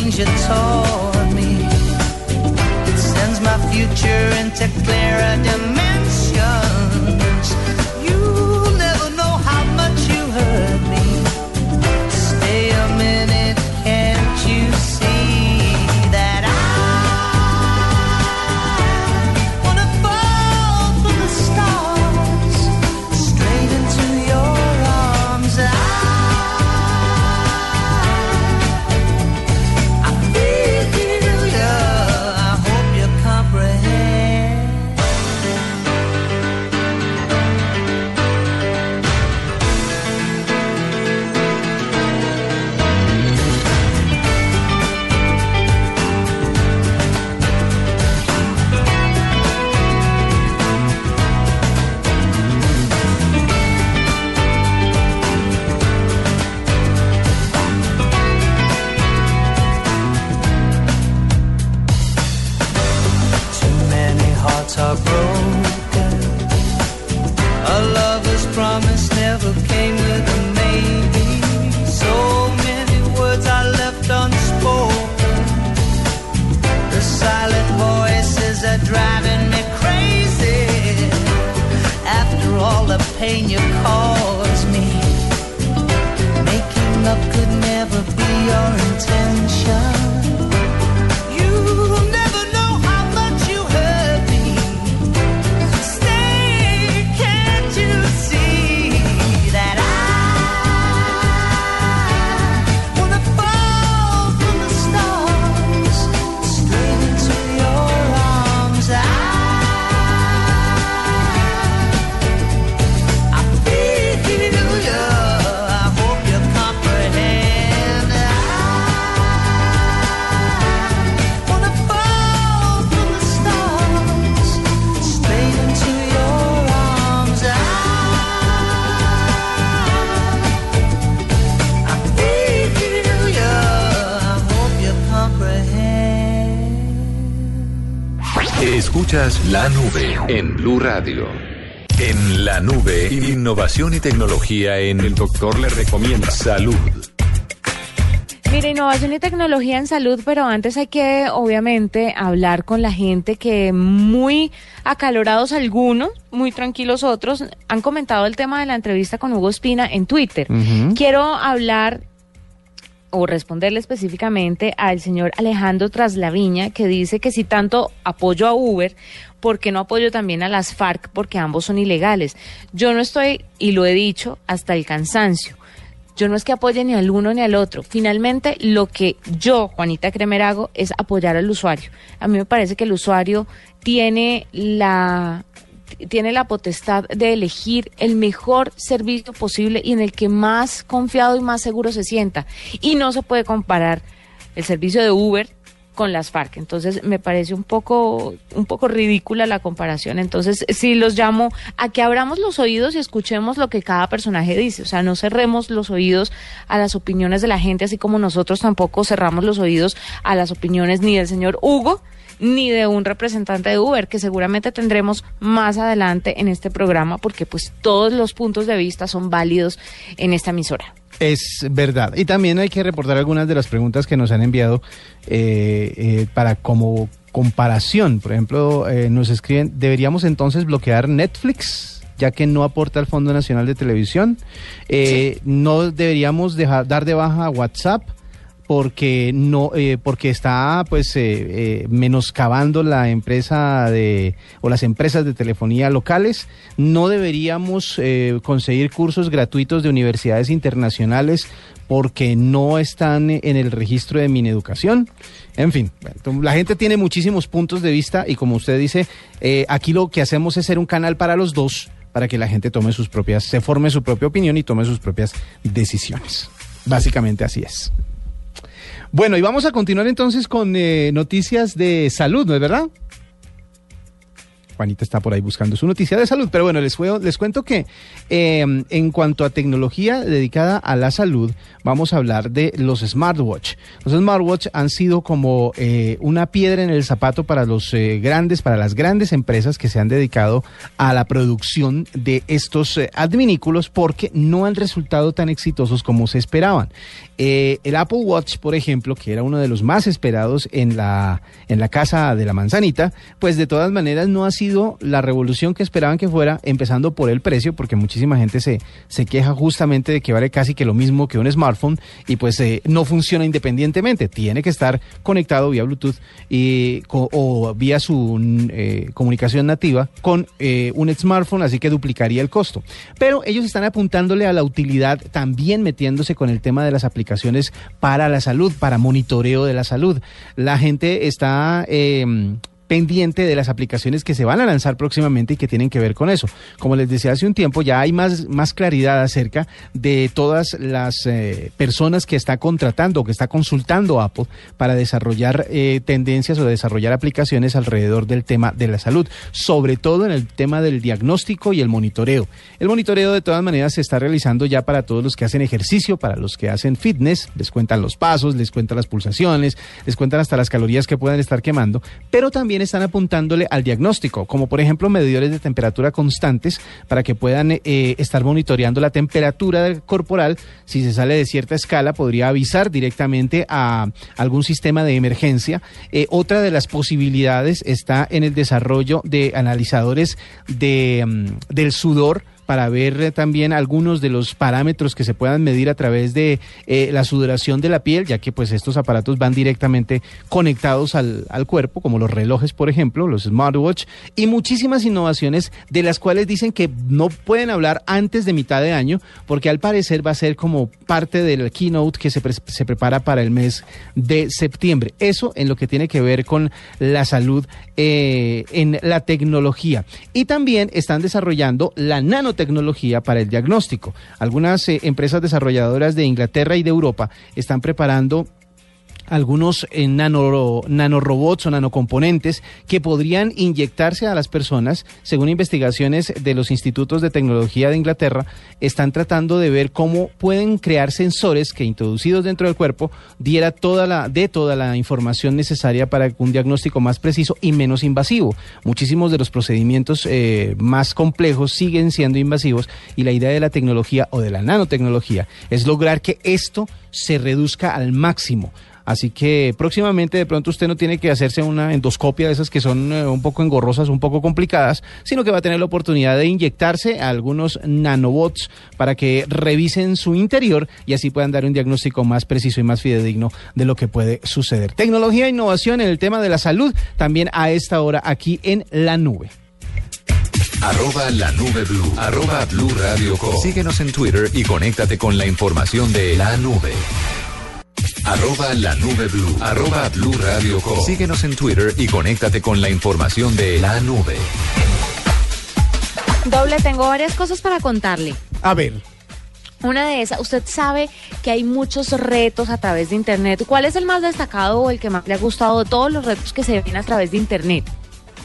Things 0.00 0.18
you 0.18 0.26
taught 0.26 1.32
me, 1.32 1.56
it 2.90 2.98
sends 2.98 3.40
my 3.40 3.56
future 3.72 4.26
into 4.42 4.68
clearer 4.84 5.36
dimensions. 5.42 5.85
La 139.50 139.68
nube 139.68 140.18
en 140.28 140.56
Blue 140.56 140.80
Radio. 140.80 141.26
En 142.00 142.44
la 142.44 142.60
nube, 142.60 143.08
innovación 143.12 143.94
y 143.94 144.00
tecnología 144.00 144.78
en 144.78 145.00
El 145.00 145.14
Doctor 145.14 145.58
le 145.58 145.68
recomienda 145.68 146.30
Salud. 146.30 146.74
Mira, 148.50 148.68
innovación 148.68 149.12
y 149.12 149.18
tecnología 149.18 149.78
en 149.78 149.86
salud, 149.86 150.20
pero 150.24 150.44
antes 150.44 150.76
hay 150.76 150.88
que, 150.88 151.26
obviamente, 151.32 152.12
hablar 152.16 152.64
con 152.64 152.82
la 152.82 152.90
gente 152.90 153.36
que 153.36 153.72
muy 153.72 154.50
acalorados 154.84 155.52
algunos, 155.52 156.10
muy 156.30 156.50
tranquilos 156.50 157.04
otros, 157.04 157.44
han 157.68 157.82
comentado 157.82 158.26
el 158.26 158.34
tema 158.34 158.60
de 158.60 158.66
la 158.66 158.74
entrevista 158.74 159.18
con 159.18 159.32
Hugo 159.32 159.50
Espina 159.50 159.86
en 159.86 160.06
Twitter. 160.06 160.48
Quiero 160.96 161.22
hablar 161.22 162.00
o 163.16 163.26
responderle 163.26 163.78
específicamente 163.78 164.74
al 164.76 165.00
señor 165.00 165.32
Alejandro 165.36 165.90
Traslaviña, 165.90 166.70
que 166.70 166.86
dice 166.86 167.20
que 167.20 167.30
si 167.30 167.44
tanto 167.44 167.90
apoyo 168.04 168.46
a 168.46 168.54
Uber, 168.54 168.94
¿por 169.40 169.58
qué 169.58 169.72
no 169.72 169.80
apoyo 169.80 170.10
también 170.10 170.42
a 170.42 170.48
las 170.48 170.74
FARC? 170.74 171.08
Porque 171.10 171.38
ambos 171.38 171.64
son 171.64 171.78
ilegales. 171.78 172.36
Yo 172.72 172.92
no 172.92 173.00
estoy, 173.00 173.44
y 173.58 173.72
lo 173.72 173.86
he 173.86 173.94
dicho, 173.94 174.38
hasta 174.46 174.74
el 174.74 174.84
cansancio. 174.86 175.56
Yo 176.16 176.28
no 176.28 176.36
es 176.36 176.44
que 176.44 176.52
apoye 176.52 176.82
ni 176.82 176.94
al 176.94 177.10
uno 177.10 177.34
ni 177.34 177.42
al 177.42 177.54
otro. 177.54 177.82
Finalmente, 177.82 178.56
lo 178.60 178.86
que 178.86 179.16
yo, 179.38 179.68
Juanita 179.68 180.10
Kremer, 180.10 180.42
hago 180.42 180.70
es 180.72 180.92
apoyar 180.96 181.36
al 181.36 181.50
usuario. 181.50 181.90
A 182.20 182.26
mí 182.26 182.38
me 182.38 182.46
parece 182.46 182.74
que 182.74 182.84
el 182.84 182.92
usuario 182.92 183.46
tiene 183.80 184.46
la 184.52 185.44
tiene 186.08 186.32
la 186.32 186.46
potestad 186.46 187.04
de 187.08 187.32
elegir 187.32 187.90
el 187.96 188.16
mejor 188.16 188.72
servicio 188.76 189.32
posible 189.32 189.80
y 189.84 189.92
en 189.92 190.00
el 190.00 190.12
que 190.12 190.28
más 190.28 190.82
confiado 190.82 191.36
y 191.36 191.40
más 191.40 191.62
seguro 191.62 191.92
se 191.92 192.04
sienta. 192.04 192.46
Y 192.80 192.94
no 192.96 193.12
se 193.12 193.22
puede 193.22 193.44
comparar 193.44 194.02
el 194.54 194.64
servicio 194.64 195.02
de 195.02 195.10
Uber 195.10 195.55
con 195.96 196.12
las 196.12 196.30
FARC. 196.30 196.58
Entonces 196.58 197.02
me 197.02 197.18
parece 197.18 197.54
un 197.54 197.64
poco, 197.64 198.34
un 198.54 198.66
poco 198.66 198.86
ridícula 198.86 199.46
la 199.46 199.58
comparación. 199.58 200.20
Entonces 200.20 200.64
sí 200.68 200.94
los 200.94 201.18
llamo 201.18 201.48
a 201.76 201.88
que 201.88 202.02
abramos 202.02 202.38
los 202.38 202.60
oídos 202.60 202.94
y 202.94 202.98
escuchemos 202.98 203.56
lo 203.56 203.68
que 203.68 203.82
cada 203.82 204.08
personaje 204.08 204.56
dice. 204.56 204.82
O 204.82 204.86
sea, 204.86 205.02
no 205.02 205.16
cerremos 205.16 205.70
los 205.70 205.90
oídos 205.90 206.30
a 206.68 206.78
las 206.78 206.94
opiniones 206.94 207.42
de 207.42 207.48
la 207.48 207.58
gente, 207.58 207.86
así 207.86 207.98
como 207.98 208.20
nosotros 208.20 208.60
tampoco 208.60 209.02
cerramos 209.02 209.42
los 209.42 209.58
oídos 209.58 209.96
a 210.22 210.36
las 210.36 210.52
opiniones 210.52 211.00
ni 211.00 211.16
del 211.16 211.26
señor 211.26 211.58
Hugo 211.60 212.00
ni 212.38 212.70
de 212.70 212.86
un 212.86 213.06
representante 213.06 213.70
de 213.70 213.78
Uber, 213.78 214.08
que 214.08 214.18
seguramente 214.18 214.70
tendremos 214.70 215.24
más 215.40 215.78
adelante 215.78 216.38
en 216.38 216.48
este 216.48 216.70
programa, 216.70 217.16
porque 217.16 217.46
pues 217.46 217.72
todos 217.80 218.12
los 218.12 218.34
puntos 218.34 218.66
de 218.66 218.76
vista 218.76 219.06
son 219.06 219.30
válidos 219.30 219.78
en 220.18 220.34
esta 220.34 220.50
emisora. 220.50 220.94
Es 221.20 221.66
verdad. 221.70 222.14
Y 222.16 222.24
también 222.24 222.58
hay 222.58 222.68
que 222.68 222.82
reportar 222.82 223.16
algunas 223.16 223.48
de 223.48 223.54
las 223.54 223.66
preguntas 223.68 224.06
que 224.06 224.16
nos 224.16 224.30
han 224.30 224.42
enviado 224.42 224.82
eh, 225.26 225.92
eh, 225.96 226.26
para 226.34 226.56
como 226.56 227.08
comparación. 227.32 228.20
Por 228.20 228.32
ejemplo, 228.32 228.88
eh, 228.88 229.10
nos 229.10 229.30
escriben, 229.30 229.78
¿deberíamos 229.78 230.24
entonces 230.24 230.64
bloquear 230.64 231.08
Netflix? 231.08 231.96
ya 232.18 232.30
que 232.30 232.46
no 232.46 232.64
aporta 232.64 232.98
al 232.98 233.06
Fondo 233.06 233.32
Nacional 233.32 233.66
de 233.66 233.74
Televisión. 233.74 234.38
Eh, 234.88 235.38
No 235.44 235.90
deberíamos 235.90 236.56
dejar, 236.56 236.88
dar 236.88 237.04
de 237.04 237.12
baja 237.14 237.50
WhatsApp 237.50 238.02
porque 238.66 239.30
no 239.34 239.70
eh, 239.74 239.98
porque 240.02 240.30
está 240.30 240.84
pues 240.88 241.14
eh, 241.16 241.22
eh, 241.22 241.86
menoscabando 241.88 242.82
la 242.82 243.10
empresa 243.10 243.90
de 243.90 244.34
o 244.60 244.68
las 244.68 244.82
empresas 244.82 245.24
de 245.24 245.34
telefonía 245.34 245.90
locales 245.90 246.48
no 246.76 247.08
deberíamos 247.08 247.98
eh, 247.98 248.38
conseguir 248.42 248.90
cursos 248.90 249.30
gratuitos 249.30 249.82
de 249.82 249.88
universidades 249.88 250.50
internacionales 250.50 251.46
porque 251.88 252.36
no 252.36 252.78
están 252.78 253.30
en 253.30 253.56
el 253.56 253.70
registro 253.70 254.20
de 254.20 254.28
Mineducación. 254.28 255.08
En 255.56 255.72
fin, 255.72 255.90
la 256.42 256.52
gente 256.52 256.76
tiene 256.76 256.96
muchísimos 256.96 257.46
puntos 257.46 257.82
de 257.82 257.90
vista 257.92 258.24
y 258.26 258.34
como 258.34 258.56
usted 258.56 258.78
dice, 258.78 259.06
eh, 259.40 259.64
aquí 259.68 259.92
lo 259.92 260.08
que 260.08 260.20
hacemos 260.20 260.56
es 260.56 260.66
ser 260.66 260.78
un 260.78 260.86
canal 260.86 261.16
para 261.16 261.36
los 261.36 261.54
dos, 261.54 261.90
para 262.12 262.28
que 262.28 262.38
la 262.38 262.48
gente 262.48 262.70
tome 262.70 262.92
sus 262.92 263.08
propias, 263.08 263.44
se 263.44 263.60
forme 263.60 263.90
su 263.90 264.02
propia 264.02 264.28
opinión 264.28 264.56
y 264.56 264.62
tome 264.62 264.84
sus 264.84 264.98
propias 264.98 265.32
decisiones. 265.62 266.50
Básicamente 266.84 267.44
así 267.44 267.62
es. 267.62 267.92
Bueno, 269.12 269.36
y 269.36 269.40
vamos 269.40 269.64
a 269.64 269.70
continuar 269.72 270.06
entonces 270.06 270.48
con 270.48 270.74
eh, 270.76 271.10
noticias 271.12 271.74
de 271.74 272.08
salud, 272.10 272.46
¿no 272.46 272.54
es 272.54 272.60
verdad? 272.60 272.84
Juanita 274.76 275.04
está 275.04 275.20
por 275.20 275.32
ahí 275.32 275.40
buscando 275.40 275.74
su 275.74 275.86
noticia 275.86 276.18
de 276.18 276.26
salud, 276.26 276.50
pero 276.52 276.64
bueno, 276.64 276.82
les, 276.82 276.96
fue- 276.96 277.18
les 277.20 277.38
cuento 277.38 277.62
que 277.62 277.86
eh, 278.28 278.60
en 278.90 279.10
cuanto 279.10 279.46
a 279.46 279.48
tecnología 279.48 280.20
dedicada 280.20 280.76
a 280.76 280.96
la 280.96 281.10
salud, 281.10 281.50
vamos 281.82 282.12
a 282.12 282.18
hablar 282.18 282.50
de 282.50 282.74
los 282.76 283.00
smartwatch. 283.00 283.76
Los 284.04 284.12
smartwatch 284.12 284.66
han 284.74 284.90
sido 284.90 285.22
como 285.22 285.72
eh, 285.78 286.18
una 286.20 286.44
piedra 286.44 286.82
en 286.82 286.90
el 286.90 287.04
zapato 287.04 287.44
para 287.44 287.64
los 287.64 287.94
eh, 287.94 288.20
grandes, 288.22 288.60
para 288.60 288.76
las 288.76 288.94
grandes 288.94 289.32
empresas 289.32 289.78
que 289.78 289.88
se 289.88 289.98
han 289.98 290.08
dedicado 290.08 290.62
a 290.98 291.14
la 291.14 291.24
producción 291.24 292.06
de 292.12 292.42
estos 292.46 293.00
adminículos 293.14 293.88
porque 293.88 294.30
no 294.34 294.66
han 294.66 294.74
resultado 294.74 295.32
tan 295.32 295.48
exitosos 295.48 296.02
como 296.02 296.26
se 296.26 296.36
esperaban. 296.36 296.90
Eh, 297.38 297.78
el 297.84 297.96
Apple 297.96 298.18
Watch, 298.18 298.56
por 298.58 298.74
ejemplo, 298.74 299.14
que 299.14 299.32
era 299.32 299.42
uno 299.42 299.58
de 299.58 299.68
los 299.68 299.82
más 299.82 300.06
esperados 300.06 300.68
en 300.72 300.96
la, 300.96 301.42
en 301.68 301.78
la 301.78 301.88
casa 301.88 302.34
de 302.34 302.46
la 302.46 302.54
manzanita, 302.54 303.12
pues 303.38 303.56
de 303.56 303.66
todas 303.66 303.90
maneras 303.90 304.28
no 304.28 304.46
ha 304.46 304.50
sido 304.50 304.96
la 305.00 305.20
revolución 305.20 305.74
que 305.74 305.82
esperaban 305.82 306.16
que 306.16 306.28
fuera, 306.28 306.60
empezando 306.62 307.14
por 307.14 307.28
el 307.28 307.40
precio, 307.40 307.74
porque 307.74 307.94
muchísima 307.94 308.38
gente 308.38 308.60
se, 308.60 308.80
se 309.08 309.26
queja 309.26 309.52
justamente 309.52 310.12
de 310.12 310.20
que 310.22 310.32
vale 310.32 310.50
casi 310.50 310.74
que 310.74 310.86
lo 310.86 310.94
mismo 310.94 311.28
que 311.28 311.38
un 311.38 311.50
smartphone 311.50 311.98
y 312.26 312.36
pues 312.36 312.58
eh, 312.60 312.80
no 312.84 313.04
funciona 313.04 313.44
independientemente, 313.44 314.28
tiene 314.28 314.62
que 314.62 314.70
estar 314.70 315.00
conectado 315.22 315.70
vía 315.70 315.84
Bluetooth 315.84 316.16
y, 316.48 317.02
o 317.08 317.74
vía 317.74 318.00
su 318.00 318.40
eh, 318.70 319.10
comunicación 319.12 319.66
nativa 319.66 320.08
con 320.22 320.46
un 320.94 321.14
smartphone, 321.14 321.62
así 321.62 321.78
que 321.78 321.90
duplicaría 321.90 322.40
el 322.40 322.48
costo. 322.48 322.82
Pero 323.18 323.42
ellos 323.44 323.64
están 323.64 323.84
apuntándole 323.84 324.46
a 324.46 324.52
la 324.52 324.62
utilidad, 324.62 325.20
también 325.30 325.82
metiéndose 325.82 326.34
con 326.34 326.50
el 326.50 326.60
tema 326.60 326.84
de 326.84 326.90
las 326.90 327.04
aplicaciones 327.04 327.25
para 328.00 328.28
la 328.28 328.40
salud, 328.40 328.72
para 328.78 328.98
monitoreo 328.98 329.64
de 329.64 329.74
la 329.74 329.84
salud. 329.84 330.20
La 330.56 330.78
gente 330.78 331.26
está... 331.26 331.84
eh, 331.88 332.24
pendiente 332.86 333.42
de 333.42 333.56
las 333.56 333.68
aplicaciones 333.68 334.24
que 334.24 334.34
se 334.34 334.44
van 334.44 334.60
a 334.60 334.66
lanzar 334.66 334.96
próximamente 334.96 335.54
y 335.54 335.56
que 335.56 335.68
tienen 335.68 335.90
que 335.90 335.98
ver 335.98 336.14
con 336.14 336.30
eso. 336.30 336.48
Como 336.78 336.96
les 336.96 337.08
decía 337.08 337.32
hace 337.32 337.46
un 337.46 337.54
tiempo, 337.54 337.82
ya 337.82 338.00
hay 338.00 338.12
más, 338.12 338.48
más 338.48 338.74
claridad 338.74 339.22
acerca 339.22 339.66
de 339.94 340.30
todas 340.32 340.76
las 340.78 341.26
eh, 341.26 341.70
personas 341.76 342.26
que 342.26 342.36
está 342.36 342.56
contratando 342.58 343.20
o 343.20 343.24
que 343.24 343.32
está 343.32 343.48
consultando 343.48 344.20
Apple 344.20 344.46
para 344.76 344.94
desarrollar 344.94 345.66
eh, 345.70 346.00
tendencias 346.04 346.58
o 346.58 346.64
desarrollar 346.64 347.12
aplicaciones 347.12 347.76
alrededor 347.76 348.26
del 348.26 348.44
tema 348.44 348.72
de 348.76 348.88
la 348.88 348.98
salud, 348.98 349.26
sobre 349.52 349.96
todo 349.96 350.26
en 350.26 350.32
el 350.32 350.46
tema 350.46 350.80
del 350.80 351.00
diagnóstico 351.00 351.72
y 351.72 351.80
el 351.80 351.88
monitoreo. 351.88 352.48
El 352.78 352.88
monitoreo 352.88 353.32
de 353.32 353.42
todas 353.42 353.62
maneras 353.62 353.94
se 353.94 354.00
está 354.00 354.18
realizando 354.18 354.66
ya 354.66 354.82
para 354.82 355.02
todos 355.02 355.22
los 355.22 355.36
que 355.36 355.44
hacen 355.44 355.62
ejercicio, 355.62 356.16
para 356.16 356.36
los 356.36 356.56
que 356.56 356.70
hacen 356.70 356.96
fitness, 356.96 357.48
les 357.54 357.70
cuentan 357.70 358.02
los 358.02 358.16
pasos, 358.16 358.54
les 358.54 358.70
cuentan 358.70 358.96
las 358.96 359.06
pulsaciones, 359.06 359.76
les 360.04 360.16
cuentan 360.16 360.40
hasta 360.40 360.56
las 360.56 360.70
calorías 360.70 361.06
que 361.06 361.18
puedan 361.18 361.40
estar 361.40 361.62
quemando, 361.62 362.02
pero 362.30 362.50
también 362.50 362.75
también 362.76 362.84
están 362.84 363.02
apuntándole 363.02 363.66
al 363.70 363.82
diagnóstico, 363.82 364.44
como 364.44 364.66
por 364.66 364.82
ejemplo 364.82 365.08
medidores 365.08 365.50
de 365.50 365.58
temperatura 365.58 366.10
constantes 366.10 366.78
para 367.08 367.22
que 367.22 367.34
puedan 367.34 367.70
eh, 367.72 367.80
estar 368.18 368.44
monitoreando 368.44 369.00
la 369.00 369.08
temperatura 369.08 369.98
corporal. 370.00 370.58
Si 370.84 371.02
se 371.02 371.14
sale 371.14 371.36
de 371.36 371.46
cierta 371.46 371.74
escala, 371.74 372.12
podría 372.12 372.48
avisar 372.48 372.90
directamente 372.90 373.64
a 373.70 374.08
algún 374.36 374.62
sistema 374.62 375.04
de 375.04 375.16
emergencia. 375.16 375.80
Eh, 376.12 376.26
otra 376.28 376.60
de 376.60 376.70
las 376.70 376.86
posibilidades 376.86 377.82
está 377.86 378.28
en 378.30 378.44
el 378.44 378.52
desarrollo 378.52 379.22
de 379.24 379.52
analizadores 379.54 380.36
de, 380.68 381.24
mm, 381.26 381.74
del 381.74 381.92
sudor 381.92 382.42
para 382.66 382.88
ver 382.88 383.20
eh, 383.20 383.30
también 383.30 383.72
algunos 383.72 384.20
de 384.20 384.28
los 384.28 384.54
parámetros 384.54 385.14
que 385.14 385.24
se 385.24 385.34
puedan 385.34 385.62
medir 385.62 385.88
a 385.88 385.94
través 385.94 386.34
de 386.34 386.60
eh, 386.86 387.10
la 387.12 387.24
sudoración 387.24 387.80
de 387.80 387.88
la 387.88 388.00
piel, 388.00 388.26
ya 388.26 388.38
que 388.38 388.52
pues 388.52 388.72
estos 388.72 388.96
aparatos 388.96 389.38
van 389.38 389.54
directamente 389.54 390.22
conectados 390.48 391.14
al, 391.14 391.46
al 391.48 391.66
cuerpo, 391.66 392.00
como 392.00 392.18
los 392.18 392.30
relojes, 392.30 392.72
por 392.72 392.90
ejemplo, 392.90 393.26
los 393.28 393.44
smartwatch, 393.44 394.04
y 394.34 394.46
muchísimas 394.46 395.04
innovaciones 395.04 395.72
de 395.90 396.02
las 396.02 396.18
cuales 396.18 396.46
dicen 396.46 396.72
que 396.72 396.90
no 397.08 397.28
pueden 397.28 397.70
hablar 397.70 398.02
antes 398.06 398.44
de 398.44 398.52
mitad 398.52 398.82
de 398.82 398.92
año, 398.92 399.20
porque 399.46 399.70
al 399.70 399.78
parecer 399.78 400.26
va 400.26 400.32
a 400.32 400.34
ser 400.34 400.56
como 400.56 400.90
parte 401.06 401.42
del 401.42 401.70
keynote 401.70 402.18
que 402.18 402.30
se, 402.30 402.42
se 402.66 402.84
prepara 402.84 403.20
para 403.20 403.42
el 403.42 403.50
mes 403.50 403.84
de 404.14 404.48
septiembre. 404.50 405.14
Eso 405.18 405.52
en 405.54 405.68
lo 405.68 405.76
que 405.76 405.86
tiene 405.86 406.08
que 406.08 406.20
ver 406.20 406.44
con 406.44 406.70
la 406.98 407.24
salud 407.24 407.66
eh, 407.96 408.64
en 408.72 408.98
la 409.02 409.20
tecnología. 409.20 410.04
Y 410.32 410.46
también 410.46 410.90
están 410.92 411.22
desarrollando 411.22 411.92
la 411.96 412.20
nanotecnología 412.20 412.55
para 413.20 413.40
el 413.40 413.48
diagnóstico. 413.48 414.14
Algunas 414.38 414.88
eh, 414.88 415.00
empresas 415.02 415.42
desarrolladoras 415.42 416.14
de 416.14 416.24
Inglaterra 416.24 416.76
y 416.76 416.82
de 416.82 416.90
Europa 416.90 417.30
están 417.54 417.80
preparando 417.80 418.46
algunos 419.26 419.86
eh, 419.90 420.08
nano, 420.08 420.82
nanorobots 420.86 421.66
o 421.66 421.70
nanocomponentes 421.70 422.62
que 422.86 423.00
podrían 423.00 423.52
inyectarse 423.56 424.26
a 424.26 424.34
las 424.34 424.48
personas, 424.48 425.06
según 425.22 425.48
investigaciones 425.48 426.32
de 426.40 426.54
los 426.54 426.70
institutos 426.70 427.22
de 427.22 427.30
tecnología 427.30 427.90
de 427.90 427.96
Inglaterra, 427.96 428.46
están 428.80 429.12
tratando 429.12 429.58
de 429.58 429.70
ver 429.70 429.92
cómo 429.92 430.28
pueden 430.38 430.78
crear 430.78 431.12
sensores 431.12 431.72
que 431.72 431.84
introducidos 431.84 432.44
dentro 432.44 432.66
del 432.66 432.76
cuerpo 432.76 433.10
diera 433.38 433.70
toda 433.70 434.06
la, 434.06 434.28
de 434.28 434.48
toda 434.48 434.76
la 434.76 434.96
información 434.96 435.56
necesaria 435.56 436.08
para 436.08 436.32
un 436.38 436.52
diagnóstico 436.52 437.00
más 437.00 437.18
preciso 437.18 437.56
y 437.60 437.72
menos 437.72 438.04
invasivo. 438.04 438.54
Muchísimos 438.84 439.30
de 439.30 439.38
los 439.38 439.50
procedimientos 439.50 440.26
eh, 440.26 440.74
más 440.78 441.14
complejos 441.14 441.72
siguen 441.72 442.12
siendo 442.12 442.38
invasivos 442.38 442.88
y 443.16 443.24
la 443.24 443.32
idea 443.32 443.50
de 443.50 443.60
la 443.60 443.70
tecnología 443.70 444.28
o 444.30 444.40
de 444.40 444.50
la 444.50 444.62
nanotecnología 444.62 445.48
es 445.70 445.86
lograr 445.86 446.20
que 446.20 446.38
esto 446.42 446.88
se 447.10 447.38
reduzca 447.38 447.94
al 447.94 448.12
máximo. 448.12 448.72
Así 449.06 449.30
que 449.30 449.74
próximamente 449.78 450.36
de 450.36 450.44
pronto 450.44 450.68
usted 450.68 450.88
no 450.88 450.96
tiene 450.96 451.18
que 451.18 451.30
hacerse 451.30 451.62
una 451.62 451.94
endoscopia 451.94 452.48
de 452.48 452.52
esas 452.52 452.68
que 452.68 452.80
son 452.80 453.12
eh, 453.12 453.26
un 453.26 453.40
poco 453.40 453.62
engorrosas, 453.62 454.08
un 454.08 454.20
poco 454.20 454.42
complicadas, 454.42 455.02
sino 455.22 455.44
que 455.44 455.52
va 455.52 455.58
a 455.58 455.62
tener 455.62 455.78
la 455.78 455.86
oportunidad 455.86 456.36
de 456.36 456.46
inyectarse 456.46 457.20
a 457.20 457.30
algunos 457.30 457.80
nanobots 457.84 458.68
para 458.96 459.14
que 459.14 459.46
revisen 459.48 460.16
su 460.16 460.34
interior 460.34 460.88
y 461.06 461.14
así 461.14 461.30
puedan 461.30 461.52
dar 461.52 461.64
un 461.64 461.72
diagnóstico 461.72 462.24
más 462.24 462.44
preciso 462.44 462.80
y 462.80 462.82
más 462.82 463.00
fidedigno 463.00 463.52
de 463.76 463.84
lo 463.84 463.94
que 463.94 464.08
puede 464.08 464.40
suceder. 464.42 464.92
Tecnología 464.92 465.46
e 465.46 465.50
innovación 465.50 466.00
en 466.00 466.08
el 466.08 466.18
tema 466.18 466.42
de 466.42 466.48
la 466.48 466.58
salud 466.58 466.92
también 467.16 467.48
a 467.52 467.70
esta 467.70 468.02
hora 468.02 468.20
aquí 468.24 468.58
en 468.64 468.84
la 468.90 469.16
nube. 469.16 469.50
Arroba 470.82 471.30
la 471.30 471.52
nube 471.52 471.84
blue. 471.84 472.12
Arroba 472.16 472.64
blue 472.66 472.90
radio 472.90 473.36
com. 473.36 473.56
Síguenos 473.62 474.00
en 474.00 474.12
Twitter 474.12 474.50
y 474.52 474.62
conéctate 474.62 475.16
con 475.16 475.38
la 475.38 475.46
información 475.46 476.12
de 476.12 476.36
la 476.36 476.56
nube. 476.56 476.92
Arroba 478.24 478.74
la 478.74 478.94
nube 478.96 479.28
blue. 479.28 479.56
Arroba 479.60 480.08
blue 480.08 480.32
radio 480.32 480.80
com. 480.80 480.98
Síguenos 481.04 481.44
en 481.44 481.54
Twitter 481.54 481.94
y 481.96 482.06
conéctate 482.08 482.60
con 482.60 482.80
la 482.80 482.90
información 482.90 483.54
de 483.56 483.78
la 483.78 484.00
nube. 484.00 484.36
Doble, 486.46 486.76
tengo 486.78 487.06
varias 487.06 487.34
cosas 487.34 487.60
para 487.60 487.80
contarle. 487.80 488.34
A 488.62 488.74
ver, 488.74 488.94
Una 489.82 490.08
de 490.08 490.22
esas, 490.22 490.40
usted 490.40 490.62
sabe 490.64 491.08
que 491.42 491.50
hay 491.50 491.62
muchos 491.62 492.10
retos 492.12 492.70
a 492.70 492.78
través 492.78 493.10
de 493.10 493.16
Internet. 493.16 493.64
¿Cuál 493.66 493.84
es 493.84 493.94
el 493.94 494.06
más 494.06 494.22
destacado 494.22 494.80
o 494.80 494.90
el 494.90 494.98
que 494.98 495.10
más 495.10 495.26
le 495.28 495.34
ha 495.34 495.38
gustado 495.38 495.84
de 495.84 495.90
todos 495.90 496.10
los 496.10 496.24
retos 496.24 496.52
que 496.52 496.64
se 496.64 496.80
ven 496.80 496.96
a 496.96 497.02
través 497.02 497.30
de 497.30 497.36
Internet? 497.36 497.84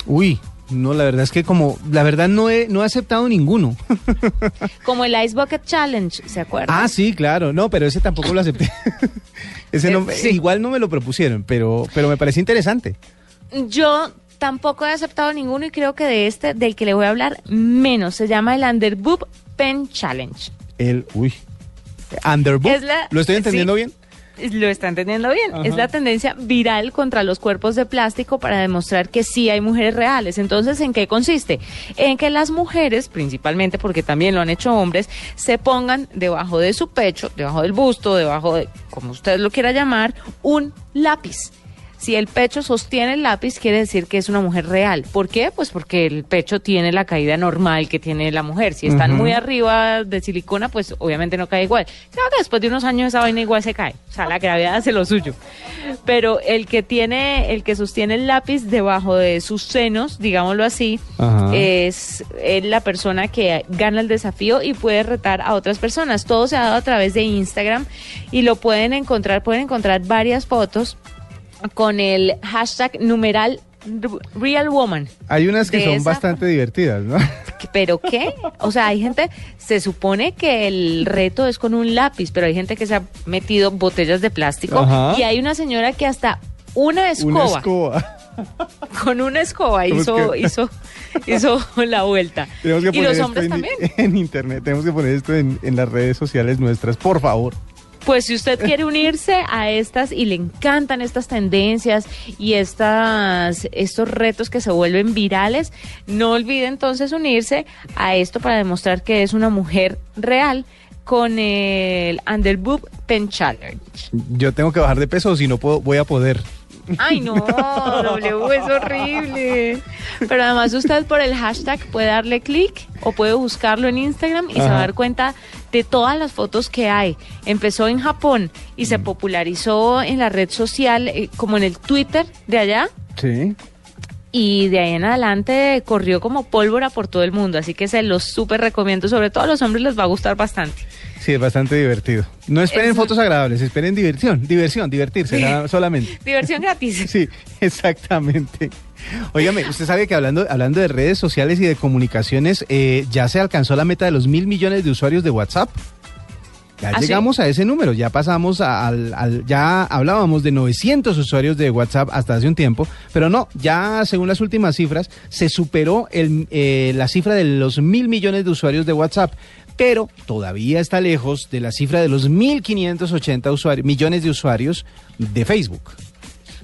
uy, 0.08 0.40
no, 0.72 0.94
la 0.94 1.04
verdad 1.04 1.24
es 1.24 1.32
que 1.32 1.44
como, 1.44 1.78
la 1.92 2.04
verdad 2.04 2.28
no 2.30 2.50
he, 2.50 2.68
no 2.70 2.82
he 2.84 2.86
aceptado 2.86 3.28
ninguno. 3.30 3.76
Como 4.84 5.06
el 5.06 5.14
Ice 5.24 5.36
Bucket 5.36 5.64
Challenge, 5.66 6.24
¿se 6.28 6.40
acuerda? 6.40 6.84
Ah, 6.84 6.88
sí, 6.88 7.14
claro. 7.14 7.54
No, 7.54 7.70
pero 7.70 7.86
ese 7.86 8.00
tampoco 8.02 8.34
lo 8.34 8.42
acepté. 8.42 8.72
ese 9.72 9.92
no, 9.92 10.10
Eh, 10.10 10.16
sí. 10.16 10.30
Igual 10.30 10.62
no 10.62 10.70
me 10.70 10.80
lo 10.80 10.90
propusieron, 10.90 11.44
pero, 11.44 11.88
pero 11.94 12.08
me 12.10 12.18
parece 12.18 12.40
interesante. 12.40 12.96
Yo 13.68 14.12
tampoco 14.38 14.86
he 14.86 14.92
aceptado 14.92 15.34
ninguno 15.34 15.66
y 15.66 15.72
creo 15.72 15.94
que 15.94 16.06
de 16.06 16.28
este, 16.28 16.54
del 16.54 16.76
que 16.76 16.86
le 16.86 16.94
voy 16.94 17.06
a 17.06 17.10
hablar, 17.10 17.42
menos. 17.48 18.16
Se 18.16 18.28
llama 18.28 18.56
el 18.56 18.64
Underboob 18.64 19.28
Pen 19.56 19.88
Challenge. 19.90 20.52
El, 20.78 21.06
uy, 21.14 21.34
Underbook. 22.26 22.72
Es 22.72 22.82
la- 22.84 23.08
¿Lo 23.12 23.22
estoy 23.22 23.36
entendiendo 23.36 23.74
sí. 23.74 23.78
bien? 23.78 23.94
Lo 24.52 24.68
está 24.68 24.88
entendiendo 24.88 25.30
bien. 25.30 25.54
Ajá. 25.54 25.64
Es 25.64 25.76
la 25.76 25.88
tendencia 25.88 26.36
viral 26.38 26.92
contra 26.92 27.24
los 27.24 27.40
cuerpos 27.40 27.76
de 27.76 27.86
plástico 27.86 28.40
para 28.40 28.60
demostrar 28.60 29.10
que 29.10 29.24
sí 29.24 29.50
hay 29.50 29.62
mujeres 29.62 29.96
reales. 29.96 30.38
Entonces, 30.38 30.80
¿en 30.82 30.94
qué 30.94 31.08
consiste? 31.08 31.60
En 31.98 32.18
que 32.18 32.30
las 32.30 32.50
mujeres, 32.50 33.10
principalmente 33.10 33.78
porque 33.78 34.04
también 34.04 34.36
lo 34.36 34.42
han 34.42 34.50
hecho 34.50 34.74
hombres, 34.74 35.10
se 35.36 35.58
pongan 35.58 36.08
debajo 36.14 36.60
de 36.60 36.74
su 36.74 36.90
pecho, 36.90 37.32
debajo 37.36 37.62
del 37.62 37.74
busto, 37.74 38.16
debajo 38.16 38.56
de, 38.56 38.70
como 38.90 39.12
usted 39.12 39.40
lo 39.40 39.52
quiera 39.52 39.72
llamar, 39.72 40.14
un 40.42 40.74
lápiz. 40.94 41.52
Si 42.02 42.16
el 42.16 42.26
pecho 42.26 42.64
sostiene 42.64 43.14
el 43.14 43.22
lápiz, 43.22 43.60
quiere 43.60 43.78
decir 43.78 44.08
que 44.08 44.18
es 44.18 44.28
una 44.28 44.42
mujer 44.42 44.66
real. 44.66 45.06
¿Por 45.12 45.30
qué? 45.30 45.52
Pues 45.52 45.70
porque 45.70 46.08
el 46.08 46.24
pecho 46.24 46.60
tiene 46.60 46.92
la 46.92 47.06
caída 47.06 47.38
normal 47.38 47.90
que 47.90 48.00
tiene 48.00 48.32
la 48.32 48.42
mujer. 48.42 48.74
Si 48.74 48.88
están 48.88 49.16
muy 49.16 49.34
arriba 49.34 50.04
de 50.04 50.20
silicona, 50.20 50.70
pues 50.70 50.96
obviamente 50.98 51.38
no 51.38 51.46
cae 51.46 51.62
igual. 51.62 51.86
Claro 52.12 52.30
que 52.32 52.38
después 52.40 52.60
de 52.60 52.70
unos 52.70 52.86
años 52.86 53.10
esa 53.10 53.20
vaina 53.20 53.42
igual 53.42 53.62
se 53.62 53.76
cae. 53.76 53.94
O 54.10 54.14
sea, 54.14 54.26
la 54.26 54.40
gravedad 54.40 54.78
hace 54.78 54.92
lo 54.92 55.06
suyo. 55.06 55.36
Pero 56.04 56.40
el 56.40 56.66
que 56.66 56.82
tiene, 56.82 57.54
el 57.54 57.62
que 57.62 57.76
sostiene 57.76 58.16
el 58.16 58.26
lápiz 58.26 58.64
debajo 58.64 59.16
de 59.16 59.40
sus 59.40 59.62
senos, 59.62 60.18
digámoslo 60.18 60.64
así, 60.64 61.00
es 61.54 62.24
eh, 62.40 62.62
la 62.64 62.80
persona 62.80 63.28
que 63.28 63.64
gana 63.70 64.02
el 64.02 64.08
desafío 64.08 64.64
y 64.64 64.74
puede 64.74 65.04
retar 65.04 65.40
a 65.42 65.54
otras 65.54 65.78
personas. 65.78 66.26
Todo 66.26 66.48
se 66.48 66.58
ha 66.58 66.62
dado 66.62 66.78
a 66.78 66.82
través 66.82 67.14
de 67.14 67.22
Instagram 67.22 67.86
y 68.32 68.42
lo 68.42 68.56
pueden 68.56 68.94
encontrar, 68.94 69.44
pueden 69.44 69.62
encontrar 69.62 70.02
varias 70.02 70.48
fotos 70.48 70.98
con 71.74 72.00
el 72.00 72.36
hashtag 72.44 73.00
numeral 73.02 73.60
Real 74.36 74.70
Woman. 74.70 75.08
Hay 75.28 75.48
unas 75.48 75.72
que 75.72 75.84
son 75.84 75.94
esa- 75.94 76.10
bastante 76.12 76.46
divertidas, 76.46 77.02
¿no? 77.04 77.18
¿Pero 77.74 78.00
qué? 78.00 78.34
O 78.60 78.72
sea, 78.72 78.88
hay 78.88 79.02
gente, 79.02 79.30
se 79.58 79.80
supone 79.80 80.34
que 80.34 80.68
el 80.68 81.06
reto 81.06 81.48
es 81.48 81.58
con 81.58 81.74
un 81.74 81.96
lápiz, 81.96 82.32
pero 82.32 82.46
hay 82.48 82.54
gente 82.54 82.76
que 82.76 82.86
se 82.86 82.96
ha 82.96 83.04
metido 83.26 83.72
botellas 83.72 84.22
de 84.22 84.30
plástico 84.30 84.80
Ajá. 84.80 85.16
y 85.18 85.24
hay 85.24 85.40
una 85.40 85.56
señora 85.56 85.94
que 85.94 86.06
hasta 86.06 86.40
una 86.76 87.10
escoba, 87.12 87.32
Una 87.34 87.46
escoba. 87.58 88.18
con 89.04 89.20
una 89.22 89.42
escoba 89.42 89.88
hizo, 89.88 90.32
que- 90.32 90.40
hizo, 90.40 90.70
hizo 91.26 91.60
la 91.78 92.04
vuelta. 92.04 92.48
Tenemos 92.62 92.84
que 92.84 92.90
Y 92.90 92.92
poner 92.92 93.04
los 93.10 93.14
esto 93.14 93.26
hombres 93.26 93.46
en, 93.46 93.50
también. 93.52 93.74
en 93.98 94.18
internet. 94.18 94.64
Tenemos 94.64 94.86
que 94.86 94.92
poner 94.92 95.16
esto 95.16 95.36
en, 95.36 95.60
en 95.64 95.76
las 95.76 95.90
redes 95.90 96.18
sociales 96.18 96.60
nuestras, 96.60 96.98
por 96.98 97.20
favor. 97.20 97.54
Pues 98.06 98.26
si 98.26 98.36
usted 98.36 98.60
quiere 98.60 98.84
unirse 98.84 99.44
a 99.50 99.70
estas 99.70 100.12
y 100.12 100.26
le 100.26 100.36
encantan 100.36 101.02
estas 101.02 101.28
tendencias 101.28 102.06
y 102.40 102.54
estas, 102.54 103.68
estos 103.72 104.10
retos 104.10 104.50
que 104.50 104.60
se 104.60 104.72
vuelven 104.72 105.14
virales, 105.14 105.72
no 106.08 106.32
olvide 106.32 106.66
entonces 106.66 107.12
unirse 107.12 107.66
a 107.96 108.16
esto 108.16 108.40
para 108.40 108.58
demostrar 108.58 109.04
que 109.04 109.24
es 109.24 109.34
una 109.34 109.50
mujer 109.50 110.00
real 110.16 110.66
con 111.04 111.40
el 111.40 112.20
Underboob 112.32 112.90
Pen 113.06 113.30
Challenge. 113.30 113.80
Yo 114.38 114.52
tengo 114.54 114.72
que 114.72 114.80
bajar 114.80 115.00
de 115.00 115.08
peso, 115.08 115.36
si 115.36 115.48
no 115.48 115.58
puedo, 115.58 115.82
voy 115.82 115.98
a 115.98 116.04
poder. 116.04 116.42
Ay, 116.98 117.20
no, 117.22 117.36
W 117.36 118.56
es 118.56 118.64
horrible. 118.64 119.82
Pero 120.28 120.44
además 120.44 120.74
usted 120.74 121.06
por 121.06 121.22
el 121.22 121.36
hashtag 121.36 121.80
puede 121.92 122.08
darle 122.08 122.42
clic 122.42 122.88
o 123.02 123.12
puede 123.12 123.34
buscarlo 123.34 123.88
en 123.88 123.98
Instagram 123.98 124.50
y 124.50 124.54
se 124.54 124.60
va 124.60 124.66
a 124.66 124.70
Ajá. 124.70 124.80
dar 124.80 124.94
cuenta 124.94 125.34
de 125.72 125.84
todas 125.84 126.18
las 126.18 126.32
fotos 126.32 126.70
que 126.70 126.90
hay. 126.90 127.18
Empezó 127.46 127.88
en 127.88 128.00
Japón 128.00 128.52
y 128.76 128.84
Mm. 128.84 128.86
se 128.88 129.00
popularizó 129.00 130.02
en 130.02 130.20
la 130.20 130.30
red 130.30 130.50
social 130.50 131.08
eh, 131.08 131.30
como 131.38 131.58
en 131.58 131.64
el 131.64 131.78
Twitter 131.78 132.26
de 132.48 132.58
allá 132.60 132.90
Sí. 133.18 133.56
Y 134.32 134.70
de 134.70 134.80
ahí 134.80 134.92
en 134.94 135.04
adelante 135.04 135.82
corrió 135.86 136.20
como 136.22 136.44
pólvora 136.46 136.90
por 136.90 137.08
todo 137.08 137.24
el 137.24 137.32
mundo. 137.32 137.58
Así 137.58 137.74
que 137.74 137.88
se 137.88 138.02
los 138.04 138.24
súper 138.24 138.62
recomiendo. 138.62 139.08
Sobre 139.08 139.30
todo 139.30 139.44
a 139.44 139.48
los 139.48 139.62
hombres 139.62 139.84
les 139.84 139.98
va 140.00 140.04
a 140.04 140.08
gustar 140.08 140.36
bastante. 140.36 140.82
Sí, 141.20 141.34
es 141.34 141.40
bastante 141.40 141.76
divertido. 141.76 142.26
No 142.48 142.62
esperen 142.64 142.92
Es- 142.92 142.96
fotos 142.96 143.18
agradables, 143.20 143.62
esperen 143.62 143.94
diversión, 143.94 144.48
diversión, 144.48 144.90
divertirse 144.90 145.40
nada- 145.40 145.68
solamente. 145.68 146.18
Diversión 146.26 146.62
gratis. 146.62 147.06
Sí, 147.12 147.28
exactamente. 147.60 148.70
Óigame, 149.34 149.68
usted 149.68 149.86
sabe 149.86 150.08
que 150.08 150.16
hablando, 150.16 150.46
hablando 150.50 150.80
de 150.80 150.88
redes 150.88 151.18
sociales 151.20 151.60
y 151.60 151.66
de 151.66 151.76
comunicaciones, 151.76 152.66
eh, 152.70 153.06
ya 153.12 153.28
se 153.28 153.40
alcanzó 153.40 153.76
la 153.76 153.86
meta 153.86 154.06
de 154.06 154.12
los 154.12 154.28
mil 154.28 154.48
millones 154.48 154.84
de 154.84 154.92
usuarios 154.92 155.24
de 155.24 155.30
WhatsApp. 155.32 155.70
Ya 156.82 156.90
¿Ah, 156.90 156.94
sí? 157.00 157.02
llegamos 157.08 157.40
a 157.40 157.48
ese 157.48 157.64
número, 157.64 157.94
ya 157.94 158.10
pasamos 158.10 158.60
al, 158.60 159.14
al- 159.14 159.46
ya 159.46 159.84
hablábamos 159.84 160.42
de 160.44 160.52
900 160.52 161.16
usuarios 161.18 161.56
de 161.58 161.70
WhatsApp 161.70 162.10
hasta 162.12 162.36
hace 162.36 162.48
un 162.48 162.56
tiempo, 162.56 162.88
pero 163.14 163.30
no, 163.30 163.48
ya 163.54 164.04
según 164.06 164.28
las 164.28 164.42
últimas 164.42 164.76
cifras 164.76 165.10
se 165.30 165.48
superó 165.50 166.08
el, 166.12 166.48
eh, 166.50 166.92
la 166.96 167.08
cifra 167.08 167.36
de 167.36 167.44
los 167.44 167.80
mil 167.80 168.08
millones 168.10 168.46
de 168.46 168.52
usuarios 168.52 168.86
de 168.88 168.94
WhatsApp, 168.94 169.34
pero 169.78 170.10
todavía 170.26 170.80
está 170.80 171.02
lejos 171.02 171.50
de 171.52 171.60
la 171.60 171.72
cifra 171.72 172.02
de 172.02 172.10
los 172.10 172.30
1.580 172.30 173.52
usuarios, 173.54 173.86
millones 173.86 174.24
de 174.24 174.30
usuarios 174.30 174.86
de 175.18 175.46
Facebook. 175.46 175.82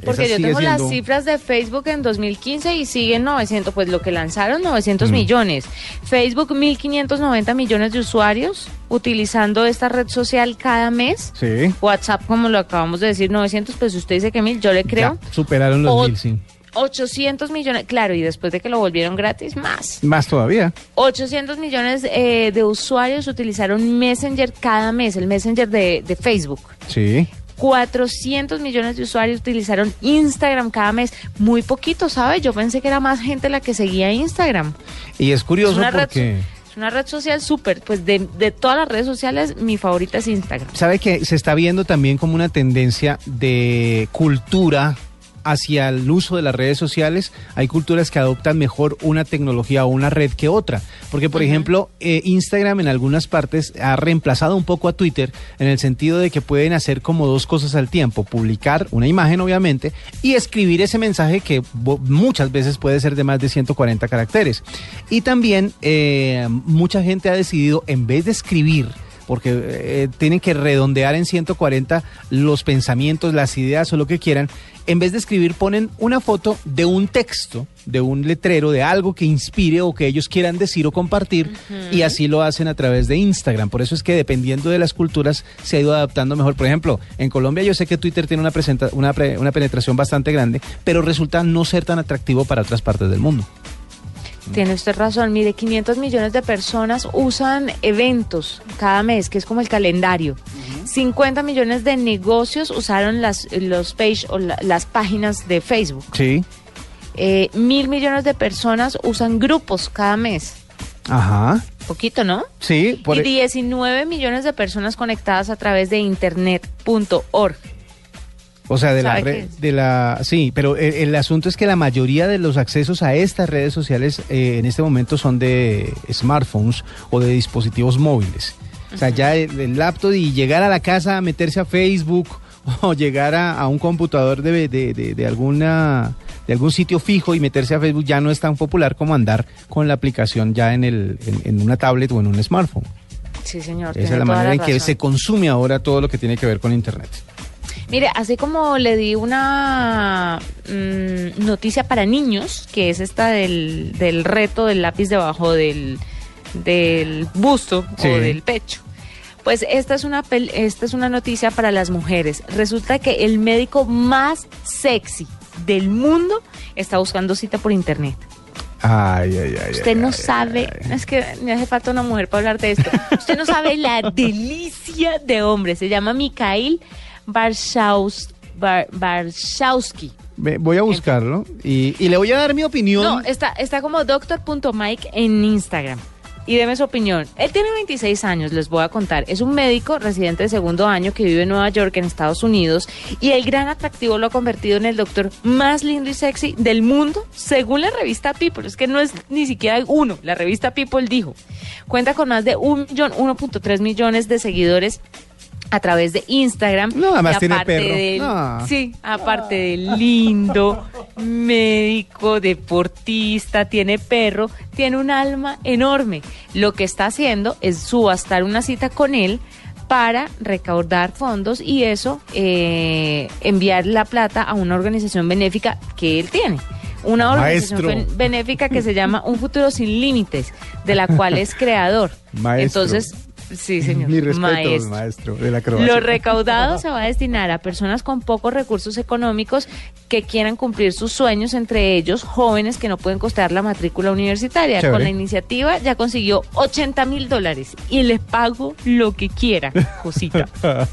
Porque 0.06 0.30
yo 0.30 0.38
tengo 0.38 0.60
las 0.62 0.88
cifras 0.90 1.26
de 1.26 1.38
Facebook 1.38 1.88
en 1.88 2.02
2015 2.02 2.76
y 2.76 2.86
siguen 2.86 3.24
900, 3.24 3.74
pues 3.74 3.88
lo 3.90 4.02
que 4.02 4.12
lanzaron 4.12 4.62
Mm. 4.62 4.66
900 4.66 5.12
millones. 5.12 5.66
Facebook 6.04 6.54
1590 6.56 7.54
millones 7.54 7.92
de 7.94 8.00
usuarios 8.00 8.68
utilizando 8.90 9.66
esta 9.66 9.90
red 9.90 10.08
social 10.08 10.58
cada 10.58 10.92
mes. 10.92 11.34
Sí. 11.40 11.74
WhatsApp, 11.82 12.26
como 12.26 12.50
lo 12.50 12.60
acabamos 12.60 13.00
de 13.00 13.08
decir, 13.08 13.30
900, 13.32 13.76
pues 13.76 13.96
usted 13.96 14.16
dice 14.16 14.32
que 14.32 14.42
mil, 14.42 14.60
yo 14.62 14.72
le 14.74 14.84
creo. 14.84 15.18
Ya, 15.22 15.32
superaron 15.32 15.84
los 15.84 15.94
O- 15.94 16.04
mil, 16.08 16.18
sí. 16.18 16.38
800 16.74 17.50
millones, 17.50 17.86
claro, 17.88 18.14
y 18.14 18.22
después 18.22 18.52
de 18.54 18.60
que 18.60 18.70
lo 18.70 18.78
volvieron 18.78 19.16
gratis, 19.16 19.56
más. 19.56 20.04
Más 20.04 20.28
todavía. 20.28 20.74
800 20.94 21.58
millones 21.58 22.04
eh, 22.10 22.52
de 22.54 22.64
usuarios 22.64 23.28
utilizaron 23.28 23.98
Messenger 23.98 24.54
cada 24.54 24.92
mes, 24.92 25.16
el 25.16 25.26
Messenger 25.26 25.68
de, 25.68 26.04
de 26.06 26.16
Facebook. 26.16 26.60
Sí. 26.88 27.28
400 27.58 28.60
millones 28.62 28.98
de 28.98 29.04
usuarios 29.04 29.40
utilizaron 29.40 29.94
Instagram 30.02 30.70
cada 30.70 30.92
mes. 30.92 31.14
Muy 31.40 31.62
poquito, 31.62 32.10
¿sabe? 32.10 32.42
Yo 32.42 32.54
pensé 32.54 32.82
que 32.82 32.88
era 32.88 33.00
más 33.00 33.20
gente 33.20 33.50
la 33.50 33.60
que 33.60 33.74
seguía 33.74 34.12
Instagram. 34.12 34.74
Y 35.18 35.32
es 35.32 35.44
curioso 35.44 35.74
es 35.74 35.78
una 35.78 35.92
red, 35.92 36.06
porque... 36.06 36.40
es 36.70 36.78
una 36.78 36.90
red 36.90 37.08
social 37.08 37.42
súper. 37.42 37.82
Pues 37.82 38.06
de, 38.06 38.28
de 38.38 38.52
todas 38.52 38.78
las 38.78 38.88
redes 38.88 39.06
sociales, 39.06 39.58
mi 39.58 39.78
favorita 39.78 40.20
es 40.20 40.28
Instagram. 40.28 40.70
sabe 40.74 41.00
que 41.00 41.26
se 41.26 41.36
está 41.36 41.56
viendo 41.56 41.84
también 41.86 42.18
como 42.18 42.36
una 42.36 42.50
tendencia 42.50 43.20
de 43.26 44.08
cultura 44.12 44.96
hacia 45.52 45.90
el 45.90 46.10
uso 46.10 46.36
de 46.36 46.42
las 46.42 46.56
redes 46.56 46.78
sociales. 46.78 47.32
Hay 47.56 47.68
culturas 47.68 48.12
que 48.12 48.20
adoptan 48.20 48.58
mejor 48.58 48.98
una 49.02 49.26
tecnología 49.26 49.86
o 49.86 49.88
una 49.88 50.10
red 50.10 50.32
que 50.32 50.48
otra. 50.48 50.82
Porque, 51.12 51.30
por 51.30 51.42
ejemplo, 51.42 51.90
eh, 52.00 52.22
Instagram 52.26 52.82
en 52.82 52.88
algunas 52.88 53.28
partes 53.28 53.74
ha 53.82 53.96
reemplazado 53.96 54.56
un 54.56 54.64
poco 54.64 54.88
a 54.88 54.94
Twitter 54.94 55.32
en 55.60 55.68
el 55.68 55.80
sentido 55.80 56.20
de 56.20 56.30
que 56.30 56.42
pueden 56.42 56.74
hacer 56.74 57.02
como 57.02 57.28
dos 57.28 57.48
cosas 57.48 57.76
al 57.76 57.90
tiempo. 57.90 58.24
Publicar 58.24 58.88
una 58.92 59.08
imagen, 59.08 59.42
obviamente, 59.42 59.94
y 60.22 60.34
escribir 60.34 60.82
ese 60.82 60.98
mensaje 60.98 61.40
que 61.40 61.62
muchas 61.74 62.52
veces 62.52 62.78
puede 62.78 63.00
ser 63.00 63.16
de 63.16 63.24
más 63.24 63.40
de 63.40 63.50
140 63.50 64.08
caracteres. 64.08 64.64
Y 65.10 65.22
también 65.22 65.74
eh, 65.82 66.48
mucha 66.50 67.02
gente 67.04 67.30
ha 67.30 67.34
decidido, 67.34 67.84
en 67.88 68.08
vez 68.08 68.26
de 68.26 68.32
escribir, 68.32 68.90
porque 69.28 69.52
eh, 69.54 70.08
tienen 70.18 70.40
que 70.40 70.54
redondear 70.54 71.14
en 71.14 71.26
140 71.26 72.04
los 72.30 72.64
pensamientos, 72.64 73.34
las 73.34 73.58
ideas 73.58 73.92
o 73.94 73.98
lo 73.98 74.08
que 74.08 74.20
quieran. 74.20 74.50
En 74.88 75.00
vez 75.00 75.12
de 75.12 75.18
escribir, 75.18 75.54
ponen 75.54 75.90
una 76.00 76.22
foto 76.22 76.58
de 76.64 76.86
un 76.86 77.10
texto, 77.10 77.68
de 77.86 78.00
un 78.00 78.26
letrero, 78.26 78.72
de 78.72 78.84
algo 78.84 79.14
que 79.14 79.26
inspire 79.26 79.82
o 79.82 79.94
que 79.94 80.08
ellos 80.08 80.30
quieran 80.30 80.58
decir 80.58 80.88
o 80.88 80.92
compartir, 80.94 81.52
y 81.92 82.04
así 82.04 82.30
lo 82.30 82.42
hacen 82.42 82.70
a 82.70 82.74
través 82.74 83.08
de 83.08 83.18
Instagram. 83.18 83.70
Por 83.70 83.82
eso 83.82 83.96
es 83.96 84.02
que 84.02 84.16
dependiendo 84.16 84.70
de 84.70 84.80
las 84.80 84.94
culturas 84.94 85.44
se 85.62 85.76
ha 85.76 85.80
ido 85.82 85.94
adaptando 85.94 86.38
mejor. 86.38 86.56
Por 86.56 86.68
ejemplo, 86.68 87.02
en 87.18 87.30
Colombia 87.30 87.64
yo 87.66 87.74
sé 87.74 87.86
que 87.86 87.98
Twitter 87.98 88.28
tiene 88.28 88.42
una, 88.42 88.52
presenta- 88.52 88.90
una, 88.94 89.12
pre- 89.12 89.38
una 89.38 89.52
penetración 89.52 89.98
bastante 89.98 90.32
grande, 90.32 90.62
pero 90.86 91.02
resulta 91.02 91.44
no 91.44 91.66
ser 91.66 91.84
tan 91.84 92.00
atractivo 92.00 92.46
para 92.46 92.62
otras 92.62 92.82
partes 92.82 93.10
del 93.10 93.20
mundo. 93.20 93.46
Tiene 94.54 94.74
usted 94.74 94.96
razón. 94.96 95.34
Mire, 95.34 95.54
500 95.54 95.98
millones 95.98 96.34
de 96.34 96.42
personas 96.42 97.08
usan 97.14 97.72
eventos 97.82 98.62
cada 98.80 99.04
mes, 99.04 99.30
que 99.30 99.38
es 99.38 99.46
como 99.46 99.62
el 99.62 99.70
calendario. 99.70 100.36
50 100.86 101.44
millones 101.44 101.84
de 101.84 101.98
negocios 101.98 102.72
usaron 102.72 103.22
las, 103.22 103.48
los 103.52 103.94
page 103.94 104.26
o 104.30 104.40
la- 104.40 104.58
las 104.62 104.86
páginas 104.86 105.48
de 105.48 105.62
Facebook. 105.62 106.06
Sí. 106.14 106.44
Eh, 107.16 107.50
mil 107.54 107.88
millones 107.88 108.24
de 108.24 108.34
personas 108.34 108.98
usan 109.04 109.40
grupos 109.40 109.90
cada 109.90 110.18
mes. 110.18 110.54
Ajá. 111.10 111.64
Poquito, 111.88 112.24
¿no? 112.24 112.44
Sí, 112.60 113.00
por 113.04 113.18
y 113.18 113.20
e- 113.20 113.24
19 113.24 114.06
millones 114.06 114.44
de 114.44 114.54
personas 114.54 114.96
conectadas 114.96 115.50
a 115.50 115.56
través 115.56 115.90
de 115.90 116.00
internet.org. 116.00 117.56
O 118.70 118.78
sea, 118.78 118.94
de 118.94 119.02
la 119.04 119.18
¿Sabe 119.18 119.24
red, 119.24 119.46
de 119.60 119.72
la, 119.72 120.20
sí, 120.24 120.52
pero 120.54 120.76
el, 120.76 120.94
el 120.94 121.16
asunto 121.16 121.48
es 121.48 121.56
que 121.56 121.66
la 121.66 121.76
mayoría 121.78 122.28
de 122.28 122.38
los 122.38 122.58
accesos 122.58 123.02
a 123.02 123.16
estas 123.16 123.50
redes 123.50 123.74
sociales 123.74 124.22
eh, 124.30 124.58
en 124.60 124.66
este 124.66 124.82
momento 124.82 125.18
son 125.18 125.40
de 125.40 125.94
smartphones 126.12 126.84
o 127.10 127.20
de 127.20 127.30
dispositivos 127.30 127.98
móviles. 127.98 128.56
O 128.94 128.98
sea, 128.98 129.10
ya 129.10 129.36
el, 129.36 129.60
el 129.60 129.78
laptop 129.78 130.14
y 130.14 130.32
llegar 130.34 130.64
a 130.64 130.70
la 130.70 130.80
casa, 130.82 131.20
meterse 131.22 131.60
a 131.62 131.66
Facebook 131.66 132.28
o 132.82 132.94
llegar 132.94 133.36
a, 133.36 133.58
a 133.60 133.68
un 133.68 133.80
computador 133.80 134.42
de, 134.42 134.68
de, 134.68 134.94
de- 134.94 135.16
de 135.16 135.26
alguna 135.28 136.16
de 136.46 136.54
algún 136.54 136.72
sitio 136.72 137.00
fijo 137.00 137.36
y 137.36 137.42
meterse 137.42 137.76
a 137.76 137.80
Facebook 137.82 138.06
ya 138.06 138.22
no 138.22 138.32
es 138.32 138.40
tan 138.40 138.56
popular 138.56 138.96
como 138.96 139.14
andar 139.14 139.46
con 139.68 139.88
la 139.90 139.94
aplicación 139.96 140.54
ya 140.54 140.74
en, 140.74 140.86
el, 140.86 141.20
en, 141.28 141.42
en 141.44 141.62
una 141.62 141.76
tablet 141.76 142.10
o 142.14 142.22
en 142.22 142.28
un 142.28 142.42
smartphone. 142.42 142.86
Sí, 143.44 143.62
señor. 143.62 143.98
Esa 143.98 144.14
es 144.14 144.20
la 144.20 144.26
manera 144.26 144.54
en 144.54 144.60
que 144.60 144.80
se 144.80 144.96
consume 144.96 145.50
ahora 145.50 145.80
todo 145.80 146.00
lo 146.02 146.08
que 146.10 146.18
tiene 146.18 146.38
que 146.38 146.46
ver 146.46 146.60
con 146.62 146.72
Internet. 146.72 147.10
Mire, 147.90 148.10
así 148.16 148.36
como 148.38 148.78
le 148.78 148.98
di 148.98 149.16
una 149.16 150.40
mm, 150.70 151.46
noticia 151.46 151.84
para 151.88 152.06
niños, 152.06 152.68
que 152.72 152.90
es 152.90 153.00
esta 153.00 153.28
del, 153.28 153.94
del 153.98 154.24
reto 154.24 154.66
del 154.66 154.82
lápiz 154.82 155.08
debajo 155.10 155.54
del, 155.54 155.98
del 156.54 157.28
busto 157.34 157.86
Sí. 157.98 158.08
o 158.08 158.20
del 158.20 158.42
pecho. 158.42 158.82
Pues 159.44 159.66
esta 159.70 159.96
es 159.96 160.04
una 160.04 160.24
pel- 160.24 160.52
esta 160.54 160.86
es 160.86 160.94
una 160.94 161.08
noticia 161.08 161.52
para 161.52 161.72
las 161.72 161.90
mujeres. 161.90 162.44
Resulta 162.50 163.00
que 163.00 163.24
el 163.26 163.40
médico 163.40 163.86
más 163.86 164.48
sexy 164.64 165.26
del 165.66 165.88
mundo 165.90 166.44
está 166.76 166.98
buscando 166.98 167.34
cita 167.36 167.58
por 167.58 167.72
internet. 167.72 168.16
Ay, 168.82 169.36
ay, 169.38 169.56
ay. 169.66 169.72
Usted 169.72 169.88
ay, 169.88 169.96
no 169.96 170.08
ay, 170.08 170.14
sabe, 170.14 170.70
ay. 170.84 170.92
es 170.92 171.06
que 171.06 171.24
me 171.42 171.54
hace 171.54 171.66
falta 171.66 171.90
una 171.92 172.04
mujer 172.04 172.28
para 172.28 172.40
hablar 172.40 172.58
de 172.60 172.72
esto. 172.72 172.90
Usted 173.18 173.38
no 173.38 173.46
sabe 173.46 173.76
la 173.78 174.02
delicia 174.14 175.18
de 175.20 175.42
hombre. 175.42 175.76
Se 175.78 175.88
llama 175.90 176.14
Mikhail 176.14 176.82
Barshaus- 177.28 178.30
Bar- 178.60 178.88
Barshawski. 178.92 180.12
Ve, 180.38 180.58
Voy 180.58 180.78
a 180.78 180.82
buscarlo 180.84 181.46
y, 181.64 181.96
y 182.00 182.10
le 182.10 182.18
voy 182.18 182.32
a 182.32 182.38
dar 182.38 182.54
mi 182.54 182.64
opinión. 182.64 183.04
No, 183.04 183.20
está, 183.22 183.50
está 183.50 183.82
como 183.82 184.04
doctor.mike 184.04 185.10
en 185.14 185.44
Instagram. 185.46 186.00
Y 186.50 186.56
deme 186.56 186.78
su 186.78 186.84
opinión. 186.86 187.28
Él 187.36 187.52
tiene 187.52 187.70
26 187.74 188.24
años, 188.24 188.54
les 188.54 188.70
voy 188.70 188.82
a 188.82 188.88
contar. 188.88 189.26
Es 189.28 189.42
un 189.42 189.54
médico 189.54 190.00
residente 190.00 190.44
de 190.44 190.50
segundo 190.50 190.88
año 190.88 191.14
que 191.14 191.26
vive 191.26 191.42
en 191.42 191.50
Nueva 191.50 191.68
York, 191.68 191.98
en 191.98 192.06
Estados 192.06 192.42
Unidos. 192.42 192.88
Y 193.20 193.32
el 193.32 193.44
gran 193.44 193.68
atractivo 193.68 194.18
lo 194.18 194.28
ha 194.28 194.30
convertido 194.30 194.78
en 194.78 194.86
el 194.86 194.96
doctor 194.96 195.30
más 195.44 195.84
lindo 195.84 196.10
y 196.10 196.14
sexy 196.14 196.56
del 196.58 196.84
mundo, 196.84 197.26
según 197.36 197.82
la 197.82 197.90
revista 197.92 198.34
People. 198.34 198.66
Es 198.66 198.78
que 198.78 198.88
no 198.88 199.02
es 199.02 199.12
ni 199.28 199.46
siquiera 199.46 199.84
uno. 199.88 200.18
La 200.24 200.36
revista 200.36 200.72
People 200.72 201.06
dijo. 201.10 201.36
Cuenta 201.90 202.14
con 202.14 202.30
más 202.30 202.46
de 202.46 202.56
un 202.56 202.86
millón, 202.90 203.12
1.3 203.12 203.82
millones 203.82 204.30
de 204.30 204.40
seguidores 204.40 205.02
a 205.70 205.80
través 205.80 206.14
de 206.14 206.24
Instagram. 206.28 206.92
No, 206.96 207.14
además 207.14 207.40
tiene 207.40 207.56
aparte 207.56 207.78
perro. 207.80 207.96
del- 207.96 208.18
No. 208.20 208.68
Sí, 208.68 208.96
aparte 209.04 209.56
de 209.56 209.78
lindo, 209.78 210.86
médico, 211.18 212.40
deportista, 212.40 213.66
tiene 213.66 214.00
perro, 214.00 214.50
tiene 214.76 214.98
un 214.98 215.12
alma 215.12 215.58
enorme. 215.64 216.22
Lo 216.54 216.74
que 216.74 216.84
está 216.84 217.06
haciendo 217.08 217.58
es 217.62 217.78
subastar 217.80 218.44
una 218.44 218.62
cita 218.62 218.90
con 218.90 219.16
él 219.16 219.40
para 219.88 220.28
recaudar 220.42 221.12
fondos 221.14 221.62
y 221.62 221.84
eso 221.86 222.20
eh, 222.34 223.30
enviar 223.42 223.86
la 223.86 224.04
plata 224.06 224.42
a 224.44 224.54
una 224.54 224.76
organización 224.76 225.28
benéfica 225.30 225.80
que 225.96 226.20
él 226.20 226.30
tiene. 226.30 226.58
Una 227.04 227.32
organización 227.32 227.86
Maestro. 227.86 228.18
benéfica 228.18 228.68
que 228.70 228.82
se 228.82 228.94
llama 228.94 229.22
Un 229.26 229.38
Futuro 229.40 229.72
Sin 229.72 230.02
Límites, 230.02 230.54
de 230.84 230.96
la 230.96 231.08
cual 231.08 231.38
es 231.38 231.56
creador. 231.60 232.12
Maestro. 232.34 232.82
Entonces, 232.84 233.16
sí, 233.56 233.82
señor. 233.82 234.10
Mi 234.10 234.20
respeto, 234.20 234.40
maestro. 234.52 234.90
maestro, 234.90 235.36
de 235.36 235.52
la 235.52 235.58
acrobacia. 235.60 235.94
Lo 235.94 236.00
recaudado 236.00 236.78
se 236.80 236.90
va 236.90 237.04
a 237.04 237.06
destinar 237.08 237.52
a 237.52 237.58
personas 237.60 238.04
con 238.04 238.22
pocos 238.22 238.54
recursos 238.54 238.98
económicos 238.98 239.68
que 240.08 240.24
quieran 240.24 240.56
cumplir 240.56 240.94
sus 240.94 241.12
sueños, 241.12 241.54
entre 241.54 241.96
ellos 241.96 242.24
jóvenes 242.24 242.78
que 242.78 242.88
no 242.90 242.98
pueden 242.98 243.20
costear 243.20 243.52
la 243.52 243.62
matrícula 243.62 244.12
universitaria. 244.12 244.80
Chévere. 244.82 244.94
Con 244.94 245.04
la 245.04 245.10
iniciativa 245.10 245.78
ya 245.80 245.96
consiguió 245.96 246.44
80 246.54 247.06
mil 247.06 247.30
dólares 247.30 247.74
y 247.90 248.04
les 248.04 248.20
pago 248.20 248.76
lo 248.86 249.12
que 249.14 249.30
quiera, 249.30 249.72
Josita. 250.04 250.48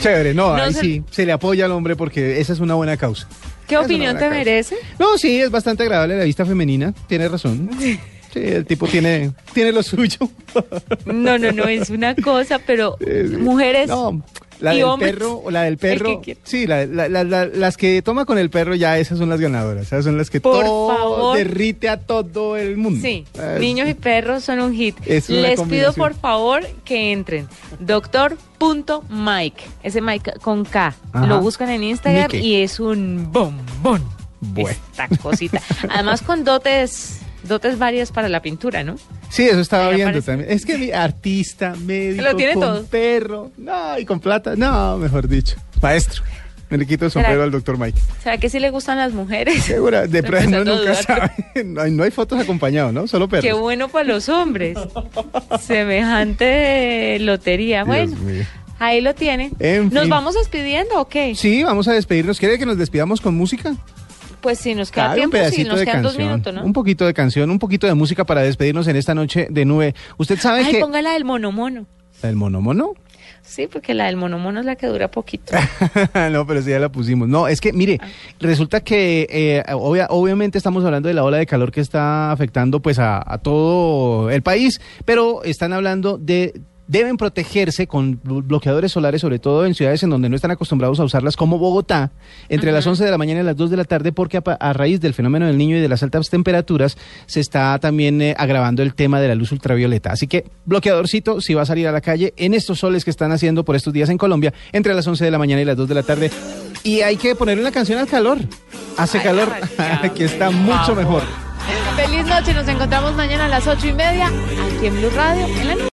Chévere, 0.00 0.34
no, 0.34 0.56
No 0.56 0.62
ahí 0.62 0.72
se- 0.72 0.80
sí, 0.80 1.02
se 1.10 1.26
le 1.26 1.32
apoya 1.32 1.64
al 1.66 1.72
hombre 1.72 1.96
porque 1.96 2.40
esa 2.40 2.52
es 2.52 2.60
una 2.60 2.74
buena 2.74 2.96
causa. 2.96 3.26
¿Qué 3.66 3.74
Es 3.74 3.80
opinión 3.84 4.14
te 4.14 4.20
causa. 4.20 4.34
merece? 4.36 4.76
No, 4.98 5.18
sí, 5.18 5.40
es 5.40 5.50
bastante 5.50 5.82
agradable 5.82 6.16
la 6.16 6.24
vista 6.24 6.46
femenina, 6.46 6.92
tiene 7.08 7.28
razón. 7.28 7.68
Sí, 7.80 7.98
Sí, 8.36 8.42
el 8.44 8.66
tipo 8.66 8.86
tiene, 8.86 9.30
tiene 9.54 9.72
lo 9.72 9.82
suyo. 9.82 10.28
No, 11.06 11.38
no, 11.38 11.52
no, 11.52 11.64
es 11.64 11.88
una 11.90 12.14
cosa, 12.14 12.58
pero 12.66 12.96
mujeres 13.38 13.88
No, 13.88 14.22
la 14.60 14.74
y 14.74 14.78
del 14.78 14.86
hombres. 14.86 15.12
perro, 15.12 15.40
o 15.44 15.50
la 15.50 15.62
del 15.62 15.78
perro. 15.78 16.20
Sí, 16.44 16.66
la- 16.66 16.84
la- 16.86 17.08
la- 17.08 17.24
la- 17.24 17.46
las 17.46 17.76
que 17.78 18.00
toma 18.02 18.24
con 18.26 18.36
el 18.38 18.50
perro 18.50 18.74
ya 18.74 18.98
esas 18.98 19.18
son 19.18 19.28
las 19.30 19.40
ganadoras. 19.40 19.86
Esas 19.86 20.04
son 20.04 20.18
las 20.18 20.28
que 20.30 20.40
Por 20.40 20.64
todo 20.64 20.96
favor. 20.96 21.36
derrite 21.38 21.88
a 21.88 21.98
todo 21.98 22.56
el 22.56 22.76
mundo. 22.76 23.00
Sí, 23.02 23.24
Ah, 23.38 23.56
niños 23.58 23.88
y 23.88 23.94
perros 23.94 24.44
son 24.44 24.60
un 24.60 24.74
hit. 24.74 24.96
Les 25.06 25.26
pido 25.62 25.92
por 25.94 26.14
favor 26.14 26.66
que 26.84 27.12
entren. 27.12 27.48
Doctor.mike, 27.80 29.62
ese 29.82 30.00
Mike 30.00 30.32
con 30.42 30.64
K. 30.64 30.94
Ajá. 31.12 31.26
Lo 31.26 31.40
buscan 31.40 31.70
en 31.70 31.84
Instagram 31.84 32.30
Mike. 32.32 32.38
y 32.46 32.56
es 32.62 32.80
un 32.80 33.30
bombón. 33.32 34.02
Bueno. 34.40 34.70
Esta 34.92 35.08
cosita. 35.22 35.60
Además 35.88 36.22
con 36.22 36.44
dotes, 36.44 37.20
dotes 37.48 37.78
varias 37.78 38.12
para 38.12 38.28
la 38.28 38.40
pintura, 38.42 38.82
¿no? 38.84 38.96
Sí, 39.30 39.44
eso 39.44 39.60
estaba 39.60 39.86
Ahí 39.88 39.96
viendo 39.96 40.10
aparece. 40.10 40.30
también. 40.32 40.50
Es 40.50 40.64
que 40.66 40.78
mi 40.78 40.90
artista, 40.92 41.74
médico, 41.84 42.22
Lo 42.22 42.36
tiene 42.36 42.54
con 42.54 42.62
todo. 42.62 42.84
perro, 42.86 43.50
no, 43.56 43.98
y 43.98 44.04
con 44.04 44.20
plata, 44.20 44.54
no, 44.56 44.96
mejor 44.98 45.28
dicho. 45.28 45.56
Maestro. 45.82 46.22
Me 46.68 46.78
le 46.78 46.84
quito 46.86 47.04
el 47.04 47.12
¿Será- 47.12 47.26
sombrero 47.26 47.44
al 47.44 47.52
doctor 47.52 47.78
Mike. 47.78 47.96
¿Será 48.24 48.38
que 48.38 48.48
sí 48.48 48.58
le 48.58 48.70
gustan 48.70 48.98
las 48.98 49.12
mujeres? 49.12 49.62
Segura, 49.62 50.08
de 50.08 50.22
pronto 50.24 50.64
nunca 50.64 50.94
sabe. 50.94 51.30
No 51.64 51.80
hay, 51.80 51.90
no 51.92 52.02
hay 52.02 52.10
fotos 52.10 52.40
acompañados, 52.40 52.92
¿no? 52.92 53.06
Solo 53.06 53.28
perros. 53.28 53.44
Qué 53.44 53.52
bueno 53.52 53.88
para 53.88 54.04
los 54.04 54.28
hombres. 54.28 54.76
Semejante 55.60 57.18
lotería. 57.20 57.84
Dios 57.84 57.86
Bueno, 57.86 58.16
mío. 58.16 58.44
ahí 58.78 59.00
lo 59.00 59.14
tienen. 59.14 59.52
En 59.58 59.90
¿Nos 59.92 60.02
fin. 60.04 60.10
vamos 60.10 60.34
despidiendo 60.34 61.00
o 61.00 61.08
qué? 61.08 61.34
Sí, 61.34 61.62
vamos 61.62 61.86
a 61.88 61.92
despedirnos. 61.92 62.38
¿Quiere 62.38 62.58
que 62.58 62.66
nos 62.66 62.78
despidamos 62.78 63.20
con 63.20 63.34
música? 63.36 63.74
Pues 64.46 64.60
si 64.60 64.76
nos 64.76 64.92
queda 64.92 65.06
Claro, 65.06 65.22
un 65.24 65.30
tiempo, 65.30 65.36
sí, 65.38 65.40
pedacito 65.42 65.68
nos 65.70 65.78
de 65.80 65.84
quedan 65.86 66.02
dos 66.02 66.12
canción. 66.12 66.28
minutos, 66.30 66.54
¿no? 66.54 66.62
Un 66.64 66.72
poquito 66.72 67.04
de 67.04 67.14
canción, 67.14 67.50
un 67.50 67.58
poquito 67.58 67.88
de 67.88 67.94
música 67.94 68.24
para 68.24 68.42
despedirnos 68.42 68.86
en 68.86 68.94
esta 68.94 69.12
noche 69.12 69.48
de 69.50 69.64
nube. 69.64 69.92
Usted 70.18 70.38
sabe 70.38 70.60
Ay, 70.64 70.74
que... 70.74 70.78
ponga 70.78 71.02
la 71.02 71.14
del 71.14 71.24
monomono. 71.24 71.86
¿El 72.22 72.36
monomono? 72.36 72.92
Sí, 73.42 73.66
porque 73.66 73.92
la 73.92 74.06
del 74.06 74.16
monomono 74.16 74.60
es 74.60 74.66
la 74.66 74.76
que 74.76 74.86
dura 74.86 75.08
poquito. 75.10 75.52
no, 76.30 76.46
pero 76.46 76.62
sí 76.62 76.70
ya 76.70 76.78
la 76.78 76.90
pusimos. 76.90 77.26
No, 77.28 77.48
es 77.48 77.60
que, 77.60 77.72
mire, 77.72 77.98
Ah. 78.00 78.06
resulta 78.38 78.80
que 78.82 79.26
eh, 79.30 79.64
obvia- 79.72 80.06
obviamente 80.10 80.58
estamos 80.58 80.84
hablando 80.84 81.08
de 81.08 81.14
la 81.14 81.24
ola 81.24 81.38
de 81.38 81.46
calor 81.46 81.72
que 81.72 81.80
está 81.80 82.30
afectando 82.30 82.78
pues 82.80 83.00
a, 83.00 83.20
a 83.26 83.38
todo 83.38 84.30
el 84.30 84.42
país, 84.42 84.80
pero 85.04 85.42
están 85.42 85.72
hablando 85.72 86.18
de 86.18 86.54
deben 86.88 87.16
protegerse 87.16 87.86
con 87.86 88.22
blo- 88.22 88.42
bloqueadores 88.46 88.92
solares, 88.92 89.20
sobre 89.20 89.38
todo 89.38 89.66
en 89.66 89.74
ciudades 89.74 90.02
en 90.02 90.10
donde 90.10 90.28
no 90.28 90.36
están 90.36 90.50
acostumbrados 90.50 91.00
a 91.00 91.04
usarlas, 91.04 91.36
como 91.36 91.58
Bogotá, 91.58 92.12
entre 92.48 92.72
las 92.72 92.86
11 92.86 93.04
de 93.04 93.10
la 93.10 93.18
mañana 93.18 93.40
y 93.40 93.42
las 93.44 93.56
2 93.56 93.70
de 93.70 93.76
la 93.76 93.84
tarde, 93.84 94.12
porque 94.12 94.40
a, 94.44 94.72
raíz 94.72 95.00
del 95.00 95.14
fenómeno 95.14 95.46
del 95.46 95.58
niño 95.58 95.76
y 95.76 95.80
de 95.80 95.88
las 95.88 96.02
altas 96.02 96.28
temperaturas, 96.30 96.96
se 97.26 97.40
está 97.40 97.78
también 97.78 98.20
eh, 98.22 98.34
agravando 98.38 98.82
el 98.82 98.94
tema 98.94 99.20
de 99.20 99.28
la 99.28 99.34
luz 99.34 99.52
ultravioleta. 99.52 100.12
Así 100.12 100.26
que, 100.26 100.44
bloqueadorcito, 100.64 101.40
si 101.40 101.54
va 101.54 101.62
a 101.62 101.66
salir 101.66 101.88
a 101.88 101.92
la 101.92 102.00
calle, 102.00 102.34
en 102.36 102.54
estos 102.54 102.78
soles 102.78 103.04
que 103.04 103.10
están 103.10 103.32
haciendo 103.32 103.64
por 103.64 103.74
estos 103.76 103.92
días 103.92 104.08
en 104.08 104.18
Colombia, 104.18 104.52
entre 104.72 104.94
las 104.94 105.06
11 105.06 105.24
de 105.24 105.30
la 105.30 105.38
mañana 105.38 105.62
y 105.62 105.64
las 105.64 105.76
2 105.76 105.88
de 105.88 105.94
la 105.94 106.02
tarde. 106.02 106.30
Y 106.84 107.00
hay 107.00 107.16
que 107.16 107.34
ponerle 107.34 107.62
una 107.62 107.72
canción 107.72 107.98
al 107.98 108.06
calor. 108.06 108.38
Hace 108.96 109.18
Ay, 109.18 109.24
calor, 109.24 109.48
que 110.14 110.24
está 110.24 110.50
mucho 110.50 110.94
mejor. 110.94 111.22
Feliz 111.96 112.24
noche, 112.26 112.54
nos 112.54 112.68
encontramos 112.68 113.14
mañana 113.16 113.46
a 113.46 113.48
las 113.48 113.66
ocho 113.66 113.88
y 113.88 113.92
media 113.92 114.26
aquí 114.28 114.86
en 114.86 114.96
Blue 114.98 115.10
Radio, 115.14 115.46
en 115.60 115.68
la. 115.68 115.76